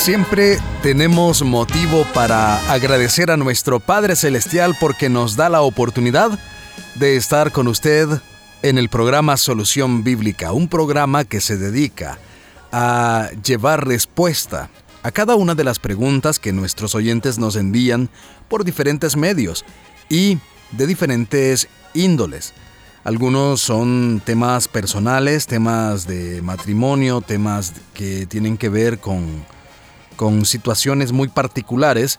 Siempre 0.00 0.58
tenemos 0.82 1.42
motivo 1.42 2.06
para 2.14 2.72
agradecer 2.72 3.30
a 3.30 3.36
nuestro 3.36 3.80
Padre 3.80 4.16
Celestial 4.16 4.74
porque 4.80 5.10
nos 5.10 5.36
da 5.36 5.50
la 5.50 5.60
oportunidad 5.60 6.38
de 6.94 7.16
estar 7.16 7.52
con 7.52 7.68
usted 7.68 8.08
en 8.62 8.78
el 8.78 8.88
programa 8.88 9.36
Solución 9.36 10.02
Bíblica, 10.02 10.52
un 10.52 10.68
programa 10.68 11.24
que 11.24 11.42
se 11.42 11.58
dedica 11.58 12.18
a 12.72 13.28
llevar 13.44 13.86
respuesta 13.86 14.70
a 15.02 15.10
cada 15.10 15.34
una 15.34 15.54
de 15.54 15.64
las 15.64 15.78
preguntas 15.78 16.38
que 16.38 16.54
nuestros 16.54 16.94
oyentes 16.94 17.38
nos 17.38 17.54
envían 17.56 18.08
por 18.48 18.64
diferentes 18.64 19.18
medios 19.18 19.66
y 20.08 20.38
de 20.72 20.86
diferentes 20.86 21.68
índoles. 21.92 22.54
Algunos 23.04 23.60
son 23.60 24.22
temas 24.24 24.66
personales, 24.66 25.46
temas 25.46 26.06
de 26.06 26.40
matrimonio, 26.40 27.20
temas 27.20 27.74
que 27.92 28.24
tienen 28.24 28.56
que 28.56 28.70
ver 28.70 28.98
con 28.98 29.44
con 30.20 30.44
situaciones 30.44 31.12
muy 31.12 31.28
particulares 31.28 32.18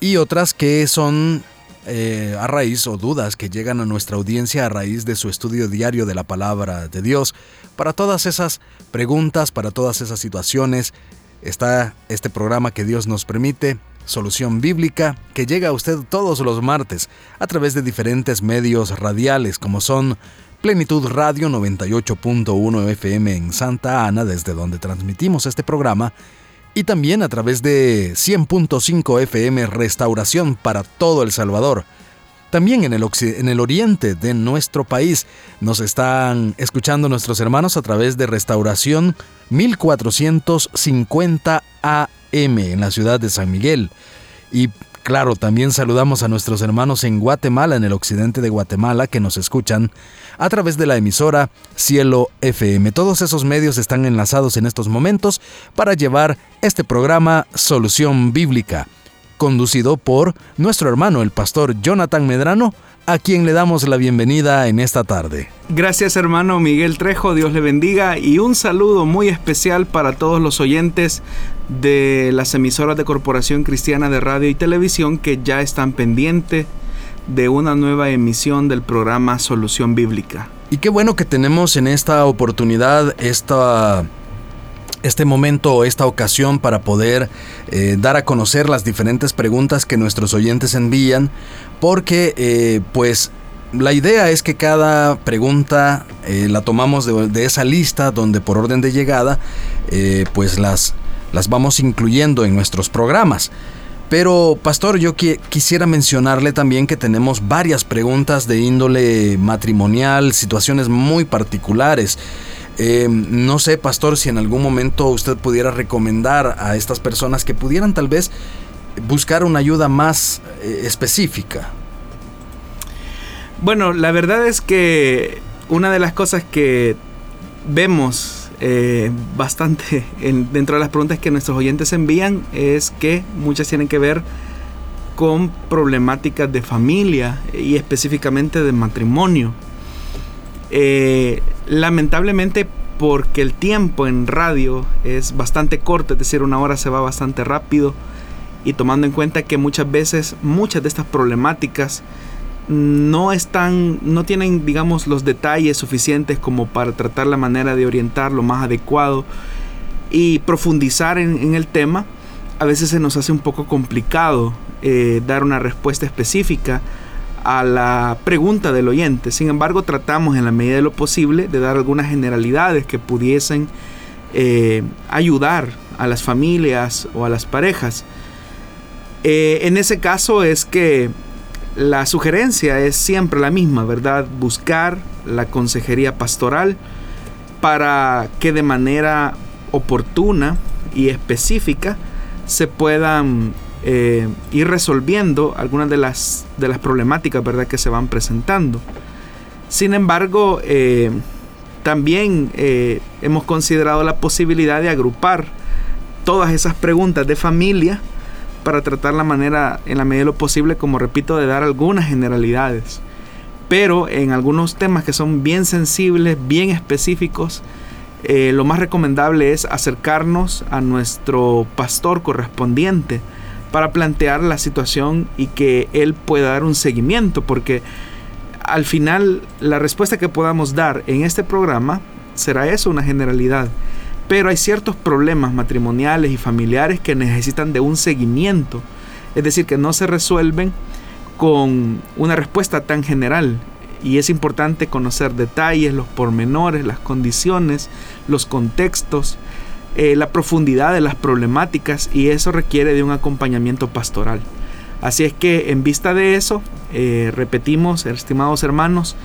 y 0.00 0.16
otras 0.16 0.54
que 0.54 0.86
son 0.86 1.44
eh, 1.84 2.34
a 2.40 2.46
raíz 2.46 2.86
o 2.86 2.96
dudas 2.96 3.36
que 3.36 3.50
llegan 3.50 3.82
a 3.82 3.84
nuestra 3.84 4.16
audiencia 4.16 4.64
a 4.64 4.70
raíz 4.70 5.04
de 5.04 5.14
su 5.14 5.28
estudio 5.28 5.68
diario 5.68 6.06
de 6.06 6.14
la 6.14 6.22
palabra 6.22 6.88
de 6.88 7.02
Dios. 7.02 7.34
Para 7.76 7.92
todas 7.92 8.24
esas 8.24 8.62
preguntas, 8.92 9.52
para 9.52 9.72
todas 9.72 10.00
esas 10.00 10.20
situaciones, 10.20 10.94
está 11.42 11.92
este 12.08 12.30
programa 12.30 12.70
que 12.70 12.84
Dios 12.84 13.06
nos 13.06 13.26
permite, 13.26 13.76
Solución 14.06 14.62
Bíblica, 14.62 15.18
que 15.34 15.44
llega 15.44 15.68
a 15.68 15.72
usted 15.72 15.98
todos 16.08 16.40
los 16.40 16.62
martes 16.62 17.10
a 17.38 17.46
través 17.46 17.74
de 17.74 17.82
diferentes 17.82 18.40
medios 18.40 18.98
radiales 18.98 19.58
como 19.58 19.82
son 19.82 20.16
Plenitud 20.62 21.06
Radio 21.08 21.50
98.1 21.50 22.88
FM 22.88 23.36
en 23.36 23.52
Santa 23.52 24.06
Ana, 24.06 24.24
desde 24.24 24.54
donde 24.54 24.78
transmitimos 24.78 25.44
este 25.44 25.62
programa, 25.62 26.14
y 26.74 26.84
también 26.84 27.22
a 27.22 27.28
través 27.28 27.62
de 27.62 28.12
100.5 28.12 29.22
FM 29.22 29.66
Restauración 29.66 30.54
para 30.54 30.82
todo 30.82 31.22
El 31.22 31.32
Salvador. 31.32 31.84
También 32.50 32.84
en 32.84 32.92
el, 32.94 33.04
en 33.20 33.48
el 33.48 33.60
oriente 33.60 34.14
de 34.14 34.32
nuestro 34.32 34.84
país 34.84 35.26
nos 35.60 35.80
están 35.80 36.54
escuchando 36.56 37.08
nuestros 37.08 37.40
hermanos 37.40 37.76
a 37.76 37.82
través 37.82 38.16
de 38.16 38.26
Restauración 38.26 39.16
1450 39.50 41.62
AM 41.82 42.58
en 42.58 42.80
la 42.80 42.90
ciudad 42.90 43.20
de 43.20 43.28
San 43.28 43.50
Miguel. 43.50 43.90
Y 44.50 44.70
claro, 45.02 45.36
también 45.36 45.72
saludamos 45.72 46.22
a 46.22 46.28
nuestros 46.28 46.62
hermanos 46.62 47.04
en 47.04 47.20
Guatemala, 47.20 47.76
en 47.76 47.84
el 47.84 47.92
occidente 47.92 48.40
de 48.40 48.48
Guatemala, 48.48 49.06
que 49.06 49.20
nos 49.20 49.36
escuchan 49.36 49.90
a 50.38 50.48
través 50.48 50.76
de 50.76 50.86
la 50.86 50.96
emisora 50.96 51.50
Cielo 51.76 52.30
FM. 52.40 52.92
Todos 52.92 53.22
esos 53.22 53.44
medios 53.44 53.78
están 53.78 54.04
enlazados 54.04 54.56
en 54.56 54.66
estos 54.66 54.88
momentos 54.88 55.40
para 55.74 55.94
llevar 55.94 56.38
este 56.62 56.84
programa 56.84 57.46
Solución 57.54 58.32
Bíblica, 58.32 58.86
conducido 59.38 59.96
por 59.96 60.34
nuestro 60.58 60.90
hermano 60.90 61.22
el 61.22 61.30
pastor 61.30 61.80
Jonathan 61.80 62.26
Medrano, 62.26 62.74
a 63.06 63.18
quien 63.18 63.46
le 63.46 63.54
damos 63.54 63.88
la 63.88 63.96
bienvenida 63.96 64.68
en 64.68 64.80
esta 64.80 65.02
tarde. 65.02 65.48
Gracias 65.70 66.16
hermano 66.16 66.60
Miguel 66.60 66.98
Trejo, 66.98 67.34
Dios 67.34 67.54
le 67.54 67.62
bendiga 67.62 68.18
y 68.18 68.38
un 68.38 68.54
saludo 68.54 69.06
muy 69.06 69.28
especial 69.28 69.86
para 69.86 70.12
todos 70.12 70.42
los 70.42 70.60
oyentes 70.60 71.22
de 71.80 72.30
las 72.34 72.54
emisoras 72.54 72.98
de 72.98 73.06
Corporación 73.06 73.64
Cristiana 73.64 74.10
de 74.10 74.20
Radio 74.20 74.50
y 74.50 74.54
Televisión 74.54 75.16
que 75.16 75.40
ya 75.42 75.62
están 75.62 75.92
pendientes 75.92 76.66
de 77.28 77.48
una 77.48 77.74
nueva 77.74 78.10
emisión 78.10 78.68
del 78.68 78.82
programa 78.82 79.38
Solución 79.38 79.94
Bíblica. 79.94 80.48
Y 80.70 80.78
qué 80.78 80.90
bueno 80.90 81.16
que 81.16 81.24
tenemos 81.24 81.76
en 81.76 81.86
esta 81.86 82.26
oportunidad 82.26 83.14
esta, 83.18 84.04
este 85.02 85.24
momento, 85.24 85.84
esta 85.84 86.06
ocasión 86.06 86.58
para 86.58 86.80
poder 86.82 87.28
eh, 87.70 87.96
dar 87.98 88.16
a 88.16 88.24
conocer 88.24 88.68
las 88.68 88.84
diferentes 88.84 89.32
preguntas 89.32 89.86
que 89.86 89.96
nuestros 89.96 90.34
oyentes 90.34 90.74
envían, 90.74 91.30
porque 91.80 92.34
eh, 92.36 92.80
pues 92.92 93.30
la 93.72 93.92
idea 93.92 94.30
es 94.30 94.42
que 94.42 94.54
cada 94.54 95.16
pregunta 95.16 96.06
eh, 96.26 96.48
la 96.48 96.62
tomamos 96.62 97.04
de, 97.04 97.28
de, 97.28 97.44
esa 97.44 97.64
lista 97.64 98.10
donde 98.10 98.40
por 98.40 98.56
orden 98.58 98.80
de 98.80 98.92
llegada 98.92 99.38
pues 100.32 100.58
las, 100.58 100.94
las 101.32 101.48
vamos 101.48 101.80
incluyendo 101.80 102.44
en 102.44 102.54
nuestros 102.54 102.88
programas. 102.88 103.50
Pero, 104.08 104.58
pastor, 104.62 104.98
yo 104.98 105.14
quisiera 105.14 105.86
mencionarle 105.86 106.52
también 106.54 106.86
que 106.86 106.96
tenemos 106.96 107.46
varias 107.46 107.84
preguntas 107.84 108.46
de 108.46 108.58
índole 108.58 109.36
matrimonial, 109.36 110.32
situaciones 110.32 110.88
muy 110.88 111.26
particulares. 111.26 112.18
Em, 112.78 113.44
no 113.44 113.58
sé, 113.58 113.76
pastor, 113.76 114.16
si 114.16 114.28
en 114.28 114.38
algún 114.38 114.62
momento 114.62 115.08
usted 115.08 115.36
pudiera 115.36 115.72
recomendar 115.72 116.56
a 116.60 116.76
estas 116.76 117.00
personas 117.00 117.44
que 117.44 117.52
pudieran 117.52 117.92
tal 117.92 118.06
vez 118.06 118.30
buscar 119.08 119.42
una 119.42 119.58
ayuda 119.58 119.88
más 119.88 120.40
eh, 120.62 120.82
específica. 120.84 121.70
Bueno, 123.60 123.92
la 123.92 124.12
verdad 124.12 124.46
es 124.46 124.60
que 124.60 125.38
una 125.68 125.90
de 125.90 125.98
las 125.98 126.12
cosas 126.12 126.44
que 126.44 126.94
vemos 127.68 128.48
eh, 128.60 129.10
bastante 129.36 130.04
dentro 130.52 130.76
de 130.76 130.80
las 130.80 130.88
preguntas 130.90 131.18
que 131.18 131.32
nuestros 131.32 131.56
oyentes 131.56 131.92
envían 131.92 132.44
es 132.52 132.90
que 132.90 133.24
muchas 133.36 133.66
tienen 133.68 133.88
que 133.88 133.98
ver 133.98 134.22
con 135.16 135.50
problemáticas 135.68 136.50
de 136.52 136.62
familia 136.62 137.40
y 137.52 137.74
específicamente 137.74 138.62
de 138.62 138.70
matrimonio. 138.70 139.52
Eh, 140.70 141.42
lamentablemente 141.68 142.66
porque 142.98 143.42
el 143.42 143.54
tiempo 143.54 144.06
en 144.06 144.26
radio 144.26 144.84
es 145.04 145.36
bastante 145.36 145.78
corto, 145.78 146.14
es 146.14 146.18
decir, 146.18 146.42
una 146.42 146.58
hora 146.58 146.76
se 146.76 146.90
va 146.90 147.00
bastante 147.00 147.44
rápido 147.44 147.94
y 148.64 148.72
tomando 148.72 149.06
en 149.06 149.12
cuenta 149.12 149.42
que 149.42 149.56
muchas 149.56 149.90
veces 149.90 150.36
muchas 150.42 150.82
de 150.82 150.88
estas 150.88 151.06
problemáticas 151.06 152.02
no 152.66 153.32
están, 153.32 153.98
no 154.02 154.24
tienen, 154.24 154.66
digamos, 154.66 155.06
los 155.06 155.24
detalles 155.24 155.76
suficientes 155.76 156.38
como 156.38 156.66
para 156.66 156.92
tratar 156.92 157.26
la 157.26 157.36
manera 157.36 157.76
de 157.76 157.86
orientar 157.86 158.32
lo 158.32 158.42
más 158.42 158.64
adecuado 158.64 159.24
y 160.10 160.40
profundizar 160.40 161.18
en, 161.18 161.54
el 161.54 161.66
tema, 161.66 162.04
a 162.58 162.64
veces 162.64 162.90
se 162.90 163.00
nos 163.00 163.16
hace 163.16 163.30
un 163.30 163.38
poco 163.38 163.66
complicado 163.66 164.52
eh, 164.82 165.22
dar 165.26 165.44
una 165.44 165.58
respuesta 165.58 166.04
específica 166.04 166.82
a 167.44 167.64
la 167.64 168.18
pregunta 168.24 168.72
del 168.72 168.88
oyente. 168.88 169.30
Sin 169.30 169.48
embargo, 169.48 169.82
tratamos 169.82 170.36
en 170.36 170.44
la 170.44 170.52
medida 170.52 170.76
de 170.76 170.82
lo 170.82 170.92
posible 170.92 171.48
de 171.48 171.60
dar 171.60 171.76
algunas 171.76 172.08
generalidades 172.08 172.86
que 172.86 172.98
pudiesen 172.98 173.68
eh, 174.34 174.82
ayudar 175.08 175.68
a 175.98 176.06
las 176.06 176.22
familias 176.22 177.08
o 177.14 177.24
a 177.24 177.28
las 177.28 177.46
parejas. 177.46 178.04
Eh, 179.24 179.60
en 179.62 179.76
ese 179.76 179.98
caso 179.98 180.42
es 180.42 180.64
que 180.64 181.10
la 181.76 182.06
sugerencia 182.06 182.80
es 182.80 182.96
siempre 182.96 183.40
la 183.40 183.50
misma, 183.50 183.84
¿verdad? 183.84 184.26
Buscar 184.38 184.98
la 185.26 185.46
consejería 185.46 186.16
pastoral 186.16 186.76
para 187.60 188.28
que 188.38 188.52
de 188.52 188.62
manera 188.62 189.34
oportuna 189.72 190.56
y 190.94 191.08
específica 191.08 191.96
se 192.46 192.66
puedan 192.66 193.52
eh, 193.84 194.28
ir 194.52 194.68
resolviendo 194.68 195.54
algunas 195.56 195.88
de 195.88 195.96
las, 195.96 196.46
de 196.56 196.68
las 196.68 196.78
problemáticas 196.78 197.42
¿verdad? 197.44 197.66
que 197.66 197.78
se 197.78 197.88
van 197.88 198.08
presentando. 198.08 198.80
Sin 199.68 199.94
embargo, 199.94 200.60
eh, 200.64 201.10
también 201.82 202.50
eh, 202.54 203.00
hemos 203.22 203.44
considerado 203.44 204.02
la 204.04 204.16
posibilidad 204.16 204.82
de 204.82 204.88
agrupar 204.88 205.46
todas 206.24 206.52
esas 206.52 206.74
preguntas 206.74 207.26
de 207.26 207.36
familia 207.36 208.00
para 208.64 208.82
tratar 208.82 209.14
la 209.14 209.24
manera, 209.24 209.80
en 209.86 209.98
la 209.98 210.04
medida 210.04 210.20
de 210.20 210.26
lo 210.26 210.34
posible, 210.34 210.76
como 210.76 210.98
repito, 210.98 211.36
de 211.36 211.46
dar 211.46 211.62
algunas 211.62 212.06
generalidades. 212.06 213.00
Pero 213.68 214.08
en 214.08 214.32
algunos 214.32 214.74
temas 214.76 215.04
que 215.04 215.12
son 215.12 215.42
bien 215.42 215.64
sensibles, 215.64 216.36
bien 216.46 216.70
específicos, 216.70 217.62
eh, 218.24 218.52
lo 218.52 218.64
más 218.64 218.78
recomendable 218.78 219.52
es 219.52 219.64
acercarnos 219.64 220.64
a 220.70 220.80
nuestro 220.80 221.66
pastor 221.76 222.22
correspondiente 222.22 223.20
para 223.70 223.92
plantear 223.92 224.42
la 224.42 224.58
situación 224.58 225.28
y 225.36 225.46
que 225.46 225.88
él 225.92 226.14
pueda 226.14 226.50
dar 226.50 226.64
un 226.64 226.74
seguimiento, 226.74 227.42
porque 227.42 227.82
al 228.62 228.84
final 228.84 229.42
la 229.60 229.78
respuesta 229.78 230.18
que 230.18 230.28
podamos 230.28 230.74
dar 230.74 231.02
en 231.06 231.24
este 231.24 231.44
programa 231.44 232.00
será 232.34 232.68
eso, 232.68 232.90
una 232.90 233.02
generalidad. 233.02 233.68
Pero 234.28 234.50
hay 234.50 234.56
ciertos 234.56 234.94
problemas 234.94 235.52
matrimoniales 235.54 236.30
y 236.30 236.36
familiares 236.36 237.00
que 237.00 237.14
necesitan 237.14 237.72
de 237.72 237.80
un 237.80 237.96
seguimiento 237.96 238.82
Es 239.34 239.42
decir, 239.44 239.64
que 239.64 239.78
no 239.78 239.92
se 239.92 240.06
resuelven 240.06 240.72
con 241.36 242.02
una 242.16 242.36
respuesta 242.36 242.82
tan 242.82 243.02
general. 243.02 243.58
Y 244.02 244.18
es 244.18 244.30
importante 244.30 244.86
conocer 244.86 245.32
detalles, 245.32 245.94
los 245.94 246.06
pormenores, 246.06 246.84
las 246.84 246.98
condiciones, 246.98 247.88
los 248.28 248.46
contextos, 248.46 249.38
eh, 249.96 250.14
la 250.14 250.28
profundidad 250.28 250.92
de 250.92 251.00
las 251.00 251.14
problemáticas 251.14 252.10
y 252.12 252.28
eso 252.28 252.52
requiere 252.52 252.94
de 252.94 253.02
un 253.02 253.10
acompañamiento 253.10 253.88
pastoral. 253.88 254.40
Así 255.00 255.24
es 255.24 255.32
que 255.32 255.72
en 255.72 255.82
vista 255.82 256.14
de 256.14 256.36
eso, 256.36 256.62
eh, 256.92 257.32
repetimos, 257.34 258.06
estimados 258.06 258.62
hermanos, 258.62 259.16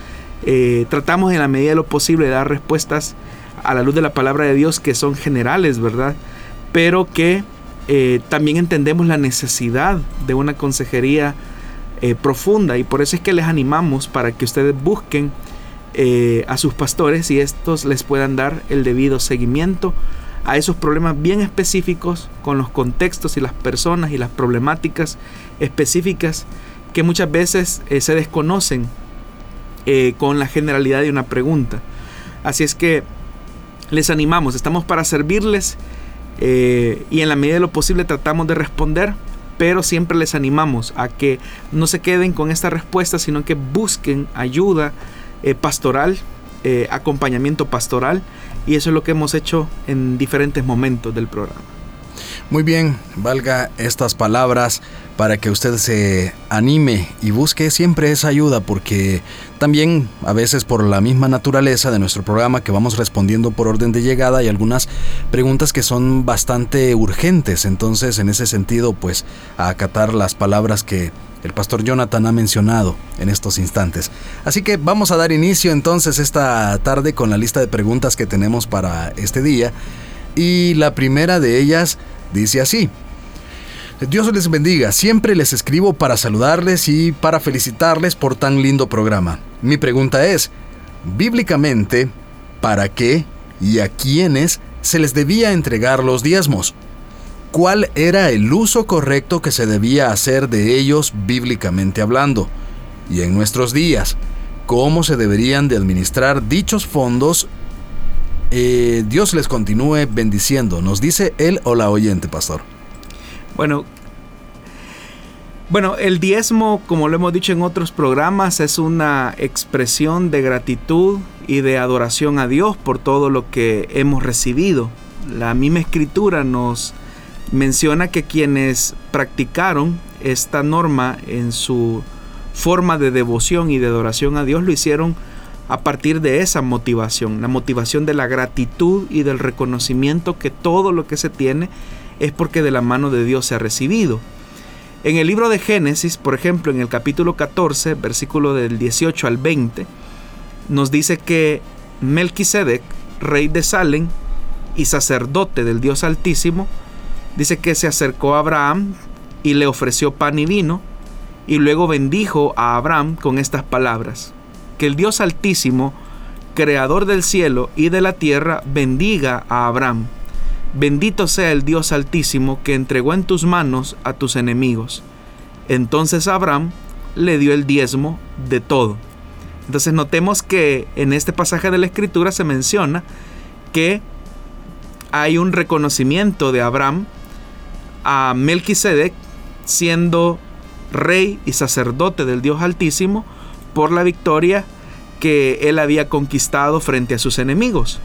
eh, 0.46 0.86
tratamos 0.88 1.32
en 1.32 1.38
la 1.38 1.48
medida 1.48 1.70
de 1.70 1.76
lo 1.76 1.86
posible 1.86 2.26
de 2.26 2.32
dar 2.32 2.48
respuestas 2.48 3.14
a 3.62 3.74
la 3.74 3.82
luz 3.82 3.94
de 3.94 4.02
la 4.02 4.14
palabra 4.14 4.46
de 4.46 4.54
Dios 4.54 4.80
que 4.80 4.94
son 4.94 5.14
generales, 5.14 5.78
¿verdad? 5.78 6.16
Pero 6.72 7.06
que 7.06 7.44
también 8.30 8.56
entendemos 8.56 9.06
la 9.06 9.18
necesidad 9.18 9.98
de 10.26 10.32
una 10.32 10.54
consejería 10.54 11.34
profunda 12.22 12.78
y 12.78 12.84
por 12.84 13.02
eso 13.02 13.14
es 13.14 13.22
que 13.22 13.34
les 13.34 13.44
animamos 13.44 14.08
para 14.08 14.32
que 14.32 14.46
ustedes 14.46 14.74
busquen 14.82 15.30
a 16.48 16.56
sus 16.56 16.72
pastores 16.72 17.30
y 17.30 17.40
estos 17.40 17.84
les 17.84 18.02
puedan 18.02 18.36
dar 18.36 18.62
el 18.70 18.84
debido 18.84 19.20
seguimiento 19.20 19.92
a 20.44 20.56
esos 20.56 20.76
problemas 20.76 21.20
bien 21.20 21.40
específicos 21.40 22.28
con 22.42 22.58
los 22.58 22.68
contextos 22.68 23.36
y 23.36 23.40
las 23.40 23.52
personas 23.52 24.12
y 24.12 24.18
las 24.18 24.28
problemáticas 24.28 25.16
específicas 25.58 26.46
que 26.92 27.02
muchas 27.02 27.30
veces 27.30 27.82
eh, 27.88 28.00
se 28.00 28.14
desconocen 28.14 28.86
eh, 29.86 30.14
con 30.18 30.38
la 30.38 30.46
generalidad 30.46 31.02
de 31.02 31.10
una 31.10 31.24
pregunta. 31.24 31.80
Así 32.42 32.62
es 32.62 32.74
que 32.74 33.02
les 33.90 34.10
animamos, 34.10 34.54
estamos 34.54 34.84
para 34.84 35.04
servirles 35.04 35.76
eh, 36.40 37.04
y 37.10 37.20
en 37.20 37.28
la 37.28 37.36
medida 37.36 37.54
de 37.54 37.60
lo 37.60 37.70
posible 37.70 38.04
tratamos 38.04 38.46
de 38.46 38.54
responder, 38.54 39.14
pero 39.56 39.82
siempre 39.82 40.16
les 40.18 40.34
animamos 40.34 40.92
a 40.96 41.08
que 41.08 41.38
no 41.72 41.86
se 41.86 42.00
queden 42.00 42.32
con 42.32 42.50
esta 42.50 42.68
respuesta, 42.70 43.18
sino 43.18 43.44
que 43.44 43.54
busquen 43.54 44.26
ayuda 44.34 44.92
pastoral, 45.60 46.18
acompañamiento 46.88 47.66
pastoral 47.66 48.22
y 48.66 48.76
eso 48.76 48.90
es 48.90 48.94
lo 48.94 49.02
que 49.02 49.12
hemos 49.12 49.34
hecho 49.34 49.68
en 49.86 50.18
diferentes 50.18 50.64
momentos 50.64 51.14
del 51.14 51.28
programa. 51.28 51.60
Muy 52.50 52.62
bien, 52.62 52.98
valga 53.16 53.70
estas 53.78 54.14
palabras 54.14 54.82
para 55.16 55.38
que 55.38 55.50
usted 55.50 55.76
se 55.78 56.34
anime 56.48 57.08
y 57.22 57.30
busque 57.30 57.70
siempre 57.70 58.10
esa 58.10 58.28
ayuda 58.28 58.60
porque 58.60 59.22
también 59.58 60.08
a 60.22 60.32
veces 60.32 60.64
por 60.64 60.84
la 60.84 61.00
misma 61.00 61.28
naturaleza 61.28 61.90
de 61.90 61.98
nuestro 61.98 62.22
programa 62.22 62.62
que 62.62 62.72
vamos 62.72 62.98
respondiendo 62.98 63.50
por 63.50 63.68
orden 63.68 63.92
de 63.92 64.02
llegada 64.02 64.38
hay 64.38 64.48
algunas 64.48 64.88
preguntas 65.30 65.72
que 65.72 65.82
son 65.82 66.26
bastante 66.26 66.94
urgentes, 66.94 67.64
entonces 67.64 68.18
en 68.18 68.28
ese 68.28 68.46
sentido 68.46 68.92
pues 68.92 69.24
acatar 69.56 70.14
las 70.14 70.34
palabras 70.34 70.82
que 70.82 71.12
el 71.44 71.52
pastor 71.52 71.84
Jonathan 71.84 72.26
ha 72.26 72.32
mencionado 72.32 72.96
en 73.18 73.28
estos 73.28 73.58
instantes. 73.58 74.10
Así 74.44 74.62
que 74.62 74.78
vamos 74.78 75.10
a 75.10 75.16
dar 75.16 75.30
inicio 75.30 75.72
entonces 75.72 76.18
esta 76.18 76.76
tarde 76.78 77.12
con 77.12 77.28
la 77.30 77.36
lista 77.36 77.60
de 77.60 77.68
preguntas 77.68 78.16
que 78.16 78.26
tenemos 78.26 78.66
para 78.66 79.10
este 79.16 79.42
día. 79.42 79.72
Y 80.34 80.74
la 80.74 80.94
primera 80.94 81.40
de 81.40 81.60
ellas 81.60 81.98
dice 82.32 82.62
así. 82.62 82.88
Dios 84.00 84.32
les 84.32 84.50
bendiga, 84.50 84.90
siempre 84.90 85.36
les 85.36 85.52
escribo 85.52 85.92
para 85.92 86.16
saludarles 86.16 86.88
y 86.88 87.12
para 87.12 87.40
felicitarles 87.40 88.16
por 88.16 88.34
tan 88.34 88.60
lindo 88.60 88.88
programa. 88.88 89.38
Mi 89.62 89.76
pregunta 89.76 90.26
es, 90.26 90.50
bíblicamente, 91.16 92.08
¿para 92.60 92.88
qué 92.88 93.24
y 93.60 93.78
a 93.78 93.88
quiénes 93.88 94.60
se 94.80 94.98
les 94.98 95.14
debía 95.14 95.52
entregar 95.52 96.02
los 96.02 96.22
diezmos? 96.22 96.74
Cuál 97.54 97.88
era 97.94 98.30
el 98.30 98.52
uso 98.52 98.84
correcto 98.84 99.40
que 99.40 99.52
se 99.52 99.64
debía 99.64 100.10
hacer 100.10 100.48
de 100.48 100.76
ellos 100.76 101.12
bíblicamente 101.24 102.02
hablando, 102.02 102.48
y 103.08 103.20
en 103.20 103.32
nuestros 103.32 103.72
días, 103.72 104.16
cómo 104.66 105.04
se 105.04 105.16
deberían 105.16 105.68
de 105.68 105.76
administrar 105.76 106.48
dichos 106.48 106.84
fondos. 106.84 107.46
Eh, 108.50 109.04
Dios 109.06 109.34
les 109.34 109.46
continúe 109.46 110.08
bendiciendo, 110.10 110.82
nos 110.82 111.00
dice 111.00 111.32
él 111.38 111.60
o 111.62 111.76
la 111.76 111.90
oyente, 111.90 112.26
pastor. 112.26 112.62
Bueno, 113.56 113.84
bueno, 115.70 115.94
el 115.96 116.18
diezmo, 116.18 116.82
como 116.88 117.08
lo 117.08 117.14
hemos 117.14 117.32
dicho 117.32 117.52
en 117.52 117.62
otros 117.62 117.92
programas, 117.92 118.58
es 118.58 118.80
una 118.80 119.32
expresión 119.38 120.32
de 120.32 120.42
gratitud 120.42 121.20
y 121.46 121.60
de 121.60 121.78
adoración 121.78 122.40
a 122.40 122.48
Dios 122.48 122.76
por 122.76 122.98
todo 122.98 123.30
lo 123.30 123.48
que 123.52 123.88
hemos 123.92 124.24
recibido. 124.24 124.90
La 125.32 125.54
misma 125.54 125.78
escritura 125.78 126.42
nos 126.42 126.94
menciona 127.52 128.08
que 128.08 128.22
quienes 128.22 128.94
practicaron 129.10 129.98
esta 130.22 130.62
norma 130.62 131.18
en 131.26 131.52
su 131.52 132.02
forma 132.54 132.98
de 132.98 133.10
devoción 133.10 133.70
y 133.70 133.78
de 133.78 133.86
adoración 133.86 134.36
a 134.36 134.44
Dios 134.44 134.62
lo 134.62 134.72
hicieron 134.72 135.16
a 135.68 135.80
partir 135.80 136.20
de 136.20 136.40
esa 136.40 136.62
motivación, 136.62 137.40
la 137.40 137.48
motivación 137.48 138.06
de 138.06 138.14
la 138.14 138.26
gratitud 138.26 139.06
y 139.10 139.22
del 139.22 139.38
reconocimiento 139.38 140.38
que 140.38 140.50
todo 140.50 140.92
lo 140.92 141.06
que 141.06 141.16
se 141.16 141.30
tiene 141.30 141.68
es 142.20 142.32
porque 142.32 142.62
de 142.62 142.70
la 142.70 142.82
mano 142.82 143.10
de 143.10 143.24
Dios 143.24 143.46
se 143.46 143.54
ha 143.54 143.58
recibido. 143.58 144.20
En 145.04 145.16
el 145.16 145.26
libro 145.26 145.48
de 145.48 145.58
Génesis, 145.58 146.16
por 146.16 146.34
ejemplo, 146.34 146.72
en 146.72 146.80
el 146.80 146.88
capítulo 146.88 147.34
14, 147.34 147.94
versículo 147.94 148.54
del 148.54 148.78
18 148.78 149.26
al 149.26 149.36
20, 149.36 149.86
nos 150.68 150.90
dice 150.90 151.18
que 151.18 151.60
Melquisedec, 152.00 152.82
rey 153.20 153.48
de 153.48 153.62
Salem 153.62 154.08
y 154.76 154.86
sacerdote 154.86 155.64
del 155.64 155.80
Dios 155.80 156.04
Altísimo, 156.04 156.68
Dice 157.36 157.58
que 157.58 157.74
se 157.74 157.86
acercó 157.86 158.34
a 158.34 158.38
Abraham 158.40 158.94
y 159.42 159.54
le 159.54 159.66
ofreció 159.66 160.12
pan 160.12 160.38
y 160.38 160.46
vino, 160.46 160.80
y 161.46 161.58
luego 161.58 161.86
bendijo 161.86 162.54
a 162.56 162.76
Abraham 162.76 163.16
con 163.16 163.38
estas 163.38 163.62
palabras. 163.62 164.32
Que 164.78 164.86
el 164.86 164.96
Dios 164.96 165.20
Altísimo, 165.20 165.92
Creador 166.54 167.04
del 167.04 167.22
cielo 167.22 167.70
y 167.74 167.88
de 167.88 168.00
la 168.00 168.12
tierra, 168.12 168.62
bendiga 168.64 169.44
a 169.48 169.66
Abraham. 169.66 170.06
Bendito 170.72 171.26
sea 171.26 171.52
el 171.52 171.64
Dios 171.64 171.92
Altísimo 171.92 172.60
que 172.62 172.74
entregó 172.74 173.12
en 173.14 173.24
tus 173.24 173.44
manos 173.44 173.96
a 174.04 174.12
tus 174.12 174.36
enemigos. 174.36 175.02
Entonces 175.68 176.28
Abraham 176.28 176.70
le 177.16 177.38
dio 177.38 177.52
el 177.52 177.66
diezmo 177.66 178.18
de 178.48 178.60
todo. 178.60 178.96
Entonces 179.66 179.92
notemos 179.92 180.42
que 180.42 180.86
en 180.96 181.12
este 181.12 181.32
pasaje 181.32 181.70
de 181.70 181.78
la 181.78 181.86
Escritura 181.86 182.32
se 182.32 182.44
menciona 182.44 183.02
que 183.72 184.02
hay 185.10 185.38
un 185.38 185.52
reconocimiento 185.52 186.52
de 186.52 186.60
Abraham 186.60 187.06
a 188.04 188.34
Melquisedec 188.36 189.12
siendo 189.64 190.38
rey 190.92 191.38
y 191.44 191.52
sacerdote 191.52 192.24
del 192.24 192.42
Dios 192.42 192.62
Altísimo 192.62 193.24
por 193.74 193.90
la 193.90 194.02
victoria 194.02 194.64
que 195.20 195.58
él 195.62 195.78
había 195.78 196.08
conquistado 196.08 196.80
frente 196.80 197.14
a 197.14 197.18
sus 197.18 197.38
enemigos. 197.38 198.00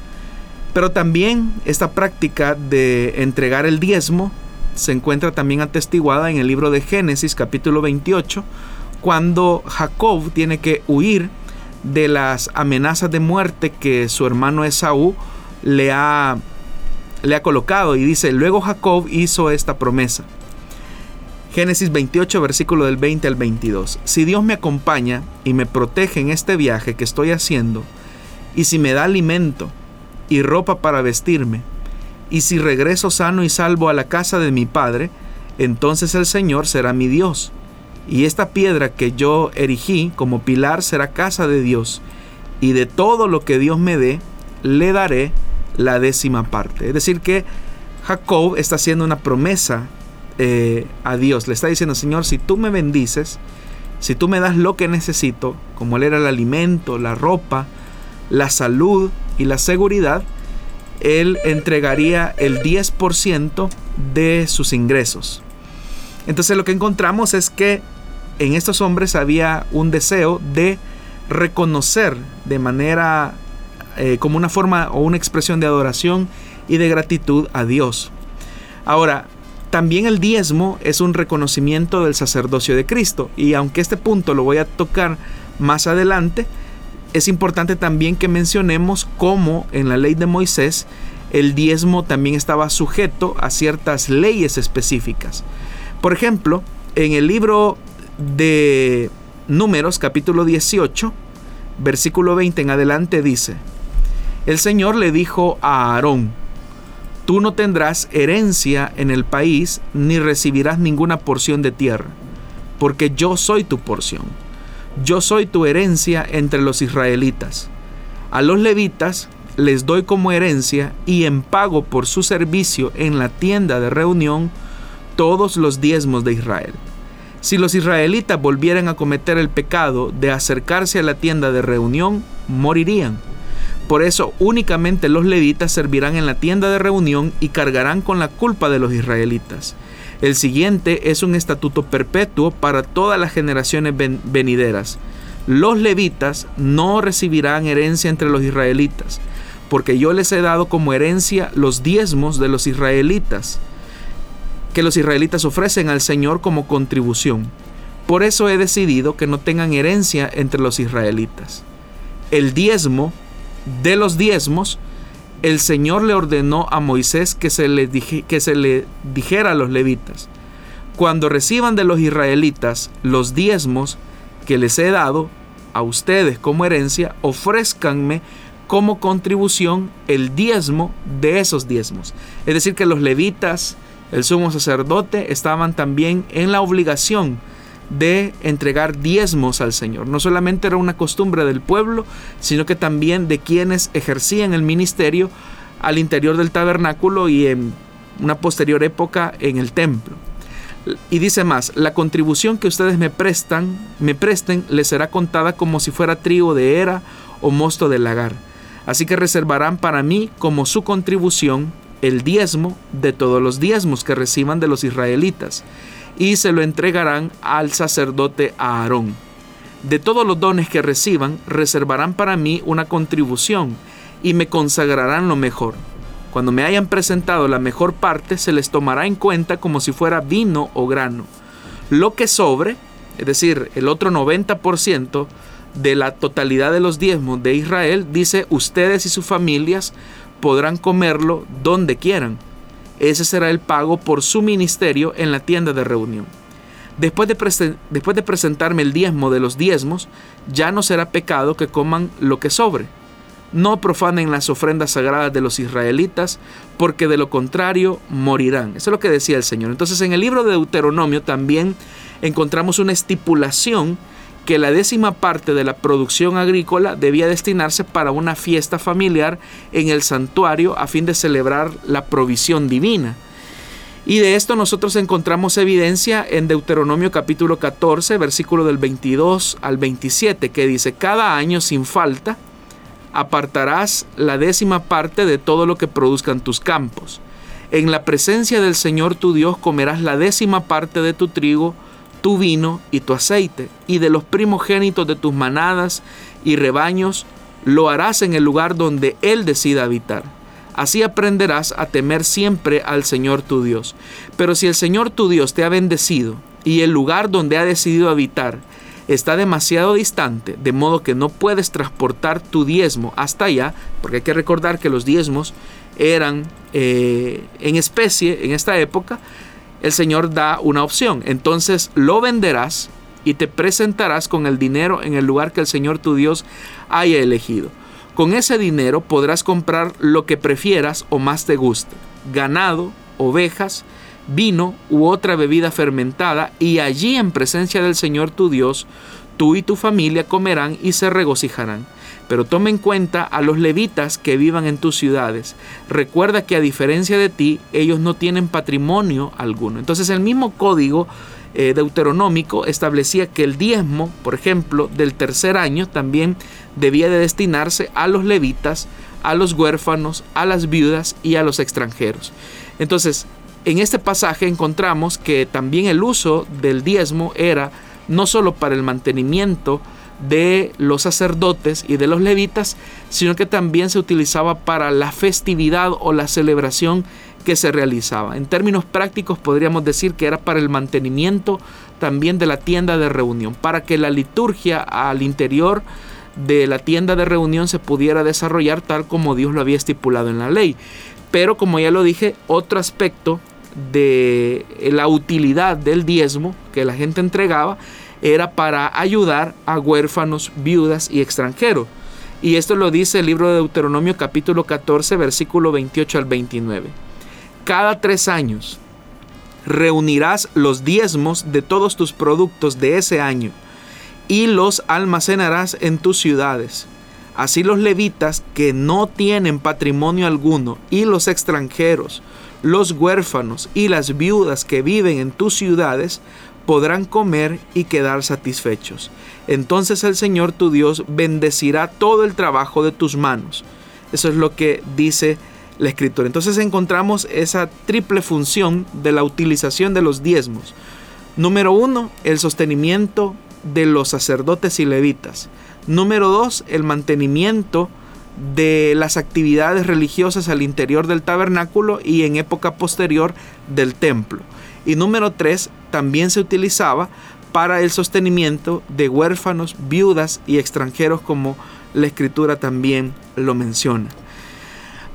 Pero 0.73 0.91
también 0.91 1.53
esta 1.65 1.91
práctica 1.91 2.55
de 2.55 3.21
entregar 3.21 3.65
el 3.65 3.79
diezmo 3.79 4.31
se 4.75 4.91
encuentra 4.91 5.31
también 5.31 5.61
atestiguada 5.61 6.31
en 6.31 6.37
el 6.37 6.47
libro 6.47 6.71
de 6.71 6.81
Génesis 6.81 7.35
capítulo 7.35 7.81
28, 7.81 8.43
cuando 9.01 9.63
Jacob 9.65 10.31
tiene 10.31 10.59
que 10.59 10.83
huir 10.87 11.29
de 11.83 12.07
las 12.07 12.49
amenazas 12.53 13.11
de 13.11 13.19
muerte 13.19 13.71
que 13.71 14.09
su 14.09 14.25
hermano 14.25 14.63
Esaú 14.63 15.15
le 15.63 15.91
ha 15.91 16.37
le 17.21 17.35
ha 17.35 17.43
colocado 17.43 17.95
y 17.95 18.03
dice, 18.03 18.31
luego 18.31 18.61
Jacob 18.61 19.07
hizo 19.09 19.51
esta 19.51 19.77
promesa. 19.77 20.23
Génesis 21.53 21.91
28, 21.91 22.41
versículo 22.41 22.85
del 22.85 22.97
20 22.97 23.27
al 23.27 23.35
22. 23.35 23.99
Si 24.03 24.23
Dios 24.23 24.43
me 24.43 24.53
acompaña 24.53 25.23
y 25.43 25.53
me 25.53 25.65
protege 25.65 26.19
en 26.19 26.29
este 26.29 26.55
viaje 26.55 26.93
que 26.93 27.03
estoy 27.03 27.31
haciendo, 27.31 27.83
y 28.55 28.65
si 28.65 28.79
me 28.79 28.93
da 28.93 29.03
alimento 29.03 29.69
y 30.29 30.41
ropa 30.41 30.79
para 30.79 31.01
vestirme, 31.01 31.61
y 32.29 32.41
si 32.41 32.59
regreso 32.59 33.09
sano 33.09 33.43
y 33.43 33.49
salvo 33.49 33.89
a 33.89 33.93
la 33.93 34.03
casa 34.03 34.37
de 34.37 34.51
mi 34.51 34.67
Padre, 34.67 35.09
entonces 35.57 36.13
el 36.13 36.27
Señor 36.27 36.67
será 36.67 36.93
mi 36.93 37.07
Dios, 37.07 37.51
y 38.07 38.25
esta 38.25 38.49
piedra 38.49 38.89
que 38.89 39.11
yo 39.11 39.51
erigí 39.55 40.11
como 40.15 40.41
pilar 40.41 40.83
será 40.83 41.11
casa 41.11 41.47
de 41.47 41.61
Dios, 41.61 42.01
y 42.61 42.73
de 42.73 42.85
todo 42.85 43.27
lo 43.27 43.43
que 43.43 43.57
Dios 43.57 43.79
me 43.79 43.97
dé, 43.97 44.19
le 44.61 44.91
daré 44.91 45.31
la 45.79 45.99
décima 45.99 46.43
parte. 46.43 46.89
Es 46.89 46.93
decir, 46.93 47.21
que 47.21 47.45
Jacob 48.03 48.57
está 48.57 48.75
haciendo 48.75 49.05
una 49.05 49.19
promesa 49.19 49.87
eh, 50.37 50.85
a 51.05 51.15
Dios. 51.15 51.47
Le 51.47 51.53
está 51.53 51.67
diciendo, 51.67 51.95
Señor, 51.95 52.25
si 52.25 52.37
tú 52.37 52.57
me 52.57 52.69
bendices, 52.69 53.39
si 54.01 54.13
tú 54.13 54.27
me 54.27 54.41
das 54.41 54.57
lo 54.57 54.75
que 54.75 54.89
necesito, 54.89 55.55
como 55.75 55.95
él 55.95 56.03
era 56.03 56.17
el 56.17 56.27
alimento, 56.27 56.97
la 56.97 57.15
ropa, 57.15 57.65
la 58.29 58.49
salud 58.49 59.09
y 59.37 59.45
la 59.45 59.57
seguridad, 59.57 60.21
él 60.99 61.39
entregaría 61.45 62.35
el 62.37 62.59
10% 62.61 63.69
de 64.13 64.47
sus 64.47 64.73
ingresos. 64.73 65.41
Entonces 66.27 66.57
lo 66.57 66.65
que 66.65 66.73
encontramos 66.73 67.33
es 67.33 67.49
que 67.49 67.81
en 68.37 68.53
estos 68.53 68.81
hombres 68.81 69.15
había 69.15 69.65
un 69.71 69.91
deseo 69.91 70.41
de 70.53 70.77
reconocer 71.29 72.17
de 72.43 72.59
manera 72.59 73.33
eh, 73.99 74.17
como 74.17 74.37
una 74.37 74.49
forma 74.49 74.89
o 74.89 75.01
una 75.01 75.17
expresión 75.17 75.59
de 75.59 75.67
adoración 75.67 76.27
y 76.67 76.77
de 76.77 76.89
gratitud 76.89 77.47
a 77.53 77.65
Dios. 77.65 78.11
Ahora, 78.85 79.27
También 79.69 80.07
el 80.07 80.19
diezmo 80.19 80.79
es 80.81 80.99
un 80.99 81.13
reconocimiento 81.13 82.03
del 82.03 82.15
sacerdocio 82.15 82.75
de 82.75 82.87
Cristo 82.87 83.29
y 83.37 83.53
aunque 83.53 83.81
este 83.81 83.97
punto 83.97 84.33
lo 84.33 84.43
voy 84.43 84.57
a 84.57 84.65
tocar 84.65 85.17
más 85.59 85.85
adelante, 85.85 86.47
es 87.13 87.27
importante 87.27 87.75
también 87.75 88.15
que 88.15 88.27
mencionemos 88.27 89.07
cómo 89.17 89.67
en 89.71 89.87
la 89.87 89.97
ley 89.97 90.15
de 90.15 90.25
Moisés 90.25 90.87
el 91.31 91.53
diezmo 91.53 92.03
también 92.03 92.35
estaba 92.35 92.69
sujeto 92.71 93.35
a 93.39 93.51
ciertas 93.51 94.09
leyes 94.09 94.57
específicas. 94.57 95.43
Por 96.01 96.13
ejemplo, 96.13 96.63
en 96.95 97.11
el 97.11 97.27
libro 97.27 97.77
de 98.17 99.11
Números 99.47 99.99
capítulo 99.99 100.45
18, 100.45 101.13
versículo 101.77 102.35
20 102.35 102.63
en 102.63 102.69
adelante 102.71 103.21
dice, 103.21 103.55
el 104.49 104.57
Señor 104.57 104.95
le 104.95 105.11
dijo 105.11 105.59
a 105.61 105.93
Aarón, 105.93 106.31
Tú 107.27 107.39
no 107.39 107.53
tendrás 107.53 108.09
herencia 108.11 108.91
en 108.97 109.11
el 109.11 109.23
país 109.23 109.79
ni 109.93 110.17
recibirás 110.17 110.79
ninguna 110.79 111.17
porción 111.17 111.61
de 111.61 111.71
tierra, 111.71 112.07
porque 112.79 113.11
yo 113.15 113.37
soy 113.37 113.63
tu 113.63 113.77
porción. 113.77 114.23
Yo 115.05 115.21
soy 115.21 115.45
tu 115.45 115.67
herencia 115.67 116.25
entre 116.27 116.63
los 116.63 116.81
israelitas. 116.81 117.69
A 118.31 118.41
los 118.41 118.57
levitas 118.57 119.29
les 119.55 119.85
doy 119.85 120.01
como 120.01 120.31
herencia 120.31 120.93
y 121.05 121.25
en 121.25 121.43
pago 121.43 121.83
por 121.83 122.07
su 122.07 122.23
servicio 122.23 122.91
en 122.95 123.19
la 123.19 123.29
tienda 123.29 123.79
de 123.79 123.91
reunión 123.91 124.49
todos 125.15 125.57
los 125.57 125.79
diezmos 125.79 126.23
de 126.23 126.33
Israel. 126.33 126.73
Si 127.39 127.59
los 127.59 127.75
israelitas 127.75 128.41
volvieran 128.41 128.87
a 128.87 128.95
cometer 128.95 129.37
el 129.37 129.49
pecado 129.49 130.11
de 130.11 130.31
acercarse 130.31 130.97
a 130.97 131.03
la 131.03 131.13
tienda 131.13 131.51
de 131.51 131.61
reunión, 131.61 132.23
morirían 132.47 133.19
por 133.89 134.03
eso 134.03 134.35
únicamente 134.37 135.09
los 135.09 135.25
levitas 135.25 135.71
servirán 135.71 136.15
en 136.15 136.27
la 136.27 136.35
tienda 136.35 136.69
de 136.69 136.77
reunión 136.77 137.33
y 137.39 137.49
cargarán 137.49 138.01
con 138.01 138.19
la 138.19 138.27
culpa 138.27 138.69
de 138.69 138.77
los 138.77 138.93
israelitas. 138.93 139.75
El 140.21 140.35
siguiente 140.35 141.09
es 141.09 141.23
un 141.23 141.33
estatuto 141.33 141.81
perpetuo 141.81 142.51
para 142.51 142.83
todas 142.83 143.19
las 143.19 143.33
generaciones 143.33 143.95
venideras. 143.97 144.99
Los 145.47 145.79
levitas 145.79 146.45
no 146.55 147.01
recibirán 147.01 147.65
herencia 147.65 148.11
entre 148.11 148.29
los 148.29 148.43
israelitas, 148.43 149.19
porque 149.69 149.97
yo 149.97 150.13
les 150.13 150.31
he 150.33 150.41
dado 150.41 150.67
como 150.67 150.93
herencia 150.93 151.49
los 151.55 151.81
diezmos 151.81 152.39
de 152.39 152.47
los 152.47 152.67
israelitas, 152.67 153.57
que 154.75 154.83
los 154.83 154.97
israelitas 154.97 155.45
ofrecen 155.45 155.89
al 155.89 156.01
Señor 156.01 156.41
como 156.41 156.67
contribución. 156.67 157.47
Por 158.05 158.21
eso 158.21 158.49
he 158.49 158.59
decidido 158.59 159.17
que 159.17 159.25
no 159.25 159.39
tengan 159.39 159.73
herencia 159.73 160.29
entre 160.31 160.61
los 160.61 160.79
israelitas. 160.79 161.63
El 162.29 162.53
diezmo 162.53 163.11
de 163.83 163.95
los 163.95 164.17
diezmos, 164.17 164.79
el 165.41 165.59
Señor 165.59 166.03
le 166.03 166.13
ordenó 166.13 166.67
a 166.69 166.79
Moisés 166.79 167.35
que 167.35 167.49
se 167.49 167.67
le, 167.67 167.89
que 167.89 168.39
se 168.39 168.55
le 168.55 168.85
dijera 169.13 169.51
a 169.51 169.55
los 169.55 169.69
levitas, 169.69 170.27
cuando 170.95 171.29
reciban 171.29 171.75
de 171.75 171.85
los 171.85 171.99
israelitas 171.99 172.89
los 173.03 173.33
diezmos 173.33 173.97
que 174.45 174.57
les 174.57 174.77
he 174.79 174.91
dado 174.91 175.29
a 175.73 175.81
ustedes 175.81 176.39
como 176.39 176.65
herencia, 176.65 177.15
ofrézcanme 177.21 178.21
como 178.67 178.99
contribución 178.99 179.89
el 180.07 180.35
diezmo 180.35 180.91
de 181.21 181.39
esos 181.39 181.67
diezmos. 181.67 182.13
Es 182.45 182.53
decir, 182.53 182.75
que 182.75 182.85
los 182.85 183.01
levitas, 183.01 183.77
el 184.11 184.23
sumo 184.23 184.51
sacerdote, 184.51 185.31
estaban 185.31 185.73
también 185.73 186.25
en 186.29 186.51
la 186.51 186.61
obligación 186.61 187.39
de 187.89 188.33
entregar 188.41 188.99
diezmos 188.99 189.61
al 189.61 189.73
Señor. 189.73 190.07
No 190.07 190.19
solamente 190.19 190.67
era 190.67 190.77
una 190.77 190.97
costumbre 190.97 191.45
del 191.45 191.61
pueblo, 191.61 192.05
sino 192.39 192.65
que 192.65 192.75
también 192.75 193.27
de 193.27 193.39
quienes 193.39 193.89
ejercían 193.93 194.53
el 194.53 194.61
ministerio 194.61 195.29
al 195.81 195.97
interior 195.97 196.37
del 196.37 196.51
tabernáculo 196.51 197.29
y 197.29 197.47
en 197.47 197.73
una 198.19 198.37
posterior 198.37 198.83
época 198.83 199.33
en 199.39 199.57
el 199.57 199.71
templo. 199.71 200.15
Y 201.09 201.19
dice 201.19 201.43
más, 201.43 201.73
la 201.75 201.93
contribución 201.93 202.57
que 202.57 202.67
ustedes 202.67 202.97
me 202.97 203.09
prestan, 203.09 203.77
me 203.99 204.15
presten, 204.15 204.63
les 204.69 204.87
será 204.87 205.09
contada 205.09 205.53
como 205.53 205.79
si 205.79 205.91
fuera 205.91 206.17
trigo 206.17 206.53
de 206.53 206.79
era 206.79 207.01
o 207.41 207.51
mosto 207.51 207.89
de 207.89 207.99
lagar. 207.99 208.33
Así 208.85 209.05
que 209.05 209.15
reservarán 209.15 209.77
para 209.77 210.03
mí 210.03 210.29
como 210.39 210.65
su 210.65 210.83
contribución 210.83 211.71
el 212.01 212.23
diezmo 212.23 212.77
de 212.93 213.13
todos 213.13 213.41
los 213.41 213.59
diezmos 213.59 214.03
que 214.03 214.15
reciban 214.15 214.59
de 214.59 214.67
los 214.67 214.83
israelitas 214.83 215.63
y 216.19 216.35
se 216.35 216.51
lo 216.51 216.61
entregarán 216.61 217.31
al 217.41 217.71
sacerdote 217.71 218.53
Aarón. 218.59 219.15
De 219.81 219.97
todos 219.97 220.27
los 220.27 220.39
dones 220.39 220.69
que 220.69 220.81
reciban, 220.81 221.39
reservarán 221.47 222.13
para 222.13 222.35
mí 222.35 222.61
una 222.65 222.85
contribución 222.85 223.75
y 224.21 224.33
me 224.33 224.47
consagrarán 224.47 225.29
lo 225.29 225.37
mejor. 225.37 225.73
Cuando 226.31 226.51
me 226.51 226.63
hayan 226.63 226.87
presentado 226.87 227.47
la 227.47 227.57
mejor 227.57 227.93
parte, 227.93 228.37
se 228.37 228.51
les 228.51 228.69
tomará 228.69 229.07
en 229.07 229.15
cuenta 229.15 229.57
como 229.57 229.79
si 229.79 229.93
fuera 229.93 230.19
vino 230.19 230.69
o 230.73 230.85
grano. 230.85 231.25
Lo 231.89 232.13
que 232.13 232.27
sobre, 232.27 232.75
es 233.17 233.25
decir, 233.25 233.71
el 233.75 233.87
otro 233.87 234.11
90% 234.11 235.25
de 235.75 235.95
la 235.95 236.11
totalidad 236.15 236.73
de 236.73 236.81
los 236.81 236.99
diezmos 236.99 237.41
de 237.41 237.55
Israel, 237.55 238.07
dice, 238.11 238.45
ustedes 238.49 239.05
y 239.05 239.09
sus 239.09 239.25
familias 239.25 239.93
podrán 240.41 240.75
comerlo 240.75 241.45
donde 241.63 241.95
quieran 241.95 242.37
ese 242.99 243.25
será 243.25 243.49
el 243.49 243.59
pago 243.59 243.97
por 243.97 244.21
su 244.21 244.41
ministerio 244.41 245.13
en 245.15 245.31
la 245.31 245.39
tienda 245.39 245.73
de 245.73 245.83
reunión. 245.83 246.25
Después 246.97 247.29
de, 247.29 247.75
después 247.89 248.15
de 248.15 248.23
presentarme 248.23 248.81
el 248.81 248.91
diezmo 248.91 249.31
de 249.31 249.39
los 249.39 249.57
diezmos, 249.57 250.09
ya 250.51 250.71
no 250.71 250.83
será 250.83 251.11
pecado 251.11 251.55
que 251.55 251.67
coman 251.67 252.09
lo 252.19 252.39
que 252.39 252.49
sobre. 252.49 252.87
No 253.53 253.79
profanen 253.79 254.31
las 254.31 254.49
ofrendas 254.49 254.91
sagradas 254.91 255.31
de 255.31 255.41
los 255.41 255.59
israelitas, 255.59 256.39
porque 256.77 257.07
de 257.07 257.17
lo 257.17 257.29
contrario 257.29 257.99
morirán. 258.09 258.75
Eso 258.75 258.89
es 258.89 258.91
lo 258.91 258.99
que 258.99 259.09
decía 259.09 259.37
el 259.37 259.43
Señor. 259.43 259.71
Entonces 259.71 260.01
en 260.01 260.11
el 260.11 260.19
libro 260.19 260.43
de 260.43 260.51
Deuteronomio 260.51 261.23
también 261.23 261.75
encontramos 262.21 262.79
una 262.79 262.91
estipulación 262.91 263.97
que 264.49 264.57
la 264.57 264.71
décima 264.71 265.11
parte 265.11 265.53
de 265.53 265.63
la 265.63 265.75
producción 265.75 266.35
agrícola 266.35 266.95
debía 266.95 267.27
destinarse 267.27 267.83
para 267.83 268.09
una 268.09 268.33
fiesta 268.33 268.79
familiar 268.79 269.37
en 269.73 269.89
el 269.89 270.01
santuario 270.01 270.75
a 270.75 270.87
fin 270.87 271.05
de 271.05 271.13
celebrar 271.13 271.69
la 271.85 272.05
provisión 272.05 272.67
divina. 272.67 273.15
Y 274.07 274.17
de 274.17 274.33
esto 274.33 274.55
nosotros 274.55 274.95
encontramos 274.95 275.59
evidencia 275.59 276.25
en 276.27 276.47
Deuteronomio 276.47 277.11
capítulo 277.11 277.59
14, 277.59 278.17
versículo 278.17 278.65
del 278.65 278.79
22 278.79 279.59
al 279.61 279.77
27, 279.77 280.49
que 280.49 280.65
dice, 280.65 280.93
cada 280.93 281.35
año 281.35 281.61
sin 281.61 281.85
falta 281.85 282.35
apartarás 283.13 284.07
la 284.17 284.39
décima 284.39 284.81
parte 284.81 285.27
de 285.27 285.37
todo 285.37 285.67
lo 285.67 285.75
que 285.75 285.87
produzcan 285.87 286.39
tus 286.39 286.59
campos. 286.59 287.21
En 287.69 287.91
la 287.91 288.03
presencia 288.03 288.61
del 288.61 288.73
Señor 288.73 289.13
tu 289.13 289.31
Dios 289.31 289.59
comerás 289.59 290.01
la 290.01 290.17
décima 290.17 290.61
parte 290.63 291.03
de 291.03 291.13
tu 291.13 291.27
trigo, 291.27 291.75
tu 292.21 292.37
vino 292.37 292.81
y 292.91 293.01
tu 293.01 293.13
aceite, 293.13 293.69
y 293.87 293.99
de 293.99 294.09
los 294.09 294.23
primogénitos 294.23 295.07
de 295.07 295.15
tus 295.15 295.33
manadas 295.33 296.03
y 296.43 296.55
rebaños, 296.55 297.25
lo 297.65 297.89
harás 297.89 298.21
en 298.21 298.33
el 298.33 298.43
lugar 298.43 298.75
donde 298.75 299.15
Él 299.21 299.45
decida 299.45 299.83
habitar. 299.83 300.23
Así 300.73 301.03
aprenderás 301.03 301.73
a 301.77 301.87
temer 301.87 302.23
siempre 302.23 302.81
al 302.81 303.03
Señor 303.03 303.41
tu 303.41 303.63
Dios. 303.63 303.95
Pero 304.37 304.55
si 304.55 304.67
el 304.67 304.75
Señor 304.75 305.09
tu 305.09 305.27
Dios 305.27 305.53
te 305.53 305.63
ha 305.63 305.69
bendecido 305.69 306.35
y 306.63 306.81
el 306.81 306.91
lugar 306.91 307.29
donde 307.29 307.57
ha 307.57 307.65
decidido 307.65 308.09
habitar 308.09 308.59
está 309.09 309.35
demasiado 309.35 309.95
distante, 309.95 310.55
de 310.61 310.71
modo 310.71 311.03
que 311.03 311.15
no 311.15 311.29
puedes 311.29 311.71
transportar 311.71 312.39
tu 312.39 312.63
diezmo 312.63 313.11
hasta 313.17 313.45
allá, 313.45 313.73
porque 314.01 314.17
hay 314.17 314.21
que 314.21 314.33
recordar 314.33 314.79
que 314.79 314.89
los 314.89 315.03
diezmos 315.03 315.53
eran 315.97 316.45
eh, 316.73 317.43
en 317.59 317.75
especie 317.75 318.45
en 318.45 318.51
esta 318.51 318.77
época, 318.79 319.19
el 319.81 319.91
Señor 319.91 320.33
da 320.33 320.59
una 320.61 320.83
opción. 320.83 321.23
Entonces 321.25 321.91
lo 321.95 322.21
venderás 322.21 322.89
y 323.25 323.35
te 323.35 323.47
presentarás 323.47 324.27
con 324.27 324.45
el 324.45 324.57
dinero 324.59 325.03
en 325.03 325.13
el 325.13 325.25
lugar 325.25 325.51
que 325.51 325.61
el 325.61 325.67
Señor 325.67 325.99
tu 325.99 326.15
Dios 326.15 326.45
haya 326.89 327.19
elegido. 327.19 327.69
Con 328.15 328.33
ese 328.33 328.57
dinero 328.57 329.01
podrás 329.01 329.43
comprar 329.43 329.93
lo 329.99 330.25
que 330.25 330.37
prefieras 330.37 331.05
o 331.09 331.19
más 331.19 331.45
te 331.45 331.55
guste. 331.55 331.95
Ganado, 332.33 332.91
ovejas, 333.17 333.85
vino 334.27 334.75
u 334.89 335.05
otra 335.05 335.35
bebida 335.35 335.71
fermentada 335.71 336.51
y 336.59 336.79
allí 336.79 337.15
en 337.15 337.31
presencia 337.31 337.81
del 337.81 337.95
Señor 337.95 338.31
tu 338.31 338.49
Dios, 338.49 338.87
tú 339.37 339.55
y 339.55 339.61
tu 339.61 339.75
familia 339.75 340.25
comerán 340.25 340.77
y 340.81 340.91
se 340.91 341.09
regocijarán 341.09 341.85
pero 342.29 342.45
toma 342.45 342.69
en 342.69 342.77
cuenta 342.77 343.23
a 343.23 343.41
los 343.41 343.57
levitas 343.57 344.17
que 344.17 344.37
vivan 344.37 344.65
en 344.65 344.77
tus 344.77 344.95
ciudades. 344.95 345.55
Recuerda 345.89 346.43
que 346.43 346.55
a 346.55 346.61
diferencia 346.61 347.17
de 347.17 347.27
ti, 347.27 347.59
ellos 347.73 347.99
no 347.99 348.13
tienen 348.13 348.47
patrimonio 348.47 349.33
alguno. 349.35 349.79
Entonces 349.79 350.09
el 350.09 350.19
mismo 350.21 350.51
código 350.51 351.07
eh, 351.55 351.73
deuteronómico 351.75 352.67
establecía 352.67 353.25
que 353.25 353.43
el 353.43 353.57
diezmo, 353.57 354.11
por 354.23 354.35
ejemplo, 354.35 354.89
del 354.95 355.15
tercer 355.15 355.57
año 355.57 355.89
también 355.89 356.37
debía 356.75 357.09
de 357.09 357.17
destinarse 357.17 357.89
a 357.95 358.07
los 358.07 358.23
levitas, 358.23 358.87
a 359.23 359.33
los 359.33 359.53
huérfanos, 359.53 360.23
a 360.35 360.45
las 360.45 360.69
viudas 360.69 361.15
y 361.23 361.35
a 361.35 361.43
los 361.43 361.59
extranjeros. 361.59 362.31
Entonces, 362.77 363.25
en 363.65 363.79
este 363.79 363.97
pasaje 363.97 364.47
encontramos 364.47 365.17
que 365.17 365.47
también 365.47 365.87
el 365.87 366.03
uso 366.03 366.45
del 366.61 366.83
diezmo 366.83 367.33
era 367.35 367.71
no 368.07 368.27
solo 368.27 368.53
para 368.53 368.75
el 368.75 368.83
mantenimiento, 368.83 369.81
de 370.27 370.73
los 370.77 371.03
sacerdotes 371.03 371.85
y 371.87 371.97
de 371.97 372.07
los 372.07 372.21
levitas, 372.21 372.77
sino 373.09 373.35
que 373.35 373.45
también 373.45 373.89
se 373.89 373.99
utilizaba 373.99 374.55
para 374.55 374.91
la 374.91 375.11
festividad 375.11 375.91
o 375.99 376.13
la 376.13 376.27
celebración 376.27 377.05
que 377.45 377.55
se 377.55 377.71
realizaba. 377.71 378.35
En 378.35 378.45
términos 378.45 378.85
prácticos 378.85 379.37
podríamos 379.37 379.83
decir 379.85 380.13
que 380.13 380.25
era 380.25 380.37
para 380.37 380.59
el 380.59 380.69
mantenimiento 380.69 381.59
también 381.99 382.37
de 382.37 382.45
la 382.45 382.57
tienda 382.57 382.97
de 382.97 383.09
reunión, 383.09 383.55
para 383.55 383.83
que 383.83 383.97
la 383.97 384.09
liturgia 384.09 384.79
al 384.79 385.21
interior 385.21 385.81
de 386.45 386.67
la 386.67 386.79
tienda 386.79 387.15
de 387.15 387.25
reunión 387.25 387.67
se 387.67 387.79
pudiera 387.79 388.23
desarrollar 388.23 388.81
tal 388.81 389.05
como 389.07 389.35
Dios 389.35 389.53
lo 389.53 389.61
había 389.61 389.77
estipulado 389.77 390.29
en 390.29 390.39
la 390.39 390.49
ley. 390.49 390.75
Pero 391.31 391.57
como 391.57 391.79
ya 391.79 391.91
lo 391.91 392.03
dije, 392.03 392.35
otro 392.47 392.79
aspecto 392.79 393.39
de 393.91 394.65
la 394.91 395.07
utilidad 395.07 395.77
del 395.77 396.05
diezmo 396.05 396.55
que 396.73 396.85
la 396.85 396.93
gente 396.93 397.21
entregaba 397.21 397.77
era 398.21 398.51
para 398.51 398.99
ayudar 398.99 399.53
a 399.65 399.79
huérfanos, 399.79 400.51
viudas 400.55 401.09
y 401.11 401.21
extranjeros. 401.21 401.87
Y 402.41 402.55
esto 402.55 402.75
lo 402.75 402.91
dice 402.91 403.19
el 403.19 403.25
libro 403.25 403.49
de 403.49 403.55
Deuteronomio 403.55 404.15
capítulo 404.15 404.63
14 404.63 405.17
versículo 405.17 405.71
28 405.71 406.17
al 406.17 406.25
29. 406.25 406.89
Cada 407.65 407.99
tres 407.99 408.27
años 408.27 408.79
reunirás 409.65 410.49
los 410.53 410.83
diezmos 410.85 411.51
de 411.51 411.61
todos 411.61 411.95
tus 411.95 412.13
productos 412.13 412.79
de 412.79 412.97
ese 412.97 413.21
año 413.21 413.51
y 414.27 414.47
los 414.47 414.83
almacenarás 414.87 415.77
en 415.81 415.97
tus 415.97 416.19
ciudades. 416.19 416.87
Así 417.35 417.63
los 417.63 417.79
levitas 417.79 418.43
que 418.53 418.73
no 418.73 419.07
tienen 419.07 419.59
patrimonio 419.59 420.27
alguno 420.27 420.77
y 420.89 421.05
los 421.05 421.27
extranjeros, 421.27 422.21
los 422.63 422.91
huérfanos 422.91 423.69
y 423.73 423.87
las 423.87 424.17
viudas 424.17 424.65
que 424.65 424.81
viven 424.81 425.19
en 425.19 425.31
tus 425.31 425.55
ciudades 425.55 426.21
podrán 426.69 427.05
comer 427.05 427.57
y 427.73 427.85
quedar 427.85 428.21
satisfechos. 428.21 429.09
Entonces 429.47 430.03
el 430.03 430.15
Señor 430.15 430.51
tu 430.51 430.69
Dios 430.69 431.03
bendecirá 431.07 431.87
todo 431.87 432.23
el 432.23 432.35
trabajo 432.35 432.83
de 432.83 432.91
tus 432.91 433.17
manos. 433.17 433.63
Eso 434.11 434.29
es 434.29 434.35
lo 434.35 434.55
que 434.55 434.83
dice 434.95 435.39
la 435.79 435.89
escritura. 435.89 436.27
Entonces 436.27 436.59
encontramos 436.59 437.27
esa 437.31 437.71
triple 437.87 438.21
función 438.21 438.85
de 439.01 439.11
la 439.11 439.23
utilización 439.23 439.95
de 439.95 440.03
los 440.03 440.21
diezmos. 440.21 440.75
Número 441.37 441.71
uno, 441.71 442.11
el 442.23 442.37
sostenimiento 442.37 443.33
de 443.63 443.87
los 443.87 444.09
sacerdotes 444.09 444.79
y 444.79 444.85
levitas. 444.85 445.49
Número 445.87 446.27
dos, 446.27 446.63
el 446.67 446.83
mantenimiento 446.83 447.89
de 448.53 448.93
las 448.95 449.17
actividades 449.17 449.87
religiosas 449.87 450.49
al 450.49 450.61
interior 450.61 451.07
del 451.07 451.23
tabernáculo 451.23 451.99
y 452.03 452.25
en 452.25 452.35
época 452.35 452.75
posterior 452.75 453.33
del 453.73 453.95
templo. 453.95 454.43
Y 454.89 454.95
número 454.95 455.31
tres, 455.31 455.69
también 455.91 456.31
se 456.31 456.39
utilizaba 456.39 457.09
para 457.51 457.81
el 457.81 457.91
sostenimiento 457.91 458.81
de 458.87 459.07
huérfanos, 459.07 459.75
viudas 459.87 460.41
y 460.47 460.57
extranjeros 460.57 461.21
como 461.21 461.55
la 461.93 462.07
escritura 462.07 462.55
también 462.55 463.13
lo 463.35 463.53
menciona. 463.53 464.09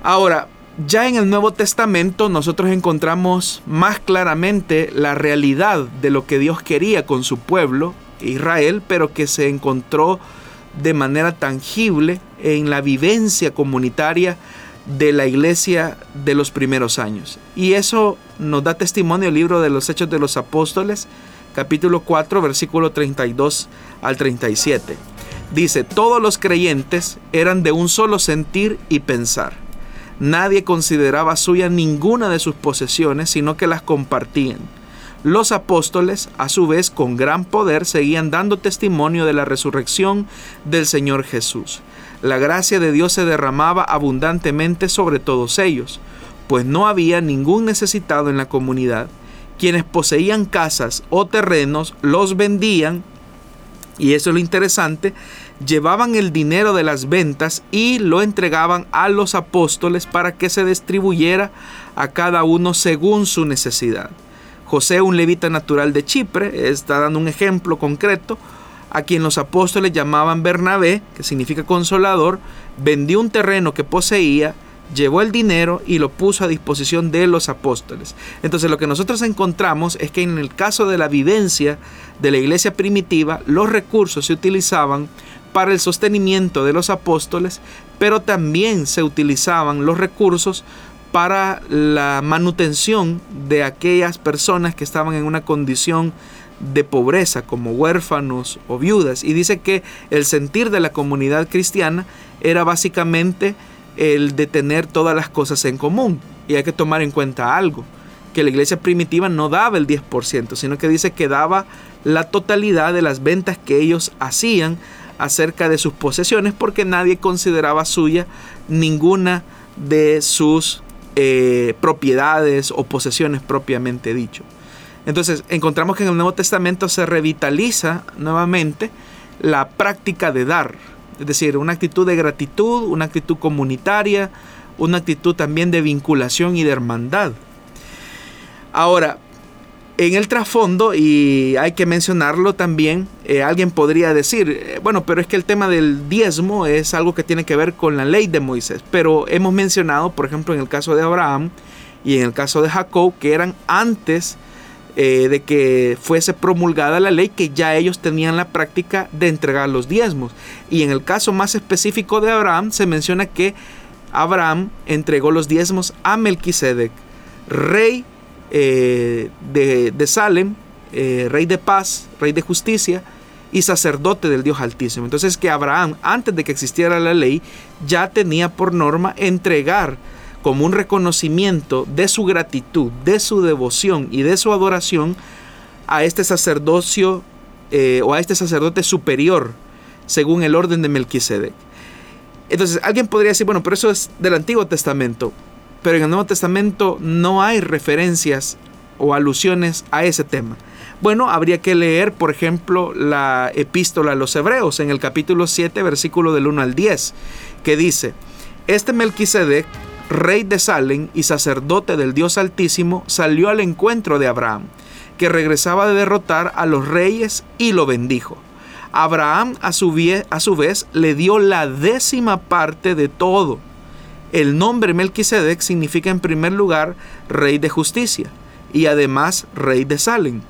Ahora, 0.04 0.47
ya 0.87 1.09
en 1.09 1.16
el 1.16 1.28
Nuevo 1.28 1.52
Testamento 1.52 2.28
nosotros 2.28 2.71
encontramos 2.71 3.62
más 3.66 3.99
claramente 3.99 4.93
la 4.95 5.16
realidad 5.16 5.88
de 6.00 6.11
lo 6.11 6.25
que 6.25 6.38
Dios 6.38 6.62
quería 6.62 7.04
con 7.04 7.25
su 7.25 7.37
pueblo, 7.38 7.95
Israel, 8.21 8.81
pero 8.87 9.12
que 9.12 9.26
se 9.26 9.49
encontró 9.49 10.21
de 10.81 10.95
manera 10.95 11.33
tangible 11.33 12.21
en 12.40 12.71
la 12.71 12.81
vivencia 12.81 13.52
comunitaria 13.52 14.37
de 14.87 15.12
la 15.12 15.26
iglesia 15.26 15.97
de 16.25 16.35
los 16.35 16.50
primeros 16.50 16.99
años. 16.99 17.38
Y 17.57 17.73
eso 17.73 18.19
nos 18.38 18.64
da 18.64 18.75
testimonio 18.75 19.29
el 19.29 19.35
libro 19.35 19.61
de 19.61 19.71
los 19.71 19.88
Hechos 19.88 20.11
de 20.11 20.19
los 20.19 20.37
Apóstoles, 20.37 21.09
capítulo 21.55 22.00
4, 22.00 22.43
versículo 22.43 22.93
32 22.93 23.69
al 24.03 24.17
37. 24.17 24.97
Dice, 25.55 25.85
todos 25.85 26.21
los 26.21 26.38
creyentes 26.38 27.19
eran 27.33 27.62
de 27.62 27.73
un 27.73 27.88
solo 27.88 28.19
sentir 28.19 28.79
y 28.88 29.00
pensar. 29.00 29.55
Nadie 30.21 30.64
consideraba 30.64 31.37
suya 31.37 31.69
ninguna 31.69 32.29
de 32.29 32.38
sus 32.38 32.55
posesiones, 32.55 33.31
sino 33.31 33.57
que 33.57 33.67
las 33.67 33.83
compartían. 33.83 34.59
Los 35.25 35.53
apóstoles, 35.53 36.29
a 36.37 36.49
su 36.49 36.67
vez, 36.67 36.91
con 36.91 37.17
gran 37.17 37.45
poder, 37.47 37.87
seguían 37.87 38.31
dando 38.31 38.59
testimonio 38.59 39.25
de 39.25 39.33
la 39.33 39.47
resurrección 39.47 40.26
del 40.67 40.87
Señor 40.87 41.25
Jesús. 41.25 41.80
La 42.25 42.39
gracia 42.39 42.80
de 42.80 42.91
Dios 42.91 43.13
se 43.13 43.26
derramaba 43.26 43.82
abundantemente 43.82 44.89
sobre 44.89 45.19
todos 45.19 45.58
ellos, 45.58 46.00
pues 46.47 46.65
no 46.65 46.89
había 46.89 47.21
ningún 47.21 47.67
necesitado 47.67 48.30
en 48.30 48.39
la 48.39 48.49
comunidad. 48.49 49.08
Quienes 49.58 49.84
poseían 49.84 50.47
casas 50.47 51.02
o 51.10 51.26
terrenos 51.26 51.95
los 52.00 52.39
vendían, 52.39 53.04
y 53.99 54.15
eso 54.15 54.30
es 54.30 54.34
lo 54.34 54.41
interesante, 54.41 55.13
llevaban 55.67 56.15
el 56.15 56.32
dinero 56.32 56.73
de 56.73 56.82
las 56.82 57.10
ventas 57.10 57.63
y 57.71 57.99
lo 57.99 58.23
entregaban 58.23 58.87
a 58.91 59.10
los 59.10 59.34
apóstoles 59.34 60.06
para 60.06 60.32
que 60.32 60.49
se 60.49 60.65
distribuyera 60.65 61.50
a 61.95 62.08
cada 62.08 62.43
uno 62.43 62.73
según 62.73 63.26
su 63.26 63.45
necesidad. 63.45 64.08
José, 64.65 65.02
un 65.02 65.19
levita 65.19 65.50
natural 65.50 65.93
de 65.93 66.06
Chipre, 66.06 66.71
está 66.71 67.00
dando 67.00 67.19
un 67.19 67.28
ejemplo 67.28 67.78
concreto, 67.78 68.39
a 68.95 69.02
quien 69.02 69.25
los 69.25 69.39
apóstoles 69.39 69.93
llamaban 69.93 70.45
Bernabé, 70.45 71.02
que 71.17 71.25
significa 71.25 71.65
consolador, 71.65 72.39
vendió 72.78 73.21
un 73.21 73.28
terreno 73.28 73.75
que 73.75 73.83
poseía, 73.83 74.54
llevó 74.95 75.21
el 75.21 75.33
dinero 75.33 75.83
y 75.85 75.99
lo 75.99 76.11
puso 76.11 76.45
a 76.45 76.49
disposición 76.49 77.11
de 77.11 77.26
los 77.26 77.49
apóstoles. 77.49 78.15
Entonces 78.45 78.71
lo 78.71 78.78
que 78.78 78.87
nosotros 78.87 79.21
encontramos 79.23 79.99
es 80.00 80.13
que 80.13 80.23
en 80.23 80.39
el 80.39 80.54
caso 80.54 80.87
de 80.87 80.97
la 80.97 81.09
vivencia 81.09 81.76
de 82.23 82.30
la 82.30 82.39
iglesia 82.39 82.75
primitiva, 82.75 83.41
los 83.47 83.69
recursos 83.69 84.26
se 84.26 84.33
utilizaban 84.33 85.09
para 85.52 85.73
el 85.73 85.80
sostenimiento 85.80 86.65
de 86.65 86.73
los 86.73 86.89
apóstoles, 86.89 87.61
pero 87.99 88.21
también 88.23 88.87
se 88.87 89.02
utilizaban 89.02 89.85
los 89.87 89.99
recursos 89.99 90.65
para 91.11 91.63
la 91.69 92.21
manutención 92.23 93.21
de 93.49 93.65
aquellas 93.65 94.19
personas 94.19 94.76
que 94.76 94.85
estaban 94.85 95.15
en 95.15 95.25
una 95.25 95.45
condición 95.45 96.13
de 96.60 96.84
pobreza 96.84 97.43
como 97.43 97.73
huérfanos 97.73 98.58
o 98.69 98.78
viudas. 98.78 99.25
Y 99.25 99.32
dice 99.32 99.58
que 99.58 99.82
el 100.10 100.25
sentir 100.25 100.71
de 100.71 100.80
la 100.80 100.90
comunidad 100.90 101.49
cristiana 101.49 102.06
era 102.40 102.64
básicamente 102.64 103.54
el 103.97 104.36
de 104.36 104.47
tener 104.47 104.86
todas 104.86 105.14
las 105.14 105.28
cosas 105.28 105.64
en 105.64 105.78
común. 105.78 106.21
Y 106.49 106.56
hay 106.56 106.62
que 106.62 106.73
tomar 106.73 107.02
en 107.02 107.10
cuenta 107.10 107.56
algo, 107.56 107.84
que 108.32 108.43
la 108.43 108.50
iglesia 108.50 108.78
primitiva 108.80 109.28
no 109.28 109.49
daba 109.49 109.78
el 109.78 109.86
10%, 109.86 110.56
sino 110.56 110.78
que 110.78 110.88
dice 110.88 111.12
que 111.12 111.28
daba 111.28 111.67
la 112.04 112.25
totalidad 112.25 112.93
de 112.93 113.02
las 113.02 113.23
ventas 113.23 113.58
que 113.58 113.80
ellos 113.80 114.12
hacían 114.19 114.78
acerca 115.19 115.69
de 115.69 115.78
sus 115.78 115.93
posesiones 115.93 116.52
porque 116.52 116.84
nadie 116.84 117.17
consideraba 117.17 117.84
suya 117.84 118.26
ninguna 118.69 119.43
de 119.76 120.21
sus 120.23 120.82
eh, 121.17 121.75
propiedades 121.80 122.73
o 122.73 122.84
posesiones 122.84 123.40
propiamente 123.40 124.12
dicho. 124.12 124.43
Entonces 125.06 125.45
encontramos 125.49 125.97
que 125.97 126.04
en 126.04 126.10
el 126.10 126.17
Nuevo 126.17 126.32
Testamento 126.32 126.88
se 126.88 127.06
revitaliza 127.06 128.04
nuevamente 128.17 128.90
la 129.40 129.69
práctica 129.69 130.32
de 130.32 130.45
dar, 130.45 130.75
es 131.21 131.26
decir, 131.26 131.56
una 131.56 131.73
actitud 131.73 132.06
de 132.06 132.17
gratitud, 132.17 132.84
una 132.84 133.04
actitud 133.04 133.36
comunitaria, 133.36 134.30
una 134.78 134.99
actitud 134.99 135.34
también 135.34 135.71
de 135.71 135.82
vinculación 135.82 136.56
y 136.56 136.64
de 136.64 136.71
hermandad. 136.71 137.32
Ahora, 138.73 139.19
en 139.97 140.14
el 140.14 140.26
trasfondo, 140.26 140.95
y 140.95 141.56
hay 141.56 141.73
que 141.73 141.86
mencionarlo 141.86 142.54
también, 142.54 143.06
eh, 143.25 143.45
alguien 143.45 143.71
podría 143.71 144.12
decir, 144.12 144.50
eh, 144.50 144.80
bueno, 144.82 145.04
pero 145.04 145.21
es 145.21 145.28
que 145.28 145.36
el 145.36 145.45
tema 145.45 145.69
del 145.69 146.08
diezmo 146.08 146.67
es 146.67 146.95
algo 146.95 147.14
que 147.14 147.23
tiene 147.23 147.45
que 147.45 147.54
ver 147.54 147.75
con 147.75 147.97
la 147.97 148.04
ley 148.04 148.26
de 148.26 148.40
Moisés. 148.40 148.82
Pero 148.90 149.28
hemos 149.28 149.52
mencionado, 149.52 150.10
por 150.10 150.26
ejemplo, 150.26 150.54
en 150.54 150.60
el 150.60 150.69
caso 150.69 150.97
de 150.97 151.02
Abraham 151.02 151.50
y 152.04 152.17
en 152.17 152.25
el 152.25 152.32
caso 152.32 152.60
de 152.60 152.71
Jacob, 152.71 153.14
que 153.21 153.34
eran 153.34 153.54
antes 153.69 154.36
eh, 154.97 155.28
de 155.28 155.43
que 155.43 155.99
fuese 156.00 156.35
promulgada 156.35 157.00
la 157.00 157.11
ley, 157.11 157.28
que 157.28 157.50
ya 157.50 157.75
ellos 157.75 157.99
tenían 157.99 158.37
la 158.37 158.47
práctica 158.49 159.09
de 159.11 159.28
entregar 159.28 159.69
los 159.69 159.89
diezmos. 159.89 160.33
Y 160.71 160.83
en 160.83 160.91
el 160.91 161.02
caso 161.02 161.33
más 161.33 161.57
específico 161.57 162.21
de 162.21 162.30
Abraham, 162.30 162.71
se 162.71 162.87
menciona 162.87 163.26
que 163.26 163.54
Abraham 164.13 164.71
entregó 164.87 165.33
los 165.33 165.49
diezmos 165.49 165.95
a 166.04 166.17
Melquisedec, 166.17 166.93
rey 167.49 168.04
eh, 168.52 169.30
de, 169.52 170.07
Salem, 170.07 170.54
eh, 170.93 171.26
rey 171.28 171.47
de 171.47 171.59
paz, 171.59 172.07
rey 172.21 172.30
de 172.30 172.41
justicia 172.41 173.02
y 173.50 173.63
sacerdote 173.63 174.28
del 174.28 174.45
Dios 174.45 174.61
Altísimo. 174.61 175.07
Entonces 175.07 175.37
que 175.37 175.50
Abraham, 175.50 175.97
antes 176.02 176.37
de 176.37 176.45
que 176.45 176.52
existiera 176.52 177.00
la 177.00 177.15
ley, 177.15 177.43
ya 177.85 178.11
tenía 178.11 178.49
por 178.49 178.73
norma 178.73 179.13
entregar 179.17 179.97
como 180.45 180.65
un 180.65 180.71
reconocimiento 180.71 181.85
de 181.93 182.07
su 182.07 182.25
gratitud, 182.25 182.93
de 183.04 183.19
su 183.19 183.43
devoción 183.43 184.07
y 184.13 184.23
de 184.23 184.37
su 184.37 184.52
adoración 184.52 185.17
a 185.89 186.04
este 186.04 186.23
sacerdocio 186.23 187.25
eh, 187.73 188.02
o 188.04 188.15
a 188.15 188.21
este 188.21 188.37
sacerdote 188.37 188.85
superior 188.85 189.52
según 190.07 190.45
el 190.45 190.54
orden 190.54 190.83
de 190.83 190.89
Melquisedec. 190.89 191.52
Entonces 192.49 192.78
alguien 192.85 193.09
podría 193.09 193.30
decir, 193.30 193.47
bueno, 193.47 193.65
pero 193.65 193.75
eso 193.75 193.91
es 193.91 194.11
del 194.21 194.35
Antiguo 194.35 194.67
Testamento 194.67 195.33
pero 195.85 195.99
en 195.99 196.04
el 196.04 196.09
Nuevo 196.09 196.25
Testamento 196.25 196.97
no 196.99 197.43
hay 197.43 197.61
referencias 197.61 198.57
o 198.97 199.13
alusiones 199.13 199.85
a 199.91 200.04
ese 200.04 200.25
tema. 200.25 200.57
Bueno, 201.02 201.28
habría 201.28 201.59
que 201.59 201.75
leer, 201.75 202.15
por 202.15 202.30
ejemplo, 202.30 202.95
la 202.95 203.52
epístola 203.54 204.13
a 204.13 204.15
los 204.15 204.35
Hebreos 204.35 204.80
en 204.80 204.89
el 204.89 204.99
capítulo 204.99 205.47
7, 205.47 205.83
versículo 205.83 206.33
del 206.33 206.47
1 206.47 206.63
al 206.63 206.75
10, 206.75 207.13
que 207.63 207.76
dice, 207.76 208.15
este 208.67 208.95
Melquisedec 208.95 209.67
rey 210.08 210.45
de 210.45 210.58
Salem 210.58 211.08
y 211.14 211.23
sacerdote 211.25 211.97
del 211.97 212.14
Dios 212.14 212.38
Altísimo, 212.38 213.04
salió 213.06 213.49
al 213.49 213.60
encuentro 213.60 214.19
de 214.19 214.26
Abraham, 214.26 214.64
que 215.19 215.28
regresaba 215.28 215.86
de 215.86 215.95
derrotar 215.95 216.52
a 216.56 216.67
los 216.67 216.86
reyes 216.86 217.45
y 217.58 217.73
lo 217.73 217.86
bendijo. 217.86 218.36
Abraham 218.93 219.54
a 219.60 219.73
su, 219.73 219.95
a 220.30 220.40
su 220.40 220.56
vez 220.56 220.86
le 220.93 221.14
dio 221.14 221.38
la 221.38 221.67
décima 221.67 222.40
parte 222.40 222.95
de 222.95 223.08
todo. 223.08 223.58
El 224.32 224.58
nombre 224.58 224.95
Melquisedec 224.95 225.60
significa 225.60 226.10
en 226.10 226.21
primer 226.21 226.52
lugar 226.52 226.97
rey 227.28 227.58
de 227.58 227.69
justicia 227.69 228.28
y 228.73 228.86
además 228.86 229.47
rey 229.54 229.84
de 229.84 229.99
Salem, 229.99 230.43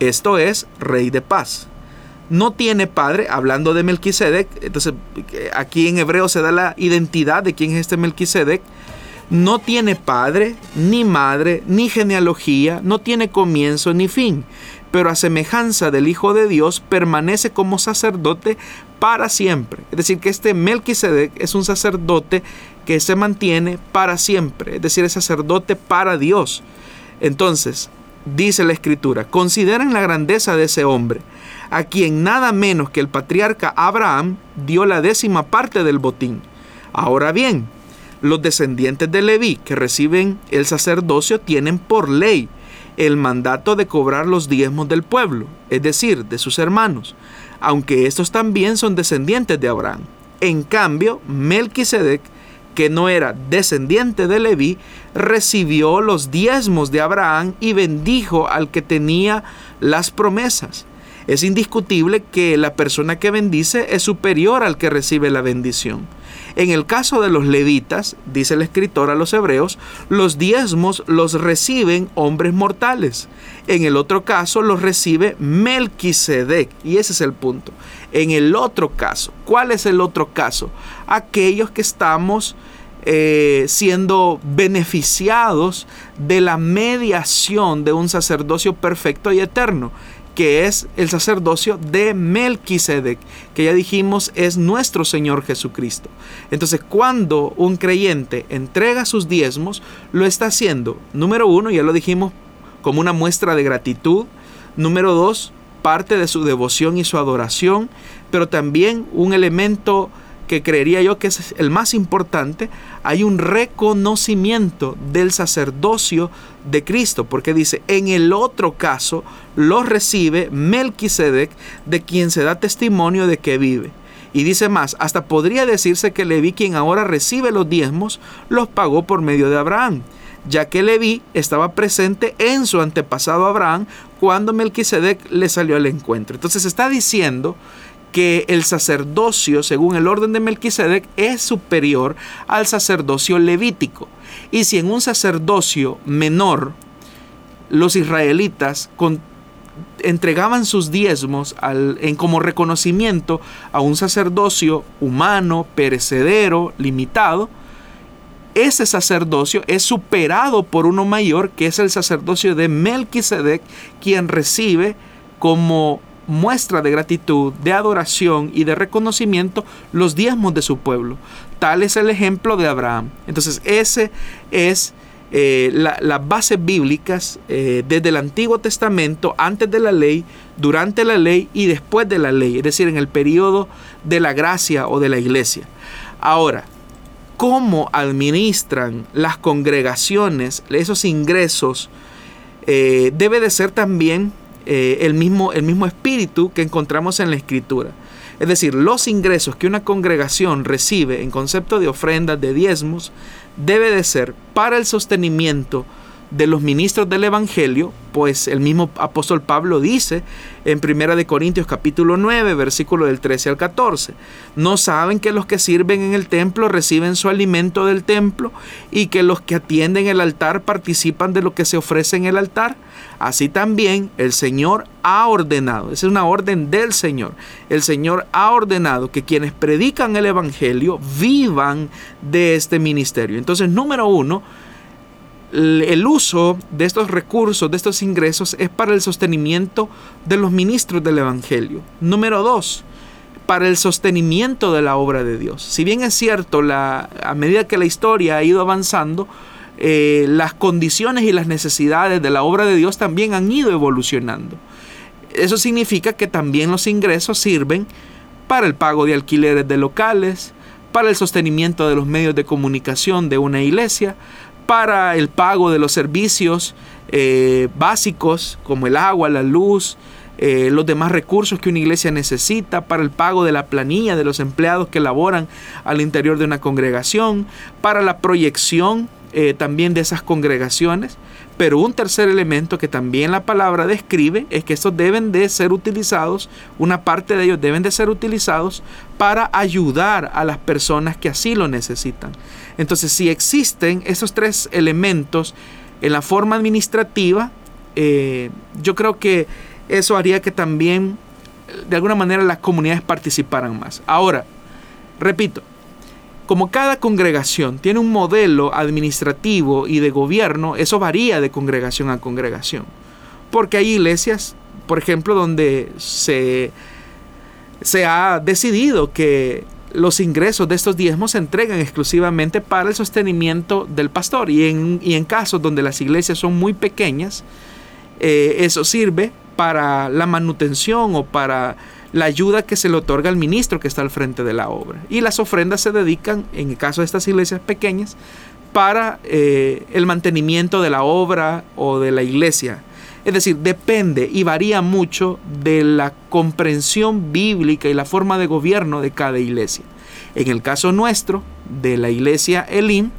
esto 0.00 0.38
es 0.38 0.66
rey 0.78 1.10
de 1.10 1.22
paz 1.22 1.68
no 2.32 2.50
tiene 2.54 2.86
padre, 2.86 3.26
hablando 3.28 3.74
de 3.74 3.82
Melquisedec, 3.82 4.48
entonces 4.62 4.94
aquí 5.54 5.86
en 5.86 5.98
hebreo 5.98 6.30
se 6.30 6.40
da 6.40 6.50
la 6.50 6.74
identidad 6.78 7.42
de 7.42 7.52
quién 7.52 7.72
es 7.72 7.80
este 7.80 7.98
Melquisedec, 7.98 8.62
no 9.28 9.58
tiene 9.58 9.96
padre, 9.96 10.56
ni 10.74 11.04
madre, 11.04 11.62
ni 11.66 11.90
genealogía, 11.90 12.80
no 12.82 13.00
tiene 13.00 13.28
comienzo 13.28 13.92
ni 13.92 14.08
fin, 14.08 14.44
pero 14.90 15.10
a 15.10 15.14
semejanza 15.14 15.90
del 15.90 16.08
Hijo 16.08 16.32
de 16.32 16.48
Dios 16.48 16.80
permanece 16.80 17.50
como 17.50 17.78
sacerdote 17.78 18.56
para 18.98 19.28
siempre. 19.28 19.82
Es 19.90 19.98
decir, 19.98 20.18
que 20.18 20.30
este 20.30 20.54
Melquisedec 20.54 21.32
es 21.36 21.54
un 21.54 21.66
sacerdote 21.66 22.42
que 22.86 22.98
se 22.98 23.14
mantiene 23.14 23.78
para 23.92 24.16
siempre, 24.16 24.76
es 24.76 24.82
decir, 24.82 25.04
es 25.04 25.12
sacerdote 25.12 25.76
para 25.76 26.16
Dios. 26.16 26.62
Entonces, 27.20 27.90
dice 28.24 28.64
la 28.64 28.72
Escritura, 28.72 29.24
consideren 29.24 29.92
la 29.92 30.00
grandeza 30.00 30.56
de 30.56 30.64
ese 30.64 30.86
hombre 30.86 31.20
a 31.72 31.84
quien 31.84 32.22
nada 32.22 32.52
menos 32.52 32.90
que 32.90 33.00
el 33.00 33.08
patriarca 33.08 33.72
Abraham 33.74 34.36
dio 34.66 34.84
la 34.84 35.00
décima 35.00 35.44
parte 35.44 35.84
del 35.84 35.98
botín. 35.98 36.42
Ahora 36.92 37.32
bien, 37.32 37.66
los 38.20 38.42
descendientes 38.42 39.10
de 39.10 39.22
Leví 39.22 39.56
que 39.56 39.74
reciben 39.74 40.38
el 40.50 40.66
sacerdocio 40.66 41.40
tienen 41.40 41.78
por 41.78 42.10
ley 42.10 42.50
el 42.98 43.16
mandato 43.16 43.74
de 43.74 43.86
cobrar 43.86 44.26
los 44.26 44.50
diezmos 44.50 44.86
del 44.86 45.02
pueblo, 45.02 45.46
es 45.70 45.80
decir, 45.80 46.26
de 46.26 46.36
sus 46.36 46.58
hermanos, 46.58 47.14
aunque 47.58 48.06
estos 48.06 48.30
también 48.30 48.76
son 48.76 48.94
descendientes 48.94 49.58
de 49.58 49.68
Abraham. 49.68 50.02
En 50.42 50.64
cambio, 50.64 51.22
Melquisedec, 51.26 52.20
que 52.74 52.90
no 52.90 53.08
era 53.08 53.34
descendiente 53.48 54.26
de 54.26 54.40
Leví, 54.40 54.76
recibió 55.14 56.02
los 56.02 56.30
diezmos 56.30 56.90
de 56.90 57.00
Abraham 57.00 57.54
y 57.60 57.72
bendijo 57.72 58.46
al 58.46 58.70
que 58.70 58.82
tenía 58.82 59.42
las 59.80 60.10
promesas. 60.10 60.84
Es 61.26 61.42
indiscutible 61.42 62.22
que 62.32 62.56
la 62.56 62.74
persona 62.74 63.18
que 63.18 63.30
bendice 63.30 63.94
es 63.94 64.02
superior 64.02 64.62
al 64.62 64.76
que 64.76 64.90
recibe 64.90 65.30
la 65.30 65.42
bendición. 65.42 66.06
En 66.56 66.70
el 66.70 66.84
caso 66.84 67.20
de 67.20 67.30
los 67.30 67.46
levitas, 67.46 68.16
dice 68.32 68.54
el 68.54 68.62
escritor 68.62 69.10
a 69.10 69.14
los 69.14 69.32
hebreos, 69.32 69.78
los 70.08 70.38
diezmos 70.38 71.02
los 71.06 71.34
reciben 71.34 72.10
hombres 72.14 72.52
mortales. 72.52 73.28
En 73.68 73.84
el 73.84 73.96
otro 73.96 74.24
caso 74.24 74.60
los 74.60 74.82
recibe 74.82 75.36
Melquisedec. 75.38 76.68
Y 76.84 76.98
ese 76.98 77.12
es 77.12 77.20
el 77.20 77.32
punto. 77.32 77.72
En 78.12 78.30
el 78.30 78.54
otro 78.54 78.90
caso, 78.90 79.32
¿cuál 79.44 79.70
es 79.70 79.86
el 79.86 80.00
otro 80.00 80.32
caso? 80.32 80.70
Aquellos 81.06 81.70
que 81.70 81.80
estamos 81.80 82.54
eh, 83.04 83.64
siendo 83.66 84.38
beneficiados 84.44 85.88
de 86.18 86.40
la 86.40 86.56
mediación 86.56 87.82
de 87.84 87.92
un 87.92 88.08
sacerdocio 88.08 88.74
perfecto 88.74 89.32
y 89.32 89.40
eterno 89.40 89.90
que 90.34 90.66
es 90.66 90.86
el 90.96 91.08
sacerdocio 91.08 91.78
de 91.78 92.14
Melquisedec, 92.14 93.18
que 93.54 93.64
ya 93.64 93.72
dijimos 93.72 94.32
es 94.34 94.56
nuestro 94.56 95.04
Señor 95.04 95.44
Jesucristo. 95.44 96.08
Entonces, 96.50 96.80
cuando 96.86 97.52
un 97.56 97.76
creyente 97.76 98.46
entrega 98.48 99.04
sus 99.04 99.28
diezmos, 99.28 99.82
lo 100.12 100.24
está 100.24 100.46
haciendo, 100.46 100.98
número 101.12 101.46
uno, 101.46 101.70
ya 101.70 101.82
lo 101.82 101.92
dijimos, 101.92 102.32
como 102.80 103.00
una 103.00 103.12
muestra 103.12 103.54
de 103.54 103.62
gratitud, 103.62 104.26
número 104.76 105.14
dos, 105.14 105.52
parte 105.82 106.16
de 106.16 106.28
su 106.28 106.44
devoción 106.44 106.96
y 106.96 107.04
su 107.04 107.18
adoración, 107.18 107.90
pero 108.30 108.48
también 108.48 109.06
un 109.12 109.32
elemento 109.34 110.10
que 110.52 110.62
creería 110.62 111.00
yo 111.00 111.16
que 111.16 111.28
es 111.28 111.54
el 111.56 111.70
más 111.70 111.94
importante, 111.94 112.68
hay 113.04 113.22
un 113.22 113.38
reconocimiento 113.38 114.98
del 115.10 115.32
sacerdocio 115.32 116.30
de 116.70 116.84
Cristo, 116.84 117.24
porque 117.24 117.54
dice, 117.54 117.80
en 117.88 118.08
el 118.08 118.34
otro 118.34 118.76
caso 118.76 119.24
lo 119.56 119.82
recibe 119.82 120.50
Melquisedec, 120.50 121.48
de 121.86 122.02
quien 122.02 122.30
se 122.30 122.42
da 122.42 122.60
testimonio 122.60 123.26
de 123.26 123.38
que 123.38 123.56
vive. 123.56 123.92
Y 124.34 124.42
dice 124.42 124.68
más, 124.68 124.94
hasta 124.98 125.24
podría 125.24 125.64
decirse 125.64 126.12
que 126.12 126.26
Leví, 126.26 126.52
quien 126.52 126.74
ahora 126.74 127.04
recibe 127.04 127.50
los 127.50 127.66
diezmos, 127.66 128.20
los 128.50 128.68
pagó 128.68 129.04
por 129.04 129.22
medio 129.22 129.48
de 129.48 129.56
Abraham, 129.56 130.02
ya 130.46 130.66
que 130.66 130.82
Leví 130.82 131.22
estaba 131.32 131.72
presente 131.72 132.34
en 132.38 132.66
su 132.66 132.82
antepasado 132.82 133.46
Abraham 133.46 133.86
cuando 134.20 134.52
Melquisedec 134.52 135.30
le 135.30 135.48
salió 135.48 135.76
al 135.76 135.86
encuentro. 135.86 136.36
Entonces 136.36 136.66
está 136.66 136.90
diciendo 136.90 137.56
que 138.12 138.44
el 138.48 138.62
sacerdocio, 138.62 139.62
según 139.62 139.96
el 139.96 140.06
orden 140.06 140.32
de 140.32 140.40
Melquisedec, 140.40 141.08
es 141.16 141.42
superior 141.42 142.14
al 142.46 142.66
sacerdocio 142.66 143.38
levítico. 143.38 144.08
Y 144.50 144.64
si 144.64 144.78
en 144.78 144.90
un 144.90 145.00
sacerdocio 145.00 145.98
menor 146.04 146.72
los 147.70 147.96
israelitas 147.96 148.90
entregaban 150.00 150.66
sus 150.66 150.90
diezmos 150.90 151.56
en 151.62 152.16
como 152.16 152.40
reconocimiento 152.40 153.40
a 153.72 153.80
un 153.80 153.96
sacerdocio 153.96 154.84
humano, 155.00 155.66
perecedero, 155.74 156.74
limitado, 156.76 157.48
ese 158.54 158.84
sacerdocio 158.84 159.62
es 159.66 159.82
superado 159.82 160.62
por 160.62 160.84
uno 160.84 161.06
mayor 161.06 161.50
que 161.50 161.66
es 161.66 161.78
el 161.78 161.88
sacerdocio 161.88 162.54
de 162.54 162.68
Melquisedec, 162.68 163.62
quien 164.00 164.28
recibe 164.28 164.94
como 165.38 166.00
muestra 166.26 166.82
de 166.82 166.90
gratitud, 166.90 167.52
de 167.64 167.72
adoración 167.72 168.50
y 168.54 168.64
de 168.64 168.74
reconocimiento 168.74 169.64
los 169.92 170.14
diezmos 170.14 170.54
de 170.54 170.62
su 170.62 170.78
pueblo. 170.78 171.16
Tal 171.58 171.82
es 171.82 171.96
el 171.96 172.10
ejemplo 172.10 172.56
de 172.56 172.68
Abraham. 172.68 173.10
Entonces, 173.26 173.60
ese 173.64 174.10
es 174.50 174.94
eh, 175.34 175.70
las 175.72 176.28
bases 176.28 176.62
bíblicas 176.62 177.38
eh, 177.48 177.82
desde 177.88 178.10
el 178.10 178.16
Antiguo 178.18 178.58
Testamento, 178.58 179.34
antes 179.38 179.70
de 179.70 179.80
la 179.80 179.90
ley, 179.90 180.24
durante 180.58 181.06
la 181.06 181.16
ley 181.16 181.48
y 181.54 181.66
después 181.66 182.06
de 182.06 182.18
la 182.18 182.32
ley, 182.32 182.58
es 182.58 182.62
decir, 182.62 182.86
en 182.86 182.98
el 182.98 183.08
periodo 183.08 183.66
de 184.04 184.20
la 184.20 184.34
gracia 184.34 184.86
o 184.88 185.00
de 185.00 185.08
la 185.08 185.18
iglesia. 185.18 185.62
Ahora, 186.20 186.64
¿cómo 187.38 187.88
administran 187.94 189.06
las 189.14 189.38
congregaciones 189.38 190.62
esos 190.68 191.06
ingresos? 191.06 191.88
Eh, 192.66 193.10
debe 193.16 193.40
de 193.40 193.48
ser 193.48 193.70
también 193.70 194.32
eh, 194.66 194.98
el, 195.02 195.14
mismo, 195.14 195.52
el 195.52 195.62
mismo 195.62 195.86
espíritu 195.86 196.52
que 196.52 196.62
encontramos 196.62 197.20
en 197.20 197.30
la 197.30 197.36
escritura. 197.36 197.90
Es 198.40 198.48
decir, 198.48 198.74
los 198.74 199.06
ingresos 199.08 199.54
que 199.56 199.66
una 199.66 199.84
congregación 199.84 200.64
recibe 200.64 201.22
en 201.22 201.30
concepto 201.30 201.78
de 201.78 201.88
ofrendas, 201.88 202.40
de 202.40 202.54
diezmos, 202.54 203.12
debe 203.56 203.90
de 203.90 204.02
ser 204.04 204.34
para 204.54 204.78
el 204.78 204.86
sostenimiento 204.86 205.84
de 206.36 206.46
los 206.46 206.62
ministros 206.62 207.08
del 207.08 207.24
Evangelio, 207.24 207.92
pues 208.12 208.48
el 208.48 208.60
mismo 208.60 208.90
apóstol 208.96 209.42
Pablo 209.42 209.80
dice 209.80 210.22
en 210.64 210.80
1 210.82 211.16
de 211.16 211.26
Corintios 211.26 211.66
capítulo 211.66 212.16
9, 212.16 212.54
versículo 212.54 213.06
del 213.06 213.20
13 213.20 213.50
al 213.50 213.56
14, 213.56 214.14
no 214.56 214.76
saben 214.76 215.20
que 215.20 215.32
los 215.32 215.44
que 215.44 215.58
sirven 215.58 216.00
en 216.00 216.14
el 216.14 216.28
templo 216.28 216.68
reciben 216.68 217.16
su 217.16 217.28
alimento 217.28 217.84
del 217.84 218.04
templo 218.04 218.50
y 218.90 219.08
que 219.08 219.22
los 219.22 219.40
que 219.40 219.56
atienden 219.56 220.06
el 220.06 220.20
altar 220.20 220.62
participan 220.62 221.34
de 221.34 221.42
lo 221.42 221.54
que 221.54 221.66
se 221.66 221.76
ofrece 221.76 222.16
en 222.16 222.24
el 222.24 222.38
altar. 222.38 222.76
Así 223.18 223.48
también 223.48 224.10
el 224.16 224.32
Señor 224.32 224.86
ha 225.02 225.28
ordenado, 225.28 225.92
esa 225.92 226.06
es 226.06 226.10
una 226.10 226.24
orden 226.24 226.70
del 226.70 226.92
Señor, 226.92 227.34
el 227.68 227.82
Señor 227.82 228.26
ha 228.32 228.50
ordenado 228.52 229.10
que 229.10 229.22
quienes 229.22 229.52
predican 229.52 230.16
el 230.16 230.26
Evangelio 230.26 230.98
vivan 231.20 231.90
de 232.22 232.54
este 232.54 232.78
ministerio. 232.78 233.38
Entonces, 233.38 233.68
número 233.68 234.06
uno, 234.06 234.42
el 235.52 236.06
uso 236.06 236.58
de 236.70 236.84
estos 236.86 237.10
recursos, 237.10 237.70
de 237.70 237.76
estos 237.76 238.02
ingresos, 238.02 238.56
es 238.58 238.68
para 238.68 238.94
el 238.94 239.00
sostenimiento 239.02 239.88
de 240.24 240.36
los 240.36 240.50
ministros 240.50 241.02
del 241.04 241.18
Evangelio. 241.18 241.82
Número 242.00 242.42
dos, 242.42 242.84
para 243.46 243.68
el 243.68 243.76
sostenimiento 243.76 244.72
de 244.72 244.82
la 244.82 244.96
obra 244.96 245.24
de 245.24 245.38
Dios. 245.38 245.62
Si 245.62 245.84
bien 245.84 246.02
es 246.02 246.14
cierto, 246.14 246.62
la, 246.62 247.10
a 247.22 247.34
medida 247.34 247.66
que 247.66 247.76
la 247.76 247.84
historia 247.84 248.36
ha 248.36 248.44
ido 248.44 248.60
avanzando, 248.60 249.28
eh, 249.78 250.26
las 250.28 250.54
condiciones 250.54 251.24
y 251.24 251.32
las 251.32 251.46
necesidades 251.46 252.22
de 252.22 252.30
la 252.30 252.42
obra 252.42 252.64
de 252.64 252.76
Dios 252.76 252.98
también 252.98 253.34
han 253.34 253.50
ido 253.50 253.70
evolucionando. 253.72 254.56
Eso 255.34 255.56
significa 255.56 256.12
que 256.12 256.26
también 256.26 256.70
los 256.70 256.86
ingresos 256.86 257.38
sirven 257.38 257.86
para 258.48 258.66
el 258.66 258.74
pago 258.74 259.06
de 259.06 259.14
alquileres 259.14 259.66
de 259.66 259.76
locales, 259.76 260.52
para 260.92 261.08
el 261.08 261.16
sostenimiento 261.16 261.88
de 261.88 261.96
los 261.96 262.06
medios 262.06 262.34
de 262.34 262.44
comunicación 262.44 263.28
de 263.28 263.38
una 263.38 263.62
iglesia, 263.62 264.14
para 264.66 265.16
el 265.16 265.28
pago 265.28 265.70
de 265.70 265.78
los 265.78 265.92
servicios 265.92 266.74
eh, 267.08 267.68
básicos 267.78 268.58
como 268.62 268.86
el 268.86 268.96
agua, 268.96 269.28
la 269.28 269.42
luz, 269.42 269.96
eh, 270.38 270.70
los 270.72 270.86
demás 270.86 271.12
recursos 271.12 271.58
que 271.58 271.68
una 271.68 271.78
iglesia 271.78 272.10
necesita 272.10 272.86
para 272.86 273.02
el 273.02 273.10
pago 273.10 273.44
de 273.44 273.52
la 273.52 273.66
planilla 273.66 274.16
de 274.16 274.24
los 274.24 274.40
empleados 274.40 274.88
que 274.88 274.98
laboran 274.98 275.46
al 275.84 276.00
interior 276.00 276.38
de 276.38 276.46
una 276.46 276.60
congregación, 276.60 277.46
para 277.80 278.02
la 278.02 278.18
proyección 278.18 279.08
eh, 279.34 279.54
también 279.54 279.94
de 279.94 280.00
esas 280.00 280.22
congregaciones. 280.22 281.16
Pero 281.62 281.78
un 281.78 281.92
tercer 281.92 282.28
elemento 282.28 282.76
que 282.76 282.88
también 282.88 283.30
la 283.30 283.44
palabra 283.44 283.86
describe 283.86 284.46
es 284.50 284.64
que 284.64 284.74
estos 284.74 284.96
deben 284.96 285.30
de 285.30 285.48
ser 285.48 285.72
utilizados, 285.72 286.50
una 286.76 287.04
parte 287.04 287.36
de 287.36 287.44
ellos 287.44 287.60
deben 287.60 287.84
de 287.84 287.92
ser 287.92 288.10
utilizados 288.10 288.82
para 289.16 289.48
ayudar 289.52 290.32
a 290.34 290.42
las 290.42 290.58
personas 290.58 291.16
que 291.16 291.28
así 291.28 291.54
lo 291.54 291.68
necesitan. 291.68 292.32
Entonces, 292.78 293.12
si 293.12 293.28
existen 293.28 294.02
esos 294.06 294.34
tres 294.34 294.68
elementos 294.72 295.54
en 296.00 296.10
la 296.10 296.20
forma 296.20 296.56
administrativa, 296.56 297.52
eh, 297.94 298.50
yo 298.82 298.96
creo 298.96 299.20
que 299.20 299.46
eso 299.88 300.16
haría 300.16 300.42
que 300.42 300.50
también 300.50 301.16
de 301.88 301.94
alguna 301.94 302.16
manera 302.16 302.42
las 302.42 302.58
comunidades 302.58 303.02
participaran 303.02 303.78
más. 303.78 304.02
Ahora, 304.08 304.44
repito, 305.20 305.62
como 306.52 306.70
cada 306.70 307.00
congregación 307.00 307.78
tiene 307.78 307.98
un 307.98 308.12
modelo 308.12 308.74
administrativo 308.74 309.88
y 309.88 310.00
de 310.00 310.10
gobierno, 310.10 310.76
eso 310.76 310.98
varía 310.98 311.40
de 311.40 311.50
congregación 311.50 312.10
a 312.10 312.18
congregación. 312.20 312.84
Porque 313.50 313.78
hay 313.78 313.92
iglesias, 313.92 314.54
por 314.86 314.98
ejemplo, 314.98 315.34
donde 315.34 315.90
se, 315.96 316.70
se 317.80 318.04
ha 318.04 318.38
decidido 318.38 319.14
que 319.14 319.64
los 319.94 320.20
ingresos 320.20 320.68
de 320.68 320.74
estos 320.74 320.94
diezmos 320.94 321.30
se 321.30 321.38
entregan 321.38 321.80
exclusivamente 321.80 322.60
para 322.60 322.90
el 322.90 322.94
sostenimiento 322.94 323.88
del 323.88 324.10
pastor. 324.10 324.50
Y 324.50 324.68
en, 324.68 325.00
en 325.02 325.24
casos 325.24 325.62
donde 325.62 325.80
las 325.80 326.02
iglesias 326.02 326.38
son 326.38 326.58
muy 326.58 326.74
pequeñas, 326.74 327.44
eh, 328.20 328.56
eso 328.58 328.84
sirve 328.84 329.32
para 329.56 330.10
la 330.10 330.26
manutención 330.26 331.14
o 331.14 331.24
para 331.24 331.78
la 332.12 332.26
ayuda 332.26 332.62
que 332.62 332.76
se 332.76 332.88
le 332.88 332.96
otorga 332.96 333.30
al 333.30 333.36
ministro 333.36 333.80
que 333.80 333.88
está 333.88 334.02
al 334.02 334.10
frente 334.10 334.44
de 334.44 334.52
la 334.52 334.68
obra. 334.68 335.02
Y 335.08 335.20
las 335.20 335.38
ofrendas 335.38 335.80
se 335.80 335.92
dedican, 335.92 336.44
en 336.52 336.70
el 336.70 336.76
caso 336.76 337.00
de 337.00 337.06
estas 337.06 337.26
iglesias 337.28 337.60
pequeñas, 337.60 338.16
para 338.72 339.18
eh, 339.24 339.84
el 339.92 340.06
mantenimiento 340.06 340.82
de 340.82 340.90
la 340.90 341.02
obra 341.02 341.64
o 341.76 341.98
de 341.98 342.10
la 342.10 342.22
iglesia. 342.22 342.82
Es 343.24 343.34
decir, 343.34 343.56
depende 343.58 344.28
y 344.32 344.42
varía 344.42 344.82
mucho 344.82 345.38
de 345.62 345.84
la 345.84 346.12
comprensión 346.28 347.32
bíblica 347.32 347.88
y 347.88 347.94
la 347.94 348.04
forma 348.04 348.38
de 348.38 348.46
gobierno 348.46 349.00
de 349.00 349.12
cada 349.12 349.38
iglesia. 349.38 349.84
En 350.34 350.48
el 350.48 350.62
caso 350.62 350.92
nuestro, 350.92 351.42
de 351.82 351.96
la 351.96 352.10
iglesia 352.10 352.62
Elim, 352.62 353.10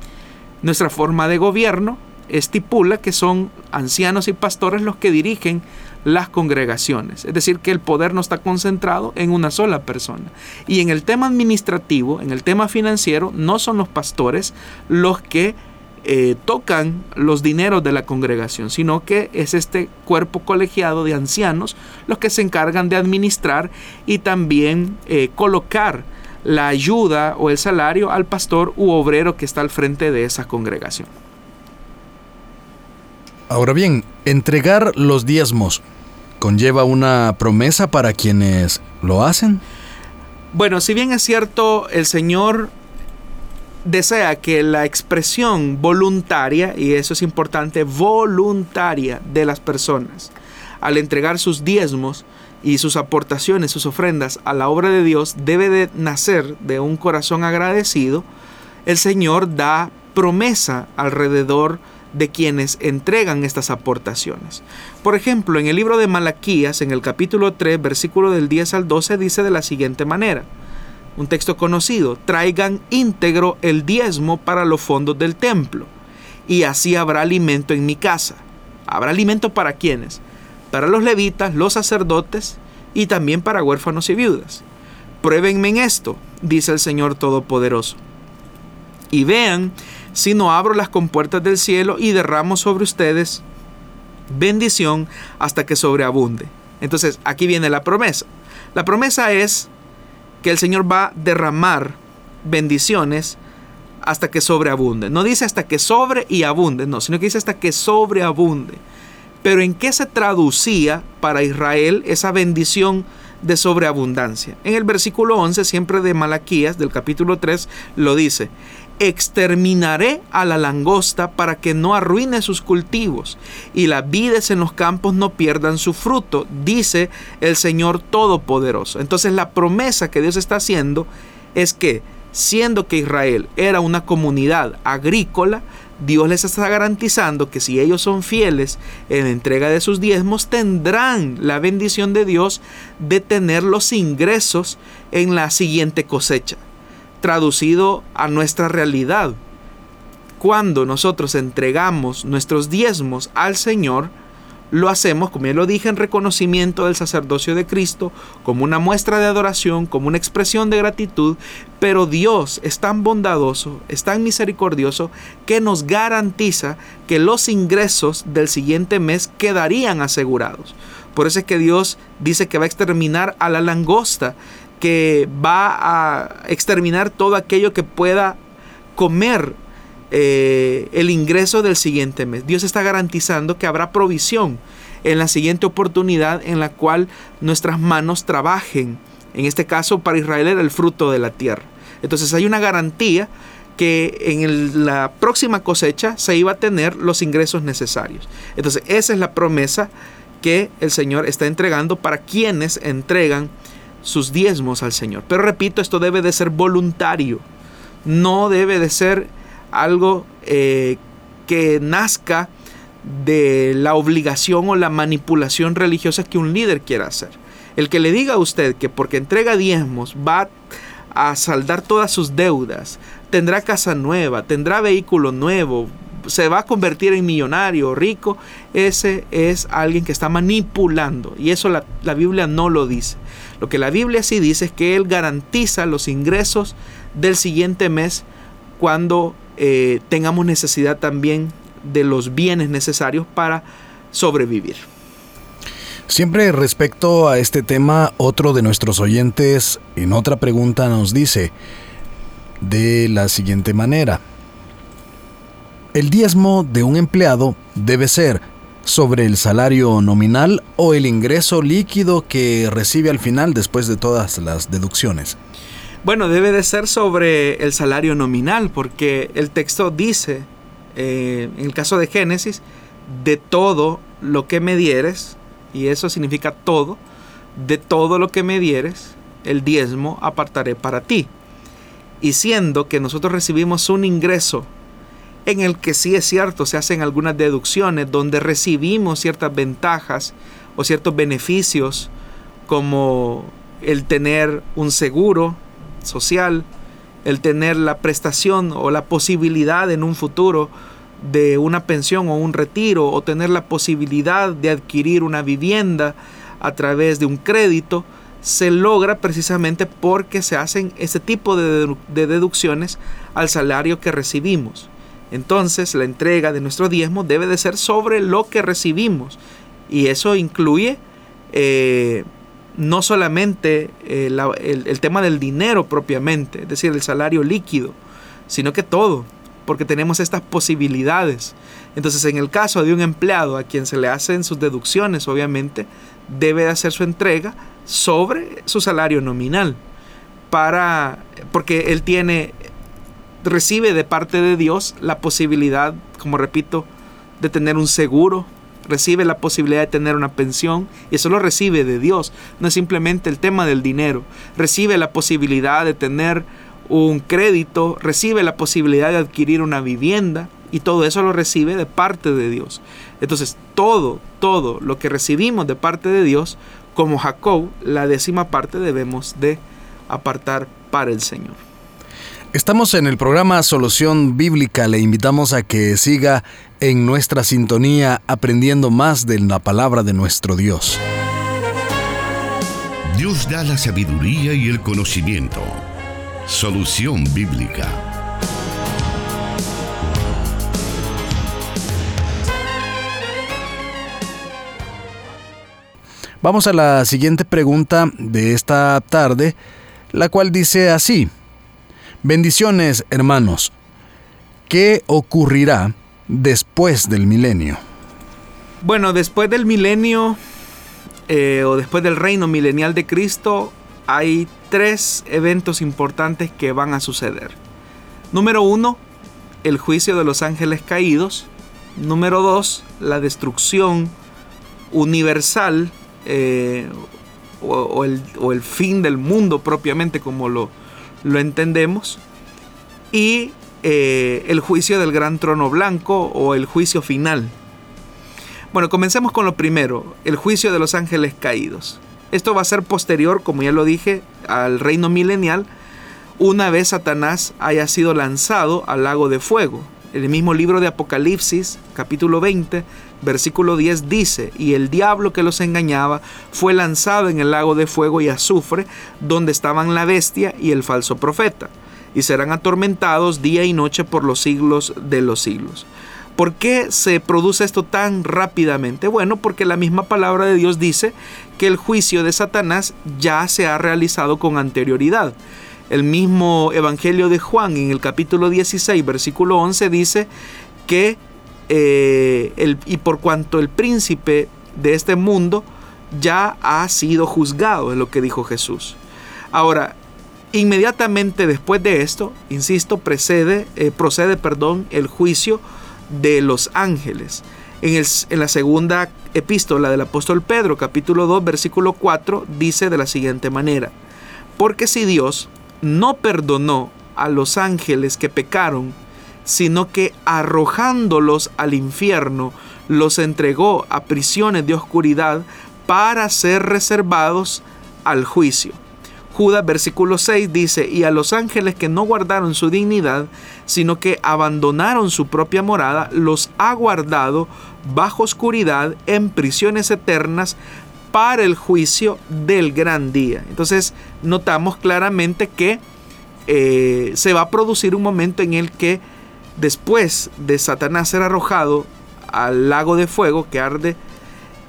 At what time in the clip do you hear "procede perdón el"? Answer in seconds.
493.92-495.08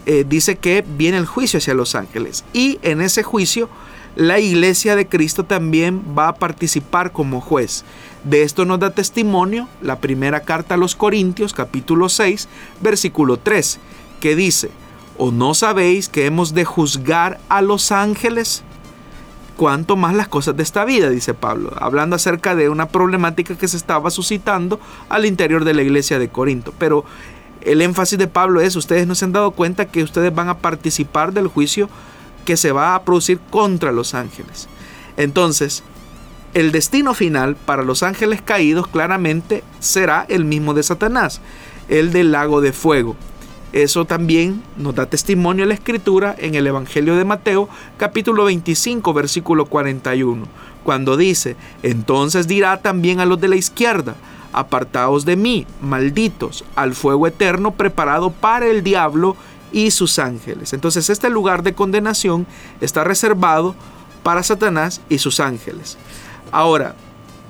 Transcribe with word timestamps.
eh, 0.06 0.24
dice 0.28 0.56
que 0.56 0.84
viene 0.86 1.16
el 1.16 1.26
juicio 1.26 1.58
hacia 1.58 1.74
los 1.74 1.94
ángeles. 1.94 2.44
Y 2.52 2.78
en 2.82 3.00
ese 3.00 3.22
juicio 3.22 3.68
la 4.16 4.38
iglesia 4.38 4.94
de 4.94 5.08
Cristo 5.08 5.44
también 5.44 6.02
va 6.16 6.28
a 6.28 6.34
participar 6.36 7.10
como 7.10 7.40
juez. 7.40 7.84
De 8.22 8.42
esto 8.42 8.64
nos 8.64 8.78
da 8.78 8.90
testimonio 8.90 9.68
la 9.82 9.98
primera 9.98 10.40
carta 10.40 10.74
a 10.74 10.78
los 10.78 10.94
Corintios, 10.94 11.52
capítulo 11.52 12.08
6, 12.08 12.48
versículo 12.80 13.38
3, 13.38 13.80
que 14.20 14.36
dice, 14.36 14.70
¿o 15.18 15.32
no 15.32 15.54
sabéis 15.54 16.08
que 16.08 16.26
hemos 16.26 16.54
de 16.54 16.64
juzgar 16.64 17.40
a 17.48 17.60
los 17.60 17.90
ángeles? 17.90 18.62
Cuanto 19.56 19.96
más 19.96 20.14
las 20.14 20.26
cosas 20.26 20.56
de 20.56 20.64
esta 20.64 20.84
vida, 20.84 21.10
dice 21.10 21.32
Pablo, 21.32 21.72
hablando 21.78 22.16
acerca 22.16 22.56
de 22.56 22.68
una 22.68 22.88
problemática 22.88 23.56
que 23.56 23.68
se 23.68 23.76
estaba 23.76 24.10
suscitando 24.10 24.80
al 25.08 25.26
interior 25.26 25.64
de 25.64 25.74
la 25.74 25.82
iglesia 25.82 26.18
de 26.18 26.28
Corinto. 26.28 26.74
Pero 26.76 27.04
el 27.60 27.80
énfasis 27.80 28.18
de 28.18 28.26
Pablo 28.26 28.60
es, 28.60 28.74
ustedes 28.74 29.06
no 29.06 29.14
se 29.14 29.24
han 29.24 29.32
dado 29.32 29.52
cuenta 29.52 29.86
que 29.86 30.02
ustedes 30.02 30.34
van 30.34 30.48
a 30.48 30.58
participar 30.58 31.32
del 31.32 31.46
juicio 31.46 31.88
que 32.44 32.56
se 32.56 32.72
va 32.72 32.94
a 32.94 33.02
producir 33.02 33.38
contra 33.50 33.92
los 33.92 34.14
ángeles. 34.14 34.68
Entonces, 35.16 35.84
el 36.52 36.72
destino 36.72 37.14
final 37.14 37.56
para 37.56 37.82
los 37.82 38.02
ángeles 38.02 38.42
caídos 38.42 38.86
claramente 38.86 39.64
será 39.80 40.26
el 40.28 40.44
mismo 40.44 40.74
de 40.74 40.82
Satanás, 40.82 41.40
el 41.88 42.12
del 42.12 42.32
lago 42.32 42.60
de 42.60 42.72
fuego. 42.72 43.16
Eso 43.74 44.04
también 44.04 44.62
nos 44.76 44.94
da 44.94 45.06
testimonio 45.06 45.66
la 45.66 45.74
escritura 45.74 46.36
en 46.38 46.54
el 46.54 46.64
Evangelio 46.64 47.16
de 47.16 47.24
Mateo 47.24 47.68
capítulo 47.96 48.44
25 48.44 49.12
versículo 49.12 49.66
41, 49.66 50.46
cuando 50.84 51.16
dice, 51.16 51.56
entonces 51.82 52.46
dirá 52.46 52.80
también 52.82 53.18
a 53.18 53.26
los 53.26 53.40
de 53.40 53.48
la 53.48 53.56
izquierda, 53.56 54.14
apartaos 54.52 55.24
de 55.24 55.34
mí, 55.34 55.66
malditos, 55.80 56.64
al 56.76 56.94
fuego 56.94 57.26
eterno 57.26 57.72
preparado 57.72 58.30
para 58.30 58.68
el 58.68 58.84
diablo 58.84 59.36
y 59.72 59.90
sus 59.90 60.20
ángeles. 60.20 60.72
Entonces 60.72 61.10
este 61.10 61.28
lugar 61.28 61.64
de 61.64 61.74
condenación 61.74 62.46
está 62.80 63.02
reservado 63.02 63.74
para 64.22 64.44
Satanás 64.44 65.00
y 65.08 65.18
sus 65.18 65.40
ángeles. 65.40 65.98
Ahora, 66.52 66.94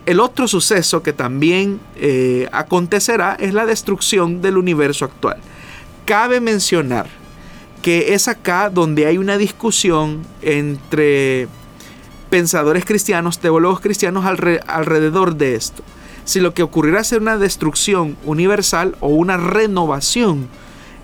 el 0.07 0.21
otro 0.21 0.49
suceso 0.49 1.03
que 1.03 1.13
también 1.13 1.81
eh, 1.97 2.49
acontecerá 2.51 3.37
es 3.39 3.53
la 3.53 3.67
destrucción 3.67 4.41
del 4.41 4.57
universo 4.57 5.05
actual. 5.05 5.37
Cabe 6.05 6.41
mencionar 6.41 7.07
que 7.83 8.15
es 8.15 8.29
acá 8.29 8.71
donde 8.71 9.07
hay 9.07 9.19
una 9.19 9.37
discusión 9.37 10.23
entre 10.43 11.49
pensadores 12.31 12.85
cristianos, 12.85 13.39
teólogos 13.39 13.81
cristianos 13.81 14.25
alrededor 14.25 15.37
de 15.37 15.55
esto. 15.55 15.83
Si 16.25 16.41
lo 16.41 16.55
que 16.55 16.63
ocurrirá 16.63 17.01
es 17.01 17.13
una 17.13 17.37
destrucción 17.37 18.17
universal 18.25 18.97
o 19.01 19.09
una 19.09 19.37
renovación 19.37 20.49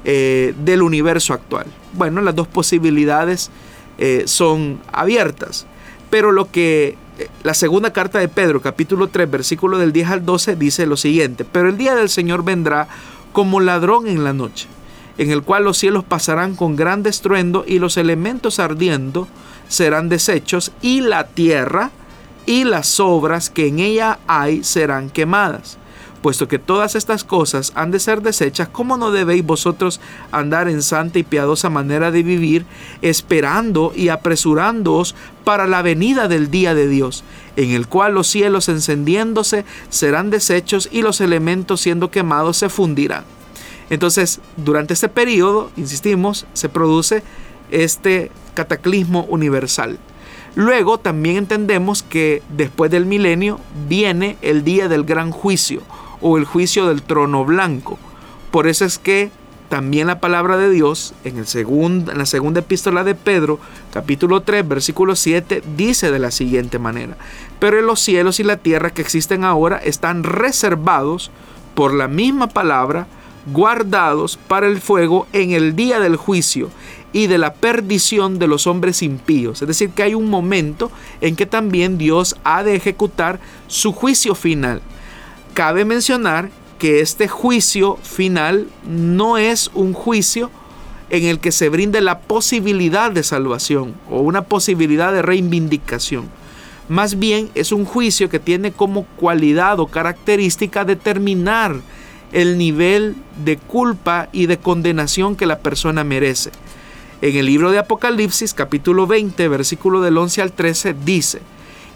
eh, 0.05 0.55
del 0.65 0.81
universo 0.81 1.35
actual. 1.35 1.67
Bueno, 1.93 2.23
las 2.23 2.35
dos 2.35 2.49
posibilidades 2.49 3.51
eh, 3.99 4.23
son 4.25 4.81
abiertas, 4.91 5.67
pero 6.09 6.33
lo 6.33 6.51
que 6.51 6.97
eh, 7.19 7.29
la 7.43 7.53
segunda 7.53 7.93
carta 7.93 8.19
de 8.19 8.29
Pedro, 8.29 8.63
capítulo 8.63 9.09
3, 9.09 9.31
versículo 9.31 9.77
del 9.77 9.93
10 9.93 10.09
al 10.09 10.25
12, 10.25 10.57
dice 10.57 10.87
lo 10.87 10.97
siguiente, 10.97 11.45
pero 11.45 11.69
el 11.69 11.77
día 11.77 11.95
del 11.95 12.09
Señor 12.09 12.43
vendrá 12.43 12.89
como 13.33 13.61
ladrón 13.61 14.07
en 14.07 14.25
la 14.25 14.33
noche, 14.33 14.69
en 15.21 15.31
el 15.31 15.43
cual 15.43 15.65
los 15.65 15.77
cielos 15.77 16.03
pasarán 16.03 16.57
con 16.57 16.77
gran 16.77 17.05
estruendo 17.05 17.63
y 17.67 17.79
los 17.79 17.99
elementos 17.99 18.59
ardiendo 18.59 19.29
serán 19.69 20.09
deshechos 20.09 20.73
y 20.81 21.03
la 21.03 21.29
tierra 21.29 21.91
y 22.47 22.65
las 22.65 22.99
obras 23.01 23.51
que 23.51 23.67
en 23.67 23.81
ella 23.81 24.19
hay 24.27 24.65
serán 24.65 25.11
quemadas 25.11 25.77
puesto 26.23 26.49
que 26.49 26.59
todas 26.59 26.95
estas 26.95 27.25
cosas 27.25 27.73
han 27.75 27.91
de 27.91 27.99
ser 27.99 28.23
desechas, 28.23 28.69
¿cómo 28.69 28.97
no 28.97 29.11
debéis 29.11 29.45
vosotros 29.45 30.01
andar 30.33 30.69
en 30.69 30.83
santa 30.83 31.19
y 31.19 31.23
piadosa 31.23 31.71
manera 31.71 32.11
de 32.11 32.23
vivir, 32.23 32.67
esperando 33.01 33.93
y 33.97 34.09
apresurándoos 34.09 35.15
para 35.45 35.67
la 35.67 35.81
venida 35.81 36.29
del 36.29 36.51
día 36.51 36.75
de 36.75 36.89
Dios, 36.89 37.25
en 37.57 37.71
el 37.71 37.87
cual 37.89 38.15
los 38.15 38.27
cielos 38.27 38.69
encendiéndose 38.69 39.65
serán 39.89 40.29
deshechos 40.29 40.91
y 40.93 41.01
los 41.01 41.23
elementos 41.23 41.81
siendo 41.81 42.11
quemados 42.11 42.59
se 42.59 42.69
fundirán? 42.69 43.25
Entonces, 43.91 44.41
durante 44.57 44.95
este 44.95 45.09
periodo, 45.09 45.71
insistimos, 45.77 46.47
se 46.55 46.69
produce 46.69 47.23
este 47.71 48.31
cataclismo 48.55 49.25
universal. 49.25 49.99
Luego 50.55 50.99
también 50.99 51.37
entendemos 51.37 52.03
que 52.03 52.43
después 52.49 52.91
del 52.91 53.07
milenio 53.07 53.61
viene 53.89 54.37
el 54.43 54.65
día 54.65 54.89
del 54.89 55.05
gran 55.05 55.31
juicio 55.31 55.83
o 56.21 56.39
el 56.39 56.45
juicio 56.45 56.87
del 56.87 57.03
trono 57.03 57.45
blanco. 57.45 57.99
Por 58.51 58.67
eso 58.67 58.85
es 58.85 58.99
que 58.99 59.31
también 59.69 60.09
la 60.09 60.19
palabra 60.19 60.57
de 60.57 60.69
Dios 60.69 61.15
en, 61.23 61.39
el 61.39 61.47
en 61.55 62.19
la 62.19 62.27
segunda 62.27 62.59
epístola 62.59 63.05
de 63.05 63.15
Pedro, 63.15 63.61
capítulo 63.93 64.43
3, 64.43 64.67
versículo 64.67 65.15
7, 65.15 65.63
dice 65.77 66.11
de 66.11 66.19
la 66.19 66.33
siguiente 66.33 66.81
manera, 66.81 67.17
pero 67.61 67.81
los 67.81 68.01
cielos 68.01 68.41
y 68.41 68.43
la 68.43 68.57
tierra 68.57 68.91
que 68.91 69.03
existen 69.03 69.45
ahora 69.45 69.77
están 69.79 70.25
reservados 70.25 71.31
por 71.77 71.95
la 71.95 72.09
misma 72.09 72.49
palabra, 72.49 73.07
guardados 73.47 74.39
para 74.49 74.67
el 74.67 74.81
fuego 74.81 75.27
en 75.33 75.53
el 75.53 75.75
día 75.77 76.01
del 76.01 76.17
juicio 76.17 76.71
y 77.13 77.27
de 77.27 77.39
la 77.39 77.55
perdición 77.55 78.39
de 78.39 78.47
los 78.47 78.67
hombres 78.67 79.03
impíos. 79.03 79.63
Es 79.63 79.69
decir, 79.69 79.91
que 79.91 80.03
hay 80.03 80.15
un 80.15 80.29
momento 80.29 80.91
en 81.21 81.37
que 81.37 81.47
también 81.47 81.99
Dios 81.99 82.37
ha 82.45 82.63
de 82.63 82.77
ejecutar 82.77 83.41
su 83.67 83.93
juicio 83.93 84.35
final. 84.35 84.81
Cabe 85.55 85.85
mencionar 85.85 86.51
que 86.79 87.01
este 87.01 87.29
juicio 87.29 87.97
final 88.03 88.69
no 88.87 89.37
es 89.37 89.71
un 89.75 89.93
juicio 89.93 90.51
en 91.11 91.25
el 91.25 91.41
que 91.41 91.53
se 91.53 91.69
brinde 91.69 92.01
la 92.01 92.21
posibilidad 92.21 93.11
de 93.11 93.25
salvación 93.25 93.95
o 94.09 94.21
una 94.21 94.43
posibilidad 94.43 95.13
de 95.13 95.23
reivindicación. 95.23 96.29
Más 96.89 97.19
bien 97.19 97.51
es 97.55 97.73
un 97.73 97.85
juicio 97.85 98.29
que 98.29 98.39
tiene 98.39 98.73
como 98.73 99.05
cualidad 99.17 99.79
o 99.81 99.89
característica 99.89 100.85
determinar 100.85 101.77
el 102.33 102.59
nivel 102.59 103.17
de 103.45 103.57
culpa 103.57 104.29
y 104.33 104.47
de 104.47 104.59
condenación 104.59 105.37
que 105.37 105.47
la 105.47 105.59
persona 105.59 106.05
merece. 106.05 106.51
En 107.23 107.37
el 107.37 107.47
libro 107.47 107.71
de 107.71 107.79
Apocalipsis 107.79 108.55
capítulo 108.55 109.07
20 109.07 109.49
versículo 109.49 110.01
del 110.01 110.17
11 110.17 110.43
al 110.43 110.53
13 110.53 110.95
dice, 111.05 111.43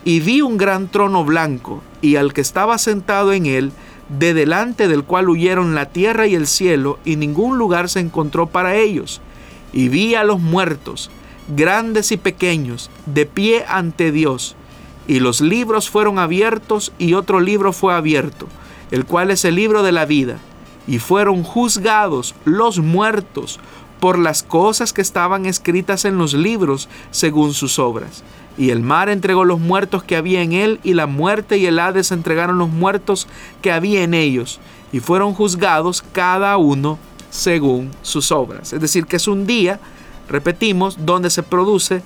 y 0.04 0.20
vi 0.20 0.42
un 0.42 0.58
gran 0.58 0.88
trono 0.88 1.24
blanco, 1.24 1.82
y 2.02 2.16
al 2.16 2.34
que 2.34 2.42
estaba 2.42 2.76
sentado 2.76 3.32
en 3.32 3.46
él, 3.46 3.72
de 4.10 4.34
delante 4.34 4.86
del 4.86 5.04
cual 5.04 5.30
huyeron 5.30 5.74
la 5.74 5.86
tierra 5.86 6.26
y 6.26 6.34
el 6.34 6.46
cielo, 6.46 6.98
y 7.06 7.16
ningún 7.16 7.56
lugar 7.56 7.88
se 7.88 8.00
encontró 8.00 8.46
para 8.46 8.76
ellos. 8.76 9.22
Y 9.72 9.88
vi 9.88 10.14
a 10.14 10.24
los 10.24 10.40
muertos, 10.40 11.10
grandes 11.56 12.12
y 12.12 12.18
pequeños, 12.18 12.90
de 13.06 13.24
pie 13.24 13.64
ante 13.66 14.12
Dios. 14.12 14.56
Y 15.08 15.20
los 15.20 15.40
libros 15.40 15.88
fueron 15.88 16.18
abiertos, 16.18 16.92
y 16.98 17.14
otro 17.14 17.40
libro 17.40 17.72
fue 17.72 17.94
abierto, 17.94 18.46
el 18.90 19.04
cual 19.04 19.30
es 19.30 19.44
el 19.44 19.54
libro 19.54 19.82
de 19.82 19.92
la 19.92 20.06
vida. 20.06 20.38
Y 20.86 20.98
fueron 20.98 21.42
juzgados 21.42 22.34
los 22.44 22.78
muertos 22.78 23.58
por 24.00 24.18
las 24.18 24.42
cosas 24.42 24.92
que 24.92 25.00
estaban 25.00 25.46
escritas 25.46 26.04
en 26.04 26.18
los 26.18 26.34
libros 26.34 26.88
según 27.10 27.54
sus 27.54 27.78
obras. 27.78 28.22
Y 28.58 28.70
el 28.70 28.80
mar 28.80 29.08
entregó 29.08 29.44
los 29.44 29.60
muertos 29.60 30.04
que 30.04 30.16
había 30.16 30.42
en 30.42 30.52
él, 30.52 30.78
y 30.84 30.92
la 30.92 31.06
muerte 31.06 31.56
y 31.56 31.66
el 31.66 31.78
Hades 31.78 32.12
entregaron 32.12 32.58
los 32.58 32.68
muertos 32.68 33.26
que 33.62 33.72
había 33.72 34.02
en 34.02 34.14
ellos, 34.14 34.60
y 34.92 35.00
fueron 35.00 35.34
juzgados 35.34 36.04
cada 36.12 36.56
uno 36.56 36.98
según 37.30 37.90
sus 38.02 38.30
obras. 38.30 38.72
Es 38.72 38.80
decir, 38.80 39.06
que 39.06 39.16
es 39.16 39.26
un 39.26 39.46
día, 39.46 39.80
repetimos, 40.28 41.04
donde 41.04 41.30
se 41.30 41.42
produce 41.42 42.02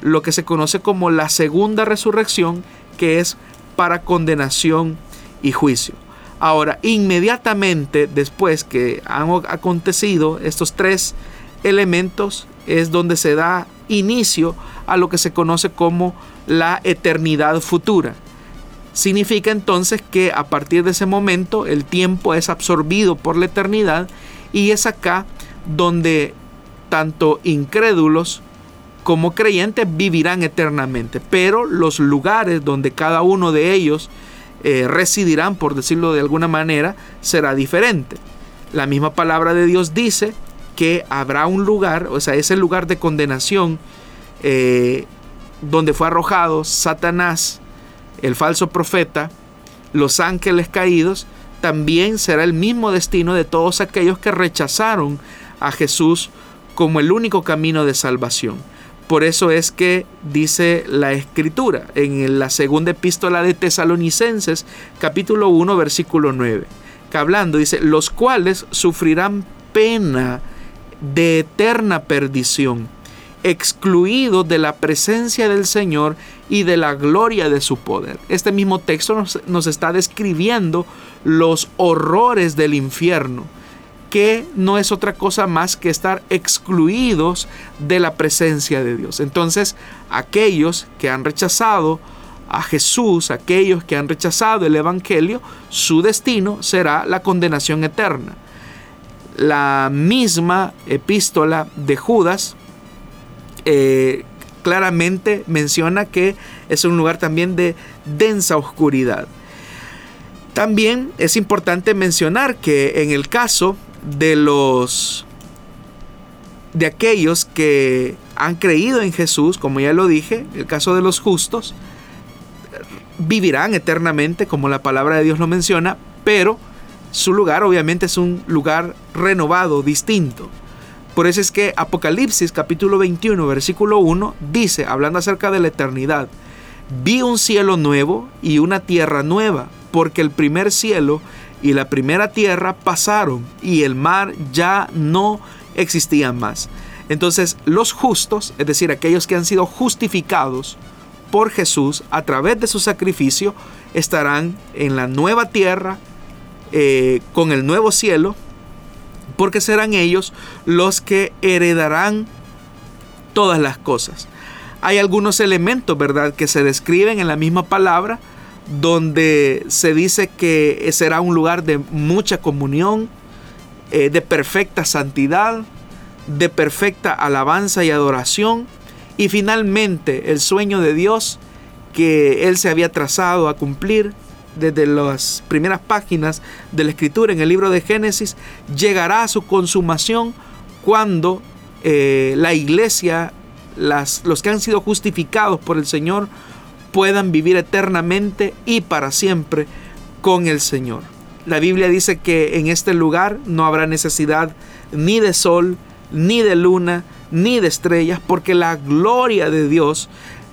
lo 0.00 0.22
que 0.22 0.32
se 0.32 0.44
conoce 0.44 0.80
como 0.80 1.10
la 1.10 1.28
segunda 1.28 1.84
resurrección, 1.84 2.64
que 2.96 3.18
es 3.18 3.36
para 3.76 4.02
condenación 4.02 4.96
y 5.42 5.52
juicio. 5.52 5.94
Ahora, 6.40 6.78
inmediatamente 6.82 8.06
después 8.06 8.64
que 8.64 9.02
han 9.04 9.28
acontecido 9.46 10.38
estos 10.38 10.72
tres 10.72 11.14
elementos, 11.62 12.46
es 12.66 12.90
donde 12.90 13.16
se 13.16 13.34
da 13.34 13.66
inicio 13.88 14.54
a 14.86 14.96
lo 14.96 15.08
que 15.08 15.18
se 15.18 15.32
conoce 15.32 15.70
como 15.70 16.14
la 16.46 16.80
eternidad 16.82 17.60
futura. 17.60 18.14
Significa 18.92 19.50
entonces 19.50 20.02
que 20.10 20.32
a 20.34 20.44
partir 20.44 20.82
de 20.82 20.92
ese 20.92 21.06
momento 21.06 21.66
el 21.66 21.84
tiempo 21.84 22.34
es 22.34 22.48
absorbido 22.48 23.14
por 23.14 23.36
la 23.36 23.46
eternidad 23.46 24.08
Y 24.52 24.72
es 24.72 24.84
acá 24.84 25.26
donde 25.76 26.34
tanto 26.88 27.38
incrédulos 27.44 28.42
como 29.04 29.32
creyentes 29.32 29.86
vivirán 29.88 30.42
eternamente, 30.42 31.20
pero 31.20 31.64
los 31.64 32.00
lugares 32.00 32.64
donde 32.64 32.90
cada 32.90 33.22
uno 33.22 33.52
de 33.52 33.72
ellos 33.72 34.10
eh, 34.62 34.86
residirán, 34.88 35.56
por 35.56 35.74
decirlo 35.74 36.12
de 36.12 36.20
alguna 36.20 36.48
manera, 36.48 36.96
será 37.20 37.54
diferente. 37.54 38.16
La 38.72 38.86
misma 38.86 39.14
palabra 39.14 39.54
de 39.54 39.66
Dios 39.66 39.94
dice 39.94 40.34
que 40.76 41.04
habrá 41.10 41.46
un 41.46 41.64
lugar, 41.64 42.08
o 42.10 42.20
sea, 42.20 42.34
ese 42.34 42.56
lugar 42.56 42.86
de 42.86 42.98
condenación 42.98 43.78
eh, 44.42 45.06
donde 45.62 45.92
fue 45.92 46.06
arrojado 46.06 46.64
Satanás, 46.64 47.60
el 48.22 48.36
falso 48.36 48.68
profeta, 48.68 49.30
los 49.92 50.20
ángeles 50.20 50.68
caídos, 50.68 51.26
también 51.60 52.18
será 52.18 52.44
el 52.44 52.52
mismo 52.52 52.90
destino 52.90 53.34
de 53.34 53.44
todos 53.44 53.80
aquellos 53.80 54.18
que 54.18 54.30
rechazaron 54.30 55.18
a 55.58 55.72
Jesús 55.72 56.30
como 56.74 57.00
el 57.00 57.12
único 57.12 57.42
camino 57.42 57.84
de 57.84 57.94
salvación. 57.94 58.56
Por 59.10 59.24
eso 59.24 59.50
es 59.50 59.72
que 59.72 60.06
dice 60.22 60.84
la 60.86 61.10
escritura 61.10 61.88
en 61.96 62.38
la 62.38 62.48
segunda 62.48 62.92
epístola 62.92 63.42
de 63.42 63.54
Tesalonicenses, 63.54 64.64
capítulo 65.00 65.48
1, 65.48 65.76
versículo 65.76 66.32
9, 66.32 66.64
que 67.10 67.18
hablando 67.18 67.58
dice, 67.58 67.80
los 67.80 68.08
cuales 68.08 68.66
sufrirán 68.70 69.44
pena 69.72 70.40
de 71.00 71.40
eterna 71.40 72.04
perdición, 72.04 72.86
excluidos 73.42 74.46
de 74.46 74.58
la 74.58 74.76
presencia 74.76 75.48
del 75.48 75.66
Señor 75.66 76.14
y 76.48 76.62
de 76.62 76.76
la 76.76 76.94
gloria 76.94 77.50
de 77.50 77.60
su 77.60 77.78
poder. 77.78 78.16
Este 78.28 78.52
mismo 78.52 78.78
texto 78.78 79.16
nos, 79.16 79.40
nos 79.48 79.66
está 79.66 79.92
describiendo 79.92 80.86
los 81.24 81.68
horrores 81.78 82.54
del 82.54 82.74
infierno 82.74 83.44
que 84.10 84.44
no 84.56 84.76
es 84.76 84.92
otra 84.92 85.14
cosa 85.14 85.46
más 85.46 85.76
que 85.76 85.88
estar 85.88 86.22
excluidos 86.28 87.48
de 87.78 88.00
la 88.00 88.14
presencia 88.14 88.82
de 88.82 88.96
Dios. 88.96 89.20
Entonces, 89.20 89.76
aquellos 90.10 90.88
que 90.98 91.08
han 91.08 91.24
rechazado 91.24 92.00
a 92.48 92.62
Jesús, 92.62 93.30
aquellos 93.30 93.84
que 93.84 93.96
han 93.96 94.08
rechazado 94.08 94.66
el 94.66 94.74
Evangelio, 94.74 95.40
su 95.68 96.02
destino 96.02 96.62
será 96.62 97.06
la 97.06 97.22
condenación 97.22 97.84
eterna. 97.84 98.34
La 99.36 99.88
misma 99.92 100.74
epístola 100.88 101.68
de 101.76 101.96
Judas 101.96 102.56
eh, 103.64 104.24
claramente 104.64 105.44
menciona 105.46 106.06
que 106.06 106.34
es 106.68 106.84
un 106.84 106.96
lugar 106.96 107.18
también 107.18 107.54
de 107.54 107.76
densa 108.04 108.56
oscuridad. 108.56 109.28
También 110.52 111.12
es 111.18 111.36
importante 111.36 111.94
mencionar 111.94 112.56
que 112.56 113.02
en 113.02 113.12
el 113.12 113.28
caso 113.28 113.76
de 114.02 114.36
los 114.36 115.26
de 116.72 116.86
aquellos 116.86 117.44
que 117.44 118.14
han 118.36 118.54
creído 118.54 119.02
en 119.02 119.12
Jesús, 119.12 119.58
como 119.58 119.80
ya 119.80 119.92
lo 119.92 120.06
dije, 120.06 120.46
el 120.54 120.66
caso 120.66 120.94
de 120.94 121.02
los 121.02 121.18
justos, 121.18 121.74
vivirán 123.18 123.74
eternamente, 123.74 124.46
como 124.46 124.68
la 124.68 124.82
palabra 124.82 125.16
de 125.16 125.24
Dios 125.24 125.38
lo 125.38 125.46
menciona, 125.46 125.96
pero 126.24 126.58
su 127.10 127.32
lugar 127.32 127.64
obviamente 127.64 128.06
es 128.06 128.16
un 128.16 128.42
lugar 128.46 128.94
renovado, 129.14 129.82
distinto. 129.82 130.48
Por 131.14 131.26
eso 131.26 131.40
es 131.40 131.50
que 131.50 131.74
Apocalipsis 131.76 132.52
capítulo 132.52 132.98
21, 132.98 133.46
versículo 133.46 133.98
1 133.98 134.34
dice, 134.52 134.86
hablando 134.86 135.18
acerca 135.18 135.50
de 135.50 135.58
la 135.58 135.68
eternidad, 135.68 136.28
vi 137.02 137.22
un 137.22 137.36
cielo 137.36 137.76
nuevo 137.76 138.28
y 138.42 138.58
una 138.58 138.80
tierra 138.80 139.22
nueva, 139.22 139.68
porque 139.90 140.20
el 140.20 140.30
primer 140.30 140.70
cielo 140.70 141.20
y 141.62 141.72
la 141.72 141.88
primera 141.88 142.32
tierra 142.32 142.74
pasaron 142.74 143.44
y 143.62 143.82
el 143.82 143.94
mar 143.94 144.32
ya 144.52 144.88
no 144.94 145.40
existía 145.74 146.32
más. 146.32 146.68
Entonces 147.08 147.56
los 147.64 147.92
justos, 147.92 148.54
es 148.58 148.66
decir, 148.66 148.90
aquellos 148.90 149.26
que 149.26 149.34
han 149.36 149.44
sido 149.44 149.66
justificados 149.66 150.78
por 151.30 151.50
Jesús 151.50 152.02
a 152.10 152.22
través 152.22 152.58
de 152.60 152.66
su 152.66 152.80
sacrificio, 152.80 153.54
estarán 153.94 154.56
en 154.74 154.96
la 154.96 155.06
nueva 155.06 155.46
tierra, 155.50 155.98
eh, 156.72 157.20
con 157.32 157.52
el 157.52 157.66
nuevo 157.66 157.90
cielo, 157.92 158.36
porque 159.36 159.60
serán 159.60 159.94
ellos 159.94 160.32
los 160.66 161.00
que 161.00 161.32
heredarán 161.42 162.26
todas 163.32 163.58
las 163.58 163.78
cosas. 163.78 164.28
Hay 164.82 164.98
algunos 164.98 165.40
elementos, 165.40 165.96
¿verdad?, 165.96 166.34
que 166.34 166.46
se 166.46 166.62
describen 166.62 167.20
en 167.20 167.28
la 167.28 167.36
misma 167.36 167.64
palabra, 167.64 168.18
donde 168.70 169.64
se 169.68 169.94
dice 169.94 170.28
que 170.28 170.88
será 170.92 171.20
un 171.20 171.34
lugar 171.34 171.64
de 171.64 171.78
mucha 171.78 172.38
comunión, 172.38 173.08
eh, 173.90 174.10
de 174.10 174.20
perfecta 174.20 174.84
santidad, 174.84 175.62
de 176.26 176.48
perfecta 176.48 177.12
alabanza 177.12 177.82
y 177.82 177.90
adoración, 177.90 178.66
y 179.16 179.28
finalmente 179.28 180.30
el 180.30 180.40
sueño 180.40 180.80
de 180.80 180.94
Dios 180.94 181.38
que 181.92 182.48
Él 182.48 182.56
se 182.56 182.68
había 182.68 182.92
trazado 182.92 183.48
a 183.48 183.56
cumplir 183.56 184.12
desde 184.56 184.86
las 184.86 185.42
primeras 185.48 185.80
páginas 185.80 186.42
de 186.70 186.84
la 186.84 186.90
escritura 186.90 187.32
en 187.32 187.40
el 187.40 187.48
libro 187.48 187.70
de 187.70 187.80
Génesis, 187.80 188.36
llegará 188.76 189.24
a 189.24 189.28
su 189.28 189.42
consumación 189.42 190.34
cuando 190.84 191.42
eh, 191.82 192.34
la 192.36 192.54
iglesia, 192.54 193.32
las, 193.76 194.22
los 194.24 194.42
que 194.42 194.50
han 194.50 194.60
sido 194.60 194.80
justificados 194.80 195.58
por 195.60 195.76
el 195.76 195.86
Señor, 195.86 196.28
puedan 196.92 197.32
vivir 197.32 197.56
eternamente 197.56 198.54
y 198.66 198.80
para 198.80 199.10
siempre 199.10 199.66
con 200.20 200.46
el 200.46 200.60
Señor. 200.60 201.02
La 201.46 201.58
Biblia 201.58 201.88
dice 201.88 202.18
que 202.18 202.58
en 202.58 202.68
este 202.68 202.94
lugar 202.94 203.38
no 203.46 203.64
habrá 203.64 203.86
necesidad 203.86 204.54
ni 204.92 205.20
de 205.20 205.32
sol, 205.32 205.76
ni 206.12 206.42
de 206.42 206.56
luna, 206.56 207.04
ni 207.30 207.60
de 207.60 207.68
estrellas, 207.68 208.20
porque 208.26 208.54
la 208.54 208.76
gloria 208.76 209.50
de 209.50 209.68
Dios 209.68 210.08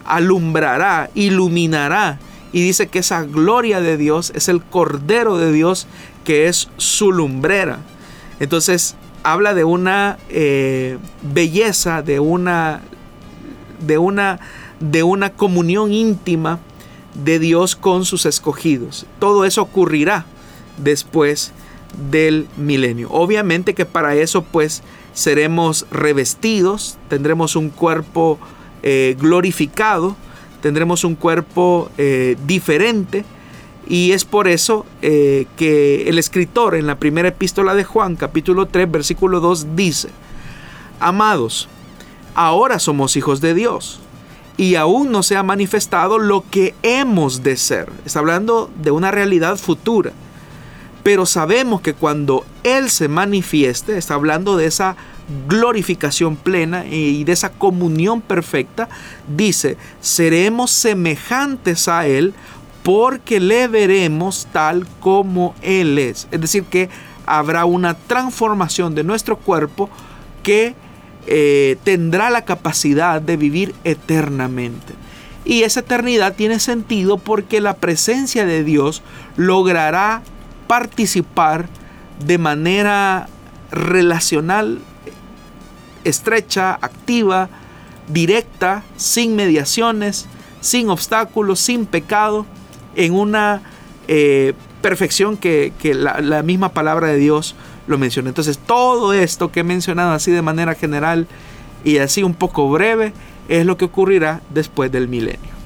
alumbrará, 0.05 1.09
iluminará. 1.13 2.19
Y 2.53 2.61
dice 2.61 2.87
que 2.87 2.99
esa 2.99 3.23
gloria 3.23 3.81
de 3.81 3.97
Dios 3.97 4.31
es 4.33 4.47
el 4.47 4.63
Cordero 4.63 5.37
de 5.37 5.51
Dios, 5.51 5.87
que 6.23 6.47
es 6.47 6.69
su 6.77 7.11
lumbrera. 7.11 7.79
Entonces 8.39 8.95
habla 9.23 9.53
de 9.53 9.65
una 9.65 10.17
eh, 10.29 10.97
belleza, 11.21 12.01
de 12.01 12.19
una, 12.19 12.81
de 13.85 13.97
una 13.97 14.39
de 14.79 15.03
una 15.03 15.31
comunión 15.31 15.91
íntima 15.91 16.59
de 17.23 17.39
Dios 17.39 17.75
con 17.75 18.05
sus 18.05 18.25
escogidos. 18.25 19.05
Todo 19.19 19.45
eso 19.45 19.61
ocurrirá 19.61 20.25
después 20.77 21.51
del 22.11 22.47
milenio. 22.57 23.09
Obviamente 23.11 23.73
que 23.73 23.85
para 23.85 24.15
eso 24.15 24.43
pues 24.43 24.83
seremos 25.13 25.87
revestidos, 25.89 26.97
tendremos 27.09 27.55
un 27.55 27.69
cuerpo 27.69 28.37
eh, 28.83 29.15
glorificado, 29.19 30.15
tendremos 30.61 31.03
un 31.03 31.15
cuerpo 31.15 31.89
eh, 31.97 32.37
diferente 32.45 33.25
y 33.87 34.11
es 34.11 34.25
por 34.25 34.47
eso 34.47 34.85
eh, 35.01 35.47
que 35.55 36.09
el 36.09 36.19
escritor 36.19 36.75
en 36.75 36.87
la 36.87 36.99
primera 36.99 37.29
epístola 37.29 37.73
de 37.73 37.83
Juan 37.83 38.15
capítulo 38.15 38.67
3 38.67 38.91
versículo 38.91 39.39
2 39.39 39.75
dice, 39.75 40.09
Amados, 40.99 41.67
ahora 42.35 42.79
somos 42.79 43.15
hijos 43.15 43.41
de 43.41 43.53
Dios 43.53 44.01
y 44.57 44.75
aún 44.75 45.11
no 45.11 45.21
se 45.21 45.37
ha 45.37 45.43
manifestado 45.43 46.17
lo 46.17 46.43
que 46.49 46.73
hemos 46.81 47.43
de 47.43 47.55
ser. 47.55 47.89
Está 48.05 48.19
hablando 48.19 48.71
de 48.81 48.91
una 48.91 49.11
realidad 49.11 49.57
futura. 49.57 50.11
Pero 51.03 51.25
sabemos 51.25 51.79
que 51.81 51.93
cuando 51.93 52.43
Él 52.63 52.89
se 52.89 53.07
manifieste, 53.07 53.97
está 53.97 54.15
hablando 54.15 54.57
de 54.57 54.65
esa 54.65 54.97
glorificación 55.47 56.35
plena 56.35 56.85
y 56.85 57.23
de 57.23 57.31
esa 57.33 57.51
comunión 57.51 58.19
perfecta, 58.19 58.89
dice, 59.27 59.77
seremos 60.01 60.71
semejantes 60.71 61.87
a 61.87 62.07
Él 62.07 62.33
porque 62.83 63.39
le 63.39 63.67
veremos 63.67 64.47
tal 64.51 64.87
como 64.99 65.53
Él 65.61 65.99
es. 65.99 66.27
Es 66.31 66.41
decir, 66.41 66.63
que 66.63 66.89
habrá 67.25 67.65
una 67.65 67.93
transformación 67.93 68.95
de 68.95 69.03
nuestro 69.03 69.37
cuerpo 69.37 69.89
que 70.43 70.75
eh, 71.29 71.77
tendrá 71.83 72.29
la 72.29 72.45
capacidad 72.45 73.21
de 73.21 73.35
vivir 73.35 73.75
eternamente. 73.83 74.93
Y 75.43 75.63
esa 75.63 75.81
eternidad 75.81 76.35
tiene 76.35 76.59
sentido 76.59 77.17
porque 77.17 77.59
la 77.59 77.75
presencia 77.75 78.45
de 78.45 78.63
Dios 78.63 79.01
logrará 79.35 80.21
participar 80.67 81.67
de 82.25 82.37
manera 82.37 83.27
relacional, 83.71 84.79
estrecha, 86.05 86.73
activa, 86.81 87.49
directa, 88.07 88.83
sin 88.95 89.35
mediaciones, 89.35 90.27
sin 90.61 90.89
obstáculos, 90.89 91.59
sin 91.59 91.85
pecado, 91.85 92.45
en 92.95 93.13
una 93.13 93.61
eh, 94.07 94.53
perfección 94.81 95.35
que, 95.35 95.73
la 95.93 96.41
misma 96.41 96.69
palabra 96.69 97.07
de 97.07 97.17
Dios 97.17 97.55
lo 97.87 97.97
menciona. 97.97 98.29
Entonces, 98.29 98.57
todo 98.57 99.13
esto 99.13 99.51
que 99.51 99.61
he 99.61 99.63
mencionado 99.63 100.11
así 100.11 100.31
de 100.31 100.41
manera 100.41 100.75
general 100.75 101.27
y 101.83 101.97
así 101.97 102.23
un 102.23 102.33
poco 102.33 102.69
breve 102.69 103.13
es 103.47 103.65
lo 103.65 103.77
que 103.77 103.85
ocurrirá 103.85 104.41
después 104.49 104.91
del 104.91 105.07
milenio. 105.07 105.57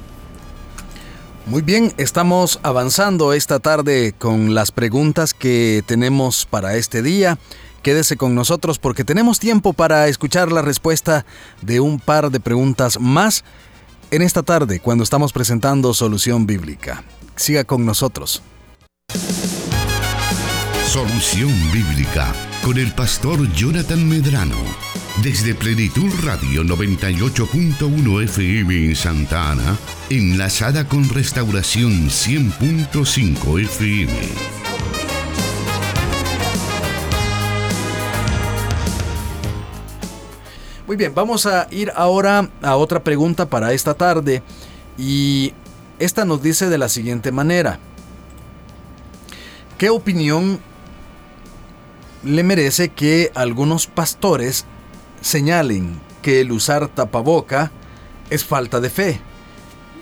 Muy 1.47 1.63
bien, 1.63 1.93
estamos 1.97 2.59
avanzando 2.63 3.33
esta 3.33 3.59
tarde 3.59 4.13
con 4.17 4.53
las 4.53 4.71
preguntas 4.71 5.33
que 5.33 5.83
tenemos 5.85 6.45
para 6.45 6.75
este 6.75 7.01
día. 7.01 7.37
Quédese 7.81 8.15
con 8.15 8.35
nosotros 8.35 8.77
porque 8.77 9.03
tenemos 9.03 9.39
tiempo 9.39 9.73
para 9.73 10.07
escuchar 10.07 10.51
la 10.51 10.61
respuesta 10.61 11.25
de 11.61 11.79
un 11.79 11.99
par 11.99 12.29
de 12.29 12.39
preguntas 12.39 12.99
más 12.99 13.43
en 14.11 14.21
esta 14.21 14.43
tarde 14.43 14.79
cuando 14.79 15.03
estamos 15.03 15.33
presentando 15.33 15.93
Solución 15.95 16.45
Bíblica. 16.45 17.03
Siga 17.35 17.63
con 17.63 17.85
nosotros. 17.85 18.43
Solución 20.91 21.53
Bíblica 21.71 22.33
con 22.65 22.77
el 22.77 22.93
pastor 22.93 23.49
Jonathan 23.53 24.09
Medrano. 24.09 24.57
Desde 25.23 25.55
Plenitud 25.55 26.11
Radio 26.21 26.63
98.1 26.63 28.23
FM 28.25 28.87
en 28.87 28.95
Santa 28.97 29.51
Ana, 29.51 29.77
enlazada 30.09 30.89
con 30.89 31.07
Restauración 31.07 32.09
100.5 32.09 33.61
FM. 33.61 34.11
Muy 40.87 40.97
bien, 40.97 41.15
vamos 41.15 41.45
a 41.45 41.69
ir 41.71 41.93
ahora 41.95 42.49
a 42.61 42.75
otra 42.75 43.01
pregunta 43.01 43.45
para 43.45 43.71
esta 43.71 43.93
tarde 43.93 44.43
y 44.97 45.53
esta 45.99 46.25
nos 46.25 46.43
dice 46.43 46.67
de 46.67 46.77
la 46.77 46.89
siguiente 46.89 47.31
manera. 47.31 47.79
¿Qué 49.77 49.89
opinión 49.89 50.59
le 52.23 52.43
merece 52.43 52.89
que 52.89 53.31
algunos 53.35 53.87
pastores 53.87 54.65
señalen 55.21 55.99
que 56.21 56.41
el 56.41 56.51
usar 56.51 56.87
tapaboca 56.87 57.71
es 58.29 58.45
falta 58.45 58.79
de 58.79 58.89
fe 58.89 59.21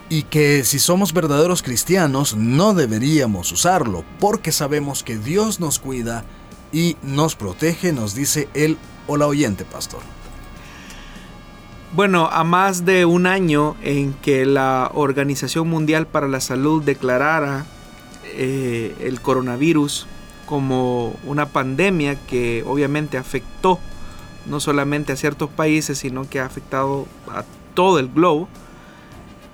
y 0.09 0.23
que 0.23 0.63
si 0.63 0.79
somos 0.79 1.13
verdaderos 1.13 1.61
cristianos 1.61 2.35
no 2.35 2.73
deberíamos 2.73 3.51
usarlo 3.51 4.03
porque 4.19 4.51
sabemos 4.51 5.03
que 5.03 5.17
Dios 5.17 5.59
nos 5.59 5.79
cuida 5.79 6.25
y 6.71 6.97
nos 7.01 7.35
protege, 7.35 7.93
nos 7.93 8.15
dice 8.15 8.49
él 8.53 8.77
o 9.07 9.17
la 9.17 9.27
oyente, 9.27 9.65
pastor. 9.65 10.01
Bueno, 11.93 12.27
a 12.31 12.43
más 12.43 12.85
de 12.85 13.05
un 13.05 13.25
año 13.25 13.75
en 13.81 14.13
que 14.13 14.45
la 14.45 14.91
Organización 14.93 15.67
Mundial 15.67 16.05
para 16.05 16.27
la 16.27 16.39
Salud 16.39 16.83
declarara 16.83 17.65
eh, 18.25 18.95
el 18.99 19.21
coronavirus 19.21 20.05
como 20.49 21.15
una 21.25 21.45
pandemia 21.45 22.15
que 22.15 22.63
obviamente 22.65 23.19
afectó 23.19 23.77
no 24.47 24.59
solamente 24.59 25.13
a 25.13 25.15
ciertos 25.15 25.47
países, 25.47 25.99
sino 25.99 26.27
que 26.27 26.39
ha 26.39 26.45
afectado 26.45 27.05
a 27.27 27.43
todo 27.75 27.99
el 27.99 28.07
globo. 28.07 28.49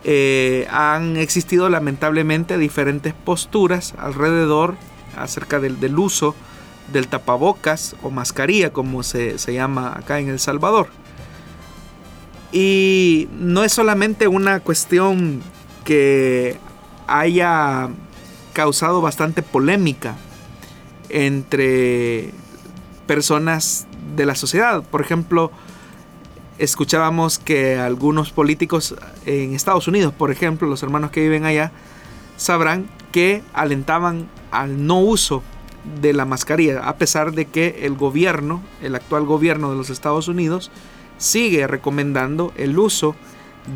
Eh, 0.06 0.66
han 0.72 1.18
existido 1.18 1.68
lamentablemente 1.68 2.58
diferentes 2.58 3.14
posturas 3.14 3.94
alrededor 3.98 4.76
acerca 5.18 5.60
del, 5.60 6.00
uso 6.00 6.34
del 6.94 7.10
tapabocas 7.10 7.98
o 8.02 8.10
mascarilla, 8.10 8.72
como 8.72 9.04
se, 9.04 9.38
se 9.38 9.54
llama 9.54 9.98
acá 9.98 10.22
en 10.22 10.30
El 10.30 10.40
Salvador. 10.40 10.88
Y 12.54 13.28
no 13.38 13.66
es 13.66 13.74
solamente 13.74 14.30
una 14.30 14.62
cuestión 14.62 15.42
que 15.84 16.58
haya 17.06 17.90
causado 18.54 19.02
bastante 19.02 19.42
polémica 19.42 20.16
entre 21.10 22.32
personas 23.08 23.88
de 24.16 24.26
la 24.26 24.36
sociedad. 24.36 24.84
Por 24.84 25.02
ejemplo, 25.02 25.52
escuchábamos 26.58 27.40
que 27.40 27.78
algunos 27.78 28.32
políticos 28.32 28.96
en 29.26 29.54
Estados 29.54 29.88
Unidos, 29.88 30.14
por 30.14 30.32
ejemplo, 30.32 30.68
los 30.68 30.84
hermanos 30.84 31.12
que 31.12 31.22
viven 31.22 31.46
allá, 31.46 31.72
sabrán 32.38 32.88
que 33.12 33.44
alentaban 33.54 34.28
al 34.52 34.86
no 34.86 35.00
uso 35.00 35.44
de 36.02 36.14
la 36.14 36.26
mascarilla, 36.26 36.88
a 36.88 36.98
pesar 36.98 37.34
de 37.34 37.46
que 37.46 37.82
el 37.84 37.96
gobierno, 37.96 38.62
el 38.82 38.96
actual 38.96 39.26
gobierno 39.26 39.70
de 39.70 39.78
los 39.78 39.90
Estados 39.90 40.28
Unidos, 40.28 40.72
sigue 41.18 41.68
recomendando 41.68 42.52
el 42.58 42.78
uso 42.78 43.16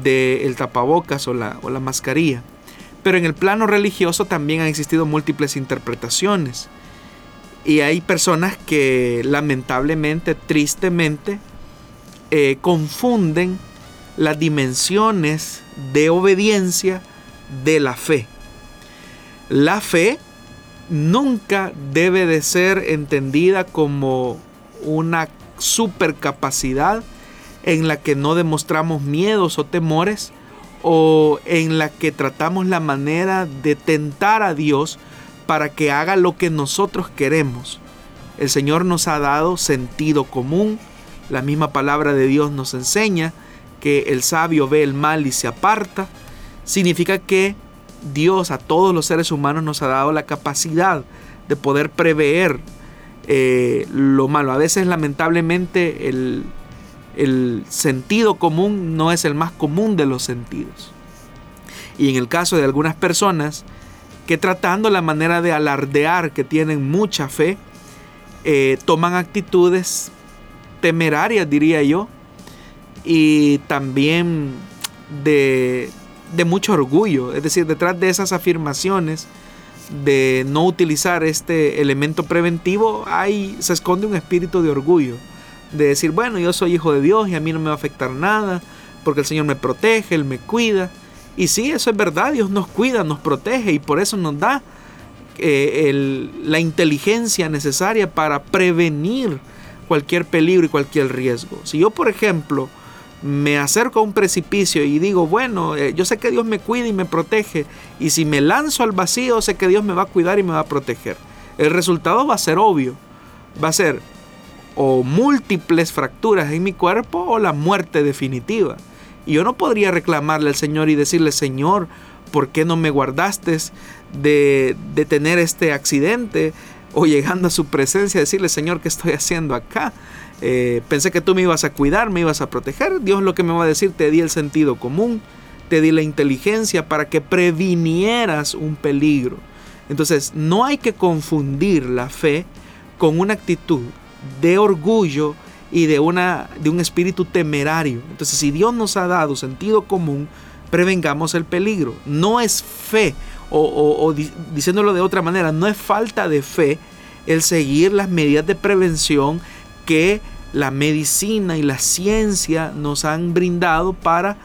del 0.03 0.55
tapabocas 0.55 1.27
o 1.27 1.33
la, 1.33 1.57
o 1.61 1.69
la 1.69 1.79
mascarilla. 1.79 2.43
Pero 3.03 3.17
en 3.17 3.25
el 3.25 3.33
plano 3.33 3.67
religioso 3.67 4.25
también 4.25 4.61
han 4.61 4.67
existido 4.67 5.05
múltiples 5.05 5.55
interpretaciones. 5.55 6.69
Y 7.65 7.81
hay 7.81 8.01
personas 8.01 8.57
que 8.57 9.21
lamentablemente, 9.25 10.35
tristemente, 10.35 11.39
eh, 12.31 12.57
confunden 12.61 13.59
las 14.17 14.37
dimensiones 14.37 15.61
de 15.93 16.09
obediencia 16.09 17.01
de 17.63 17.79
la 17.79 17.93
fe. 17.93 18.27
La 19.49 19.81
fe 19.81 20.19
nunca 20.89 21.71
debe 21.93 22.25
de 22.25 22.41
ser 22.41 22.83
entendida 22.87 23.63
como 23.63 24.37
una 24.83 25.27
supercapacidad 25.57 27.03
en 27.63 27.87
la 27.87 27.97
que 27.97 28.15
no 28.15 28.35
demostramos 28.35 29.01
miedos 29.01 29.59
o 29.59 29.65
temores 29.65 30.31
o 30.81 31.39
en 31.45 31.77
la 31.77 31.89
que 31.89 32.11
tratamos 32.11 32.67
la 32.67 32.79
manera 32.79 33.45
de 33.45 33.75
tentar 33.75 34.43
a 34.43 34.53
Dios 34.53 34.97
para 35.49 35.69
que 35.69 35.91
haga 35.91 36.15
lo 36.15 36.37
que 36.37 36.51
nosotros 36.51 37.09
queremos. 37.09 37.79
El 38.37 38.51
Señor 38.51 38.85
nos 38.85 39.07
ha 39.07 39.17
dado 39.17 39.57
sentido 39.57 40.25
común. 40.25 40.77
La 41.31 41.41
misma 41.41 41.73
palabra 41.73 42.13
de 42.13 42.27
Dios 42.27 42.51
nos 42.51 42.75
enseña 42.75 43.33
que 43.79 44.01
el 44.09 44.21
sabio 44.21 44.67
ve 44.67 44.83
el 44.83 44.93
mal 44.93 45.25
y 45.25 45.31
se 45.31 45.47
aparta. 45.47 46.07
Significa 46.65 47.17
que 47.17 47.55
Dios 48.13 48.51
a 48.51 48.59
todos 48.59 48.93
los 48.93 49.07
seres 49.07 49.31
humanos 49.31 49.63
nos 49.63 49.81
ha 49.81 49.87
dado 49.87 50.11
la 50.11 50.27
capacidad 50.27 51.03
de 51.47 51.55
poder 51.55 51.89
prever 51.89 52.59
eh, 53.25 53.87
lo 53.91 54.27
malo. 54.27 54.51
A 54.51 54.57
veces 54.57 54.85
lamentablemente 54.85 56.09
el, 56.09 56.43
el 57.17 57.63
sentido 57.69 58.35
común 58.35 58.95
no 58.97 59.11
es 59.11 59.25
el 59.25 59.33
más 59.33 59.51
común 59.51 59.97
de 59.97 60.05
los 60.05 60.21
sentidos. 60.21 60.91
Y 61.97 62.11
en 62.11 62.17
el 62.17 62.27
caso 62.27 62.55
de 62.55 62.65
algunas 62.65 62.93
personas, 62.93 63.65
que 64.29 64.37
tratando 64.37 64.91
la 64.91 65.01
manera 65.01 65.41
de 65.41 65.51
alardear 65.51 66.29
que 66.33 66.43
tienen 66.43 66.91
mucha 66.91 67.29
fe, 67.29 67.57
eh, 68.43 68.77
toman 68.85 69.15
actitudes 69.15 70.11
temerarias, 70.81 71.49
diría 71.49 71.81
yo, 71.81 72.07
y 73.03 73.57
también 73.65 74.51
de, 75.23 75.89
de 76.35 76.45
mucho 76.45 76.73
orgullo. 76.73 77.33
Es 77.33 77.41
decir, 77.41 77.65
detrás 77.65 77.99
de 77.99 78.07
esas 78.09 78.31
afirmaciones 78.31 79.25
de 80.03 80.45
no 80.47 80.63
utilizar 80.63 81.23
este 81.23 81.81
elemento 81.81 82.21
preventivo, 82.21 83.05
hay, 83.07 83.57
se 83.57 83.73
esconde 83.73 84.05
un 84.05 84.15
espíritu 84.15 84.61
de 84.61 84.69
orgullo. 84.69 85.15
De 85.71 85.87
decir, 85.87 86.11
bueno, 86.11 86.37
yo 86.37 86.53
soy 86.53 86.75
hijo 86.75 86.93
de 86.93 87.01
Dios 87.01 87.29
y 87.29 87.33
a 87.33 87.39
mí 87.39 87.51
no 87.51 87.57
me 87.57 87.65
va 87.65 87.71
a 87.71 87.75
afectar 87.77 88.11
nada, 88.11 88.61
porque 89.03 89.21
el 89.21 89.25
Señor 89.25 89.47
me 89.47 89.55
protege, 89.55 90.13
Él 90.13 90.23
me 90.23 90.37
cuida. 90.37 90.91
Y 91.39 91.47
sí, 91.47 91.71
eso 91.71 91.89
es 91.89 91.95
verdad, 91.95 92.33
Dios 92.33 92.49
nos 92.49 92.67
cuida, 92.67 93.05
nos 93.05 93.19
protege 93.19 93.71
y 93.71 93.79
por 93.79 94.01
eso 94.01 94.17
nos 94.17 94.37
da 94.37 94.61
eh, 95.37 96.29
la 96.43 96.59
inteligencia 96.59 97.47
necesaria 97.47 98.11
para 98.11 98.43
prevenir 98.43 99.39
cualquier 99.87 100.25
peligro 100.25 100.65
y 100.65 100.69
cualquier 100.69 101.15
riesgo. 101.15 101.61
Si 101.63 101.77
yo, 101.77 101.91
por 101.91 102.09
ejemplo, 102.09 102.67
me 103.21 103.57
acerco 103.57 104.01
a 104.01 104.03
un 104.03 104.11
precipicio 104.11 104.83
y 104.83 104.99
digo, 104.99 105.27
bueno, 105.27 105.77
eh, 105.77 105.93
yo 105.93 106.03
sé 106.03 106.17
que 106.17 106.29
Dios 106.29 106.43
me 106.43 106.59
cuida 106.59 106.87
y 106.87 106.93
me 106.93 107.05
protege, 107.05 107.65
y 108.01 108.09
si 108.09 108.25
me 108.25 108.41
lanzo 108.41 108.83
al 108.83 108.91
vacío, 108.91 109.41
sé 109.41 109.55
que 109.55 109.69
Dios 109.69 109.81
me 109.85 109.93
va 109.93 110.01
a 110.01 110.07
cuidar 110.07 110.39
y 110.39 110.43
me 110.43 110.51
va 110.51 110.59
a 110.59 110.65
proteger. 110.65 111.15
El 111.57 111.69
resultado 111.69 112.27
va 112.27 112.35
a 112.35 112.37
ser 112.37 112.57
obvio, 112.57 112.95
va 113.63 113.69
a 113.69 113.73
ser 113.73 114.01
o 114.75 115.03
múltiples 115.03 115.93
fracturas 115.93 116.51
en 116.51 116.63
mi 116.63 116.73
cuerpo 116.73 117.19
o 117.19 117.39
la 117.39 117.53
muerte 117.53 118.03
definitiva. 118.03 118.75
Yo 119.33 119.43
no 119.43 119.53
podría 119.53 119.91
reclamarle 119.91 120.49
al 120.49 120.55
Señor 120.55 120.89
y 120.89 120.95
decirle, 120.95 121.31
Señor, 121.31 121.87
¿por 122.31 122.49
qué 122.49 122.65
no 122.65 122.75
me 122.75 122.89
guardaste 122.89 123.57
de, 124.21 124.75
de 124.95 125.05
tener 125.05 125.39
este 125.39 125.71
accidente? 125.71 126.53
O 126.93 127.05
llegando 127.05 127.47
a 127.47 127.51
su 127.51 127.65
presencia, 127.65 128.19
decirle, 128.19 128.49
Señor, 128.49 128.81
¿qué 128.81 128.87
estoy 128.87 129.13
haciendo 129.13 129.53
acá? 129.55 129.93
Eh, 130.41 130.81
pensé 130.87 131.11
que 131.11 131.21
tú 131.21 131.35
me 131.35 131.41
ibas 131.41 131.63
a 131.63 131.73
cuidar, 131.73 132.09
me 132.09 132.21
ibas 132.21 132.41
a 132.41 132.49
proteger. 132.49 133.01
Dios 133.01 133.21
lo 133.21 133.35
que 133.35 133.43
me 133.43 133.53
va 133.53 133.63
a 133.63 133.67
decir, 133.67 133.91
te 133.91 134.09
di 134.09 134.21
el 134.21 134.29
sentido 134.29 134.75
común, 134.77 135.21
te 135.69 135.81
di 135.81 135.91
la 135.91 136.01
inteligencia 136.01 136.87
para 136.87 137.09
que 137.09 137.21
previnieras 137.21 138.55
un 138.55 138.75
peligro. 138.75 139.37
Entonces, 139.89 140.33
no 140.35 140.65
hay 140.65 140.77
que 140.77 140.93
confundir 140.93 141.85
la 141.85 142.09
fe 142.09 142.45
con 142.97 143.19
una 143.19 143.33
actitud 143.33 143.81
de 144.41 144.57
orgullo 144.57 145.35
y 145.71 145.85
de, 145.85 145.99
una, 145.99 146.49
de 146.59 146.69
un 146.69 146.79
espíritu 146.79 147.25
temerario. 147.25 148.01
Entonces, 148.09 148.37
si 148.37 148.51
Dios 148.51 148.73
nos 148.73 148.97
ha 148.97 149.07
dado 149.07 149.35
sentido 149.35 149.83
común, 149.83 150.27
prevengamos 150.69 151.33
el 151.35 151.45
peligro. 151.45 151.95
No 152.05 152.39
es 152.39 152.63
fe, 152.63 153.15
o, 153.49 154.13
diciéndolo 154.53 154.93
de 154.93 155.01
otra 155.01 155.21
manera, 155.21 155.51
no 155.51 155.67
es 155.67 155.77
falta 155.77 156.27
de 156.29 156.41
fe 156.41 156.77
el 157.25 157.41
seguir 157.41 157.93
las 157.93 158.09
medidas 158.09 158.45
de 158.45 158.55
prevención 158.55 159.41
que 159.85 160.21
la 160.53 160.71
medicina 160.71 161.57
y 161.57 161.61
la 161.61 161.77
ciencia 161.77 162.71
nos 162.75 163.05
han 163.05 163.33
brindado 163.33 163.93
para 163.93 164.37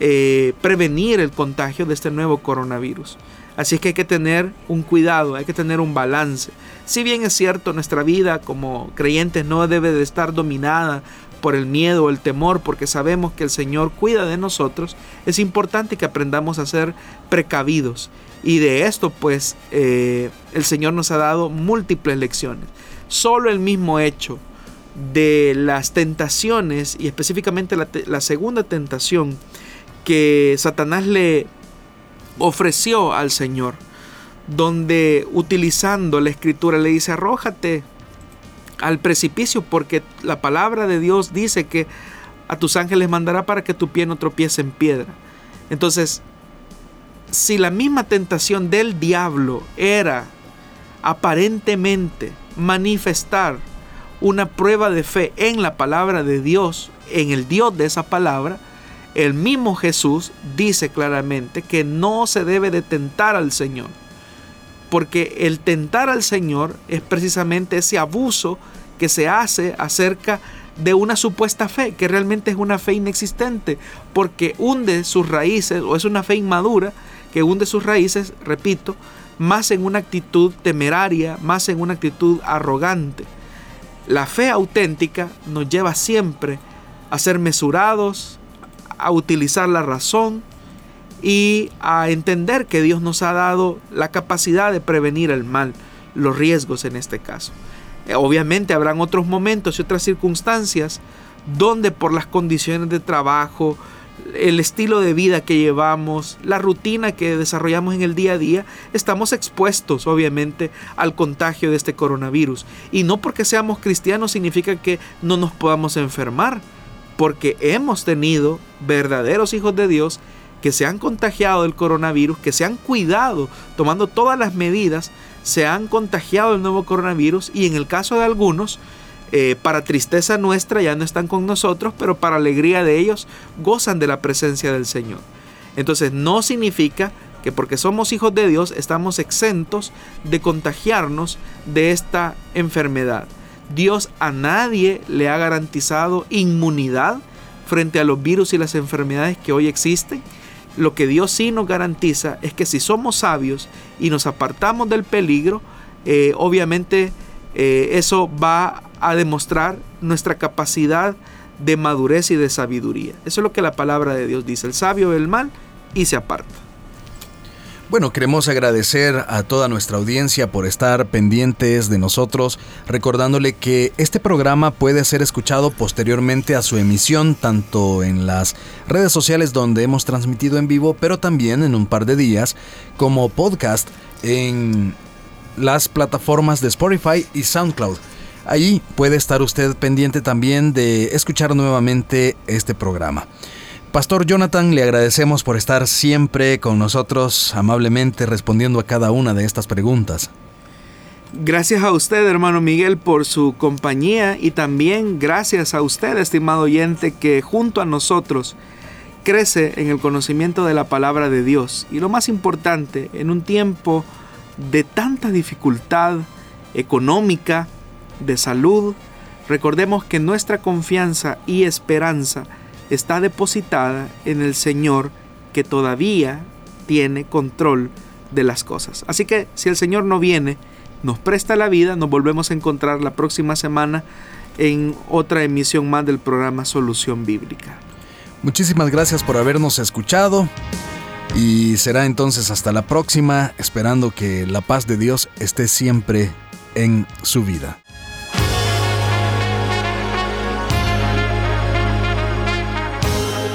eh, 0.00 0.52
prevenir 0.60 1.20
el 1.20 1.30
contagio 1.30 1.86
de 1.86 1.94
este 1.94 2.10
nuevo 2.10 2.38
coronavirus. 2.38 3.16
Así 3.56 3.76
es 3.76 3.80
que 3.80 3.88
hay 3.88 3.94
que 3.94 4.04
tener 4.04 4.52
un 4.66 4.82
cuidado, 4.82 5.34
hay 5.34 5.44
que 5.44 5.52
tener 5.52 5.78
un 5.80 5.94
balance. 5.94 6.50
Si 6.84 7.02
bien 7.02 7.22
es 7.24 7.32
cierto, 7.32 7.72
nuestra 7.72 8.02
vida 8.02 8.40
como 8.40 8.90
creyentes 8.94 9.44
no 9.44 9.66
debe 9.68 9.92
de 9.92 10.02
estar 10.02 10.32
dominada 10.32 11.02
por 11.40 11.54
el 11.54 11.66
miedo 11.66 12.04
o 12.04 12.10
el 12.10 12.20
temor, 12.20 12.60
porque 12.60 12.86
sabemos 12.86 13.32
que 13.32 13.44
el 13.44 13.50
Señor 13.50 13.90
cuida 13.90 14.24
de 14.26 14.36
nosotros, 14.36 14.96
es 15.26 15.38
importante 15.38 15.96
que 15.96 16.04
aprendamos 16.04 16.58
a 16.58 16.66
ser 16.66 16.94
precavidos. 17.28 18.10
Y 18.44 18.58
de 18.58 18.86
esto, 18.86 19.10
pues, 19.10 19.56
eh, 19.70 20.30
el 20.52 20.64
Señor 20.64 20.94
nos 20.94 21.10
ha 21.10 21.16
dado 21.16 21.50
múltiples 21.50 22.16
lecciones. 22.16 22.64
Solo 23.08 23.50
el 23.50 23.58
mismo 23.58 23.98
hecho 23.98 24.38
de 25.12 25.54
las 25.56 25.92
tentaciones, 25.92 26.96
y 26.98 27.06
específicamente 27.06 27.76
la, 27.76 27.88
la 28.06 28.20
segunda 28.20 28.62
tentación 28.62 29.36
que 30.04 30.54
Satanás 30.58 31.06
le 31.06 31.46
ofreció 32.38 33.12
al 33.12 33.30
Señor, 33.30 33.74
donde 34.56 35.26
utilizando 35.32 36.20
la 36.20 36.30
escritura 36.30 36.78
le 36.78 36.90
dice, 36.90 37.12
arrójate 37.12 37.82
al 38.80 38.98
precipicio, 38.98 39.62
porque 39.62 40.02
la 40.22 40.40
palabra 40.40 40.86
de 40.86 40.98
Dios 40.98 41.32
dice 41.32 41.64
que 41.64 41.86
a 42.48 42.56
tus 42.56 42.76
ángeles 42.76 43.08
mandará 43.08 43.46
para 43.46 43.64
que 43.64 43.74
tu 43.74 43.88
pie 43.88 44.06
no 44.06 44.16
tropiece 44.16 44.60
en 44.60 44.70
piedra. 44.70 45.06
Entonces, 45.70 46.20
si 47.30 47.56
la 47.58 47.70
misma 47.70 48.04
tentación 48.04 48.68
del 48.68 49.00
diablo 49.00 49.62
era 49.76 50.26
aparentemente 51.02 52.32
manifestar 52.56 53.58
una 54.20 54.46
prueba 54.46 54.90
de 54.90 55.02
fe 55.02 55.32
en 55.36 55.62
la 55.62 55.76
palabra 55.76 56.22
de 56.22 56.40
Dios, 56.40 56.90
en 57.10 57.30
el 57.30 57.48
Dios 57.48 57.76
de 57.76 57.86
esa 57.86 58.04
palabra, 58.04 58.58
el 59.14 59.34
mismo 59.34 59.74
Jesús 59.74 60.32
dice 60.56 60.90
claramente 60.90 61.62
que 61.62 61.84
no 61.84 62.26
se 62.26 62.44
debe 62.44 62.70
de 62.70 62.82
tentar 62.82 63.36
al 63.36 63.52
Señor. 63.52 63.88
Porque 64.92 65.36
el 65.38 65.58
tentar 65.58 66.10
al 66.10 66.22
Señor 66.22 66.76
es 66.86 67.00
precisamente 67.00 67.78
ese 67.78 67.96
abuso 67.96 68.58
que 68.98 69.08
se 69.08 69.26
hace 69.26 69.74
acerca 69.78 70.38
de 70.76 70.92
una 70.92 71.16
supuesta 71.16 71.66
fe, 71.70 71.94
que 71.94 72.08
realmente 72.08 72.50
es 72.50 72.58
una 72.58 72.78
fe 72.78 72.92
inexistente, 72.92 73.78
porque 74.12 74.54
hunde 74.58 75.04
sus 75.04 75.30
raíces, 75.30 75.80
o 75.80 75.96
es 75.96 76.04
una 76.04 76.22
fe 76.22 76.34
inmadura, 76.34 76.92
que 77.32 77.42
hunde 77.42 77.64
sus 77.64 77.86
raíces, 77.86 78.34
repito, 78.44 78.94
más 79.38 79.70
en 79.70 79.82
una 79.82 80.00
actitud 80.00 80.52
temeraria, 80.62 81.38
más 81.40 81.70
en 81.70 81.80
una 81.80 81.94
actitud 81.94 82.40
arrogante. 82.44 83.24
La 84.06 84.26
fe 84.26 84.50
auténtica 84.50 85.30
nos 85.46 85.70
lleva 85.70 85.94
siempre 85.94 86.58
a 87.08 87.18
ser 87.18 87.38
mesurados, 87.38 88.38
a 88.98 89.10
utilizar 89.10 89.70
la 89.70 89.80
razón 89.80 90.42
y 91.22 91.70
a 91.80 92.10
entender 92.10 92.66
que 92.66 92.82
Dios 92.82 93.00
nos 93.00 93.22
ha 93.22 93.32
dado 93.32 93.78
la 93.92 94.10
capacidad 94.10 94.72
de 94.72 94.80
prevenir 94.80 95.30
el 95.30 95.44
mal, 95.44 95.72
los 96.14 96.36
riesgos 96.36 96.84
en 96.84 96.96
este 96.96 97.20
caso. 97.20 97.52
Eh, 98.06 98.14
obviamente 98.14 98.74
habrán 98.74 99.00
otros 99.00 99.26
momentos 99.26 99.78
y 99.78 99.82
otras 99.82 100.02
circunstancias 100.02 101.00
donde 101.56 101.90
por 101.90 102.12
las 102.12 102.26
condiciones 102.26 102.88
de 102.88 103.00
trabajo, 103.00 103.76
el 104.34 104.60
estilo 104.60 105.00
de 105.00 105.14
vida 105.14 105.40
que 105.40 105.58
llevamos, 105.58 106.38
la 106.42 106.58
rutina 106.58 107.12
que 107.12 107.36
desarrollamos 107.36 107.94
en 107.94 108.02
el 108.02 108.14
día 108.14 108.32
a 108.32 108.38
día, 108.38 108.64
estamos 108.92 109.32
expuestos 109.32 110.06
obviamente 110.06 110.70
al 110.96 111.14
contagio 111.14 111.70
de 111.70 111.76
este 111.76 111.94
coronavirus. 111.94 112.66
Y 112.90 113.04
no 113.04 113.18
porque 113.18 113.44
seamos 113.44 113.78
cristianos 113.78 114.32
significa 114.32 114.76
que 114.76 114.98
no 115.22 115.36
nos 115.36 115.52
podamos 115.52 115.96
enfermar 115.96 116.60
porque 117.16 117.56
hemos 117.60 118.04
tenido 118.04 118.58
verdaderos 118.86 119.54
hijos 119.54 119.74
de 119.76 119.88
Dios 119.88 120.20
que 120.62 120.72
se 120.72 120.86
han 120.86 120.98
contagiado 120.98 121.62
del 121.62 121.74
coronavirus, 121.74 122.38
que 122.38 122.52
se 122.52 122.64
han 122.64 122.76
cuidado 122.76 123.50
tomando 123.76 124.06
todas 124.06 124.38
las 124.38 124.54
medidas, 124.54 125.10
se 125.42 125.66
han 125.66 125.88
contagiado 125.88 126.52
del 126.52 126.62
nuevo 126.62 126.84
coronavirus 126.84 127.50
y 127.52 127.66
en 127.66 127.74
el 127.74 127.86
caso 127.86 128.14
de 128.14 128.24
algunos, 128.24 128.78
eh, 129.32 129.56
para 129.60 129.84
tristeza 129.84 130.38
nuestra 130.38 130.80
ya 130.80 130.94
no 130.94 131.04
están 131.04 131.26
con 131.26 131.44
nosotros, 131.44 131.92
pero 131.98 132.16
para 132.16 132.36
alegría 132.36 132.84
de 132.84 132.98
ellos 132.98 133.26
gozan 133.62 133.98
de 133.98 134.06
la 134.06 134.22
presencia 134.22 134.72
del 134.72 134.86
Señor. 134.86 135.18
Entonces 135.76 136.12
no 136.12 136.42
significa 136.42 137.12
que 137.42 137.50
porque 137.50 137.76
somos 137.76 138.12
hijos 138.12 138.34
de 138.34 138.46
Dios 138.46 138.72
estamos 138.76 139.18
exentos 139.18 139.92
de 140.24 140.40
contagiarnos 140.40 141.38
de 141.66 141.90
esta 141.90 142.34
enfermedad. 142.54 143.26
Dios 143.74 144.10
a 144.20 144.30
nadie 144.30 145.00
le 145.08 145.28
ha 145.28 145.38
garantizado 145.38 146.26
inmunidad 146.30 147.18
frente 147.66 147.98
a 147.98 148.04
los 148.04 148.22
virus 148.22 148.52
y 148.52 148.58
las 148.58 148.74
enfermedades 148.74 149.38
que 149.38 149.52
hoy 149.52 149.66
existen. 149.66 150.22
Lo 150.76 150.94
que 150.94 151.06
Dios 151.06 151.30
sí 151.30 151.50
nos 151.50 151.66
garantiza 151.66 152.38
es 152.42 152.54
que 152.54 152.66
si 152.66 152.80
somos 152.80 153.16
sabios 153.16 153.68
y 154.00 154.10
nos 154.10 154.26
apartamos 154.26 154.88
del 154.88 155.04
peligro, 155.04 155.60
eh, 156.04 156.32
obviamente 156.36 157.12
eh, 157.54 157.90
eso 157.92 158.30
va 158.42 158.82
a 159.00 159.14
demostrar 159.14 159.76
nuestra 160.00 160.36
capacidad 160.36 161.14
de 161.58 161.76
madurez 161.76 162.30
y 162.30 162.36
de 162.36 162.48
sabiduría. 162.48 163.12
Eso 163.24 163.40
es 163.40 163.42
lo 163.42 163.52
que 163.52 163.62
la 163.62 163.72
palabra 163.72 164.14
de 164.14 164.26
Dios 164.26 164.46
dice. 164.46 164.66
El 164.66 164.74
sabio 164.74 165.10
ve 165.10 165.16
el 165.16 165.28
mal 165.28 165.50
y 165.94 166.06
se 166.06 166.16
aparta. 166.16 166.61
Bueno, 167.92 168.10
queremos 168.10 168.48
agradecer 168.48 169.26
a 169.28 169.42
toda 169.42 169.68
nuestra 169.68 169.98
audiencia 169.98 170.50
por 170.50 170.64
estar 170.64 171.08
pendientes 171.08 171.90
de 171.90 171.98
nosotros, 171.98 172.58
recordándole 172.86 173.52
que 173.52 173.92
este 173.98 174.18
programa 174.18 174.70
puede 174.70 175.04
ser 175.04 175.20
escuchado 175.20 175.70
posteriormente 175.70 176.56
a 176.56 176.62
su 176.62 176.78
emisión, 176.78 177.34
tanto 177.34 178.02
en 178.02 178.26
las 178.26 178.56
redes 178.88 179.12
sociales 179.12 179.52
donde 179.52 179.82
hemos 179.82 180.06
transmitido 180.06 180.56
en 180.56 180.68
vivo, 180.68 180.96
pero 180.98 181.18
también 181.18 181.62
en 181.62 181.74
un 181.74 181.84
par 181.84 182.06
de 182.06 182.16
días 182.16 182.56
como 182.96 183.28
podcast 183.28 183.86
en 184.22 184.94
las 185.58 185.88
plataformas 185.88 186.62
de 186.62 186.68
Spotify 186.68 187.26
y 187.34 187.42
SoundCloud. 187.42 187.98
Allí 188.46 188.80
puede 188.94 189.16
estar 189.16 189.42
usted 189.42 189.76
pendiente 189.76 190.22
también 190.22 190.72
de 190.72 191.14
escuchar 191.14 191.54
nuevamente 191.54 192.38
este 192.46 192.74
programa. 192.74 193.26
Pastor 193.92 194.24
Jonathan, 194.24 194.74
le 194.74 194.82
agradecemos 194.82 195.44
por 195.44 195.58
estar 195.58 195.86
siempre 195.86 196.58
con 196.60 196.78
nosotros, 196.78 197.54
amablemente 197.54 198.24
respondiendo 198.24 198.80
a 198.80 198.86
cada 198.86 199.10
una 199.10 199.34
de 199.34 199.44
estas 199.44 199.66
preguntas. 199.66 200.30
Gracias 201.34 201.82
a 201.84 201.92
usted, 201.92 202.26
hermano 202.26 202.62
Miguel, 202.62 202.96
por 202.96 203.26
su 203.26 203.54
compañía 203.58 204.38
y 204.40 204.52
también 204.52 205.18
gracias 205.18 205.74
a 205.74 205.82
usted, 205.82 206.16
estimado 206.16 206.62
oyente, 206.62 207.12
que 207.12 207.42
junto 207.42 207.82
a 207.82 207.84
nosotros 207.84 208.56
crece 209.24 209.74
en 209.76 209.90
el 209.90 210.00
conocimiento 210.00 210.64
de 210.64 210.72
la 210.72 210.84
palabra 210.84 211.28
de 211.28 211.44
Dios. 211.44 211.86
Y 211.90 212.00
lo 212.00 212.08
más 212.08 212.30
importante, 212.30 213.10
en 213.12 213.30
un 213.30 213.42
tiempo 213.42 214.06
de 214.70 214.84
tanta 214.84 215.30
dificultad 215.30 216.16
económica, 216.72 217.68
de 218.20 218.38
salud, 218.38 218.94
recordemos 219.50 220.02
que 220.02 220.18
nuestra 220.18 220.62
confianza 220.62 221.36
y 221.46 221.64
esperanza 221.64 222.44
está 222.94 223.20
depositada 223.20 224.08
en 224.24 224.42
el 224.42 224.54
Señor 224.54 225.10
que 225.52 225.64
todavía 225.64 226.40
tiene 226.86 227.24
control 227.24 227.90
de 228.30 228.44
las 228.44 228.64
cosas. 228.64 229.04
Así 229.06 229.24
que 229.24 229.46
si 229.54 229.68
el 229.68 229.76
Señor 229.76 230.04
no 230.04 230.18
viene, 230.18 230.56
nos 231.02 231.18
presta 231.18 231.56
la 231.56 231.68
vida, 231.68 231.96
nos 231.96 232.10
volvemos 232.10 232.50
a 232.50 232.54
encontrar 232.54 233.00
la 233.00 233.12
próxima 233.12 233.56
semana 233.56 234.04
en 234.58 234.94
otra 235.08 235.42
emisión 235.42 235.88
más 235.88 236.04
del 236.04 236.18
programa 236.18 236.64
Solución 236.64 237.24
Bíblica. 237.24 237.78
Muchísimas 238.42 238.90
gracias 238.90 239.22
por 239.22 239.36
habernos 239.36 239.78
escuchado 239.78 240.48
y 241.34 241.76
será 241.78 242.04
entonces 242.04 242.50
hasta 242.50 242.72
la 242.72 242.86
próxima, 242.86 243.52
esperando 243.56 244.10
que 244.10 244.46
la 244.46 244.60
paz 244.60 244.86
de 244.86 244.96
Dios 244.96 245.28
esté 245.38 245.68
siempre 245.68 246.30
en 246.74 247.06
su 247.22 247.44
vida. 247.44 247.81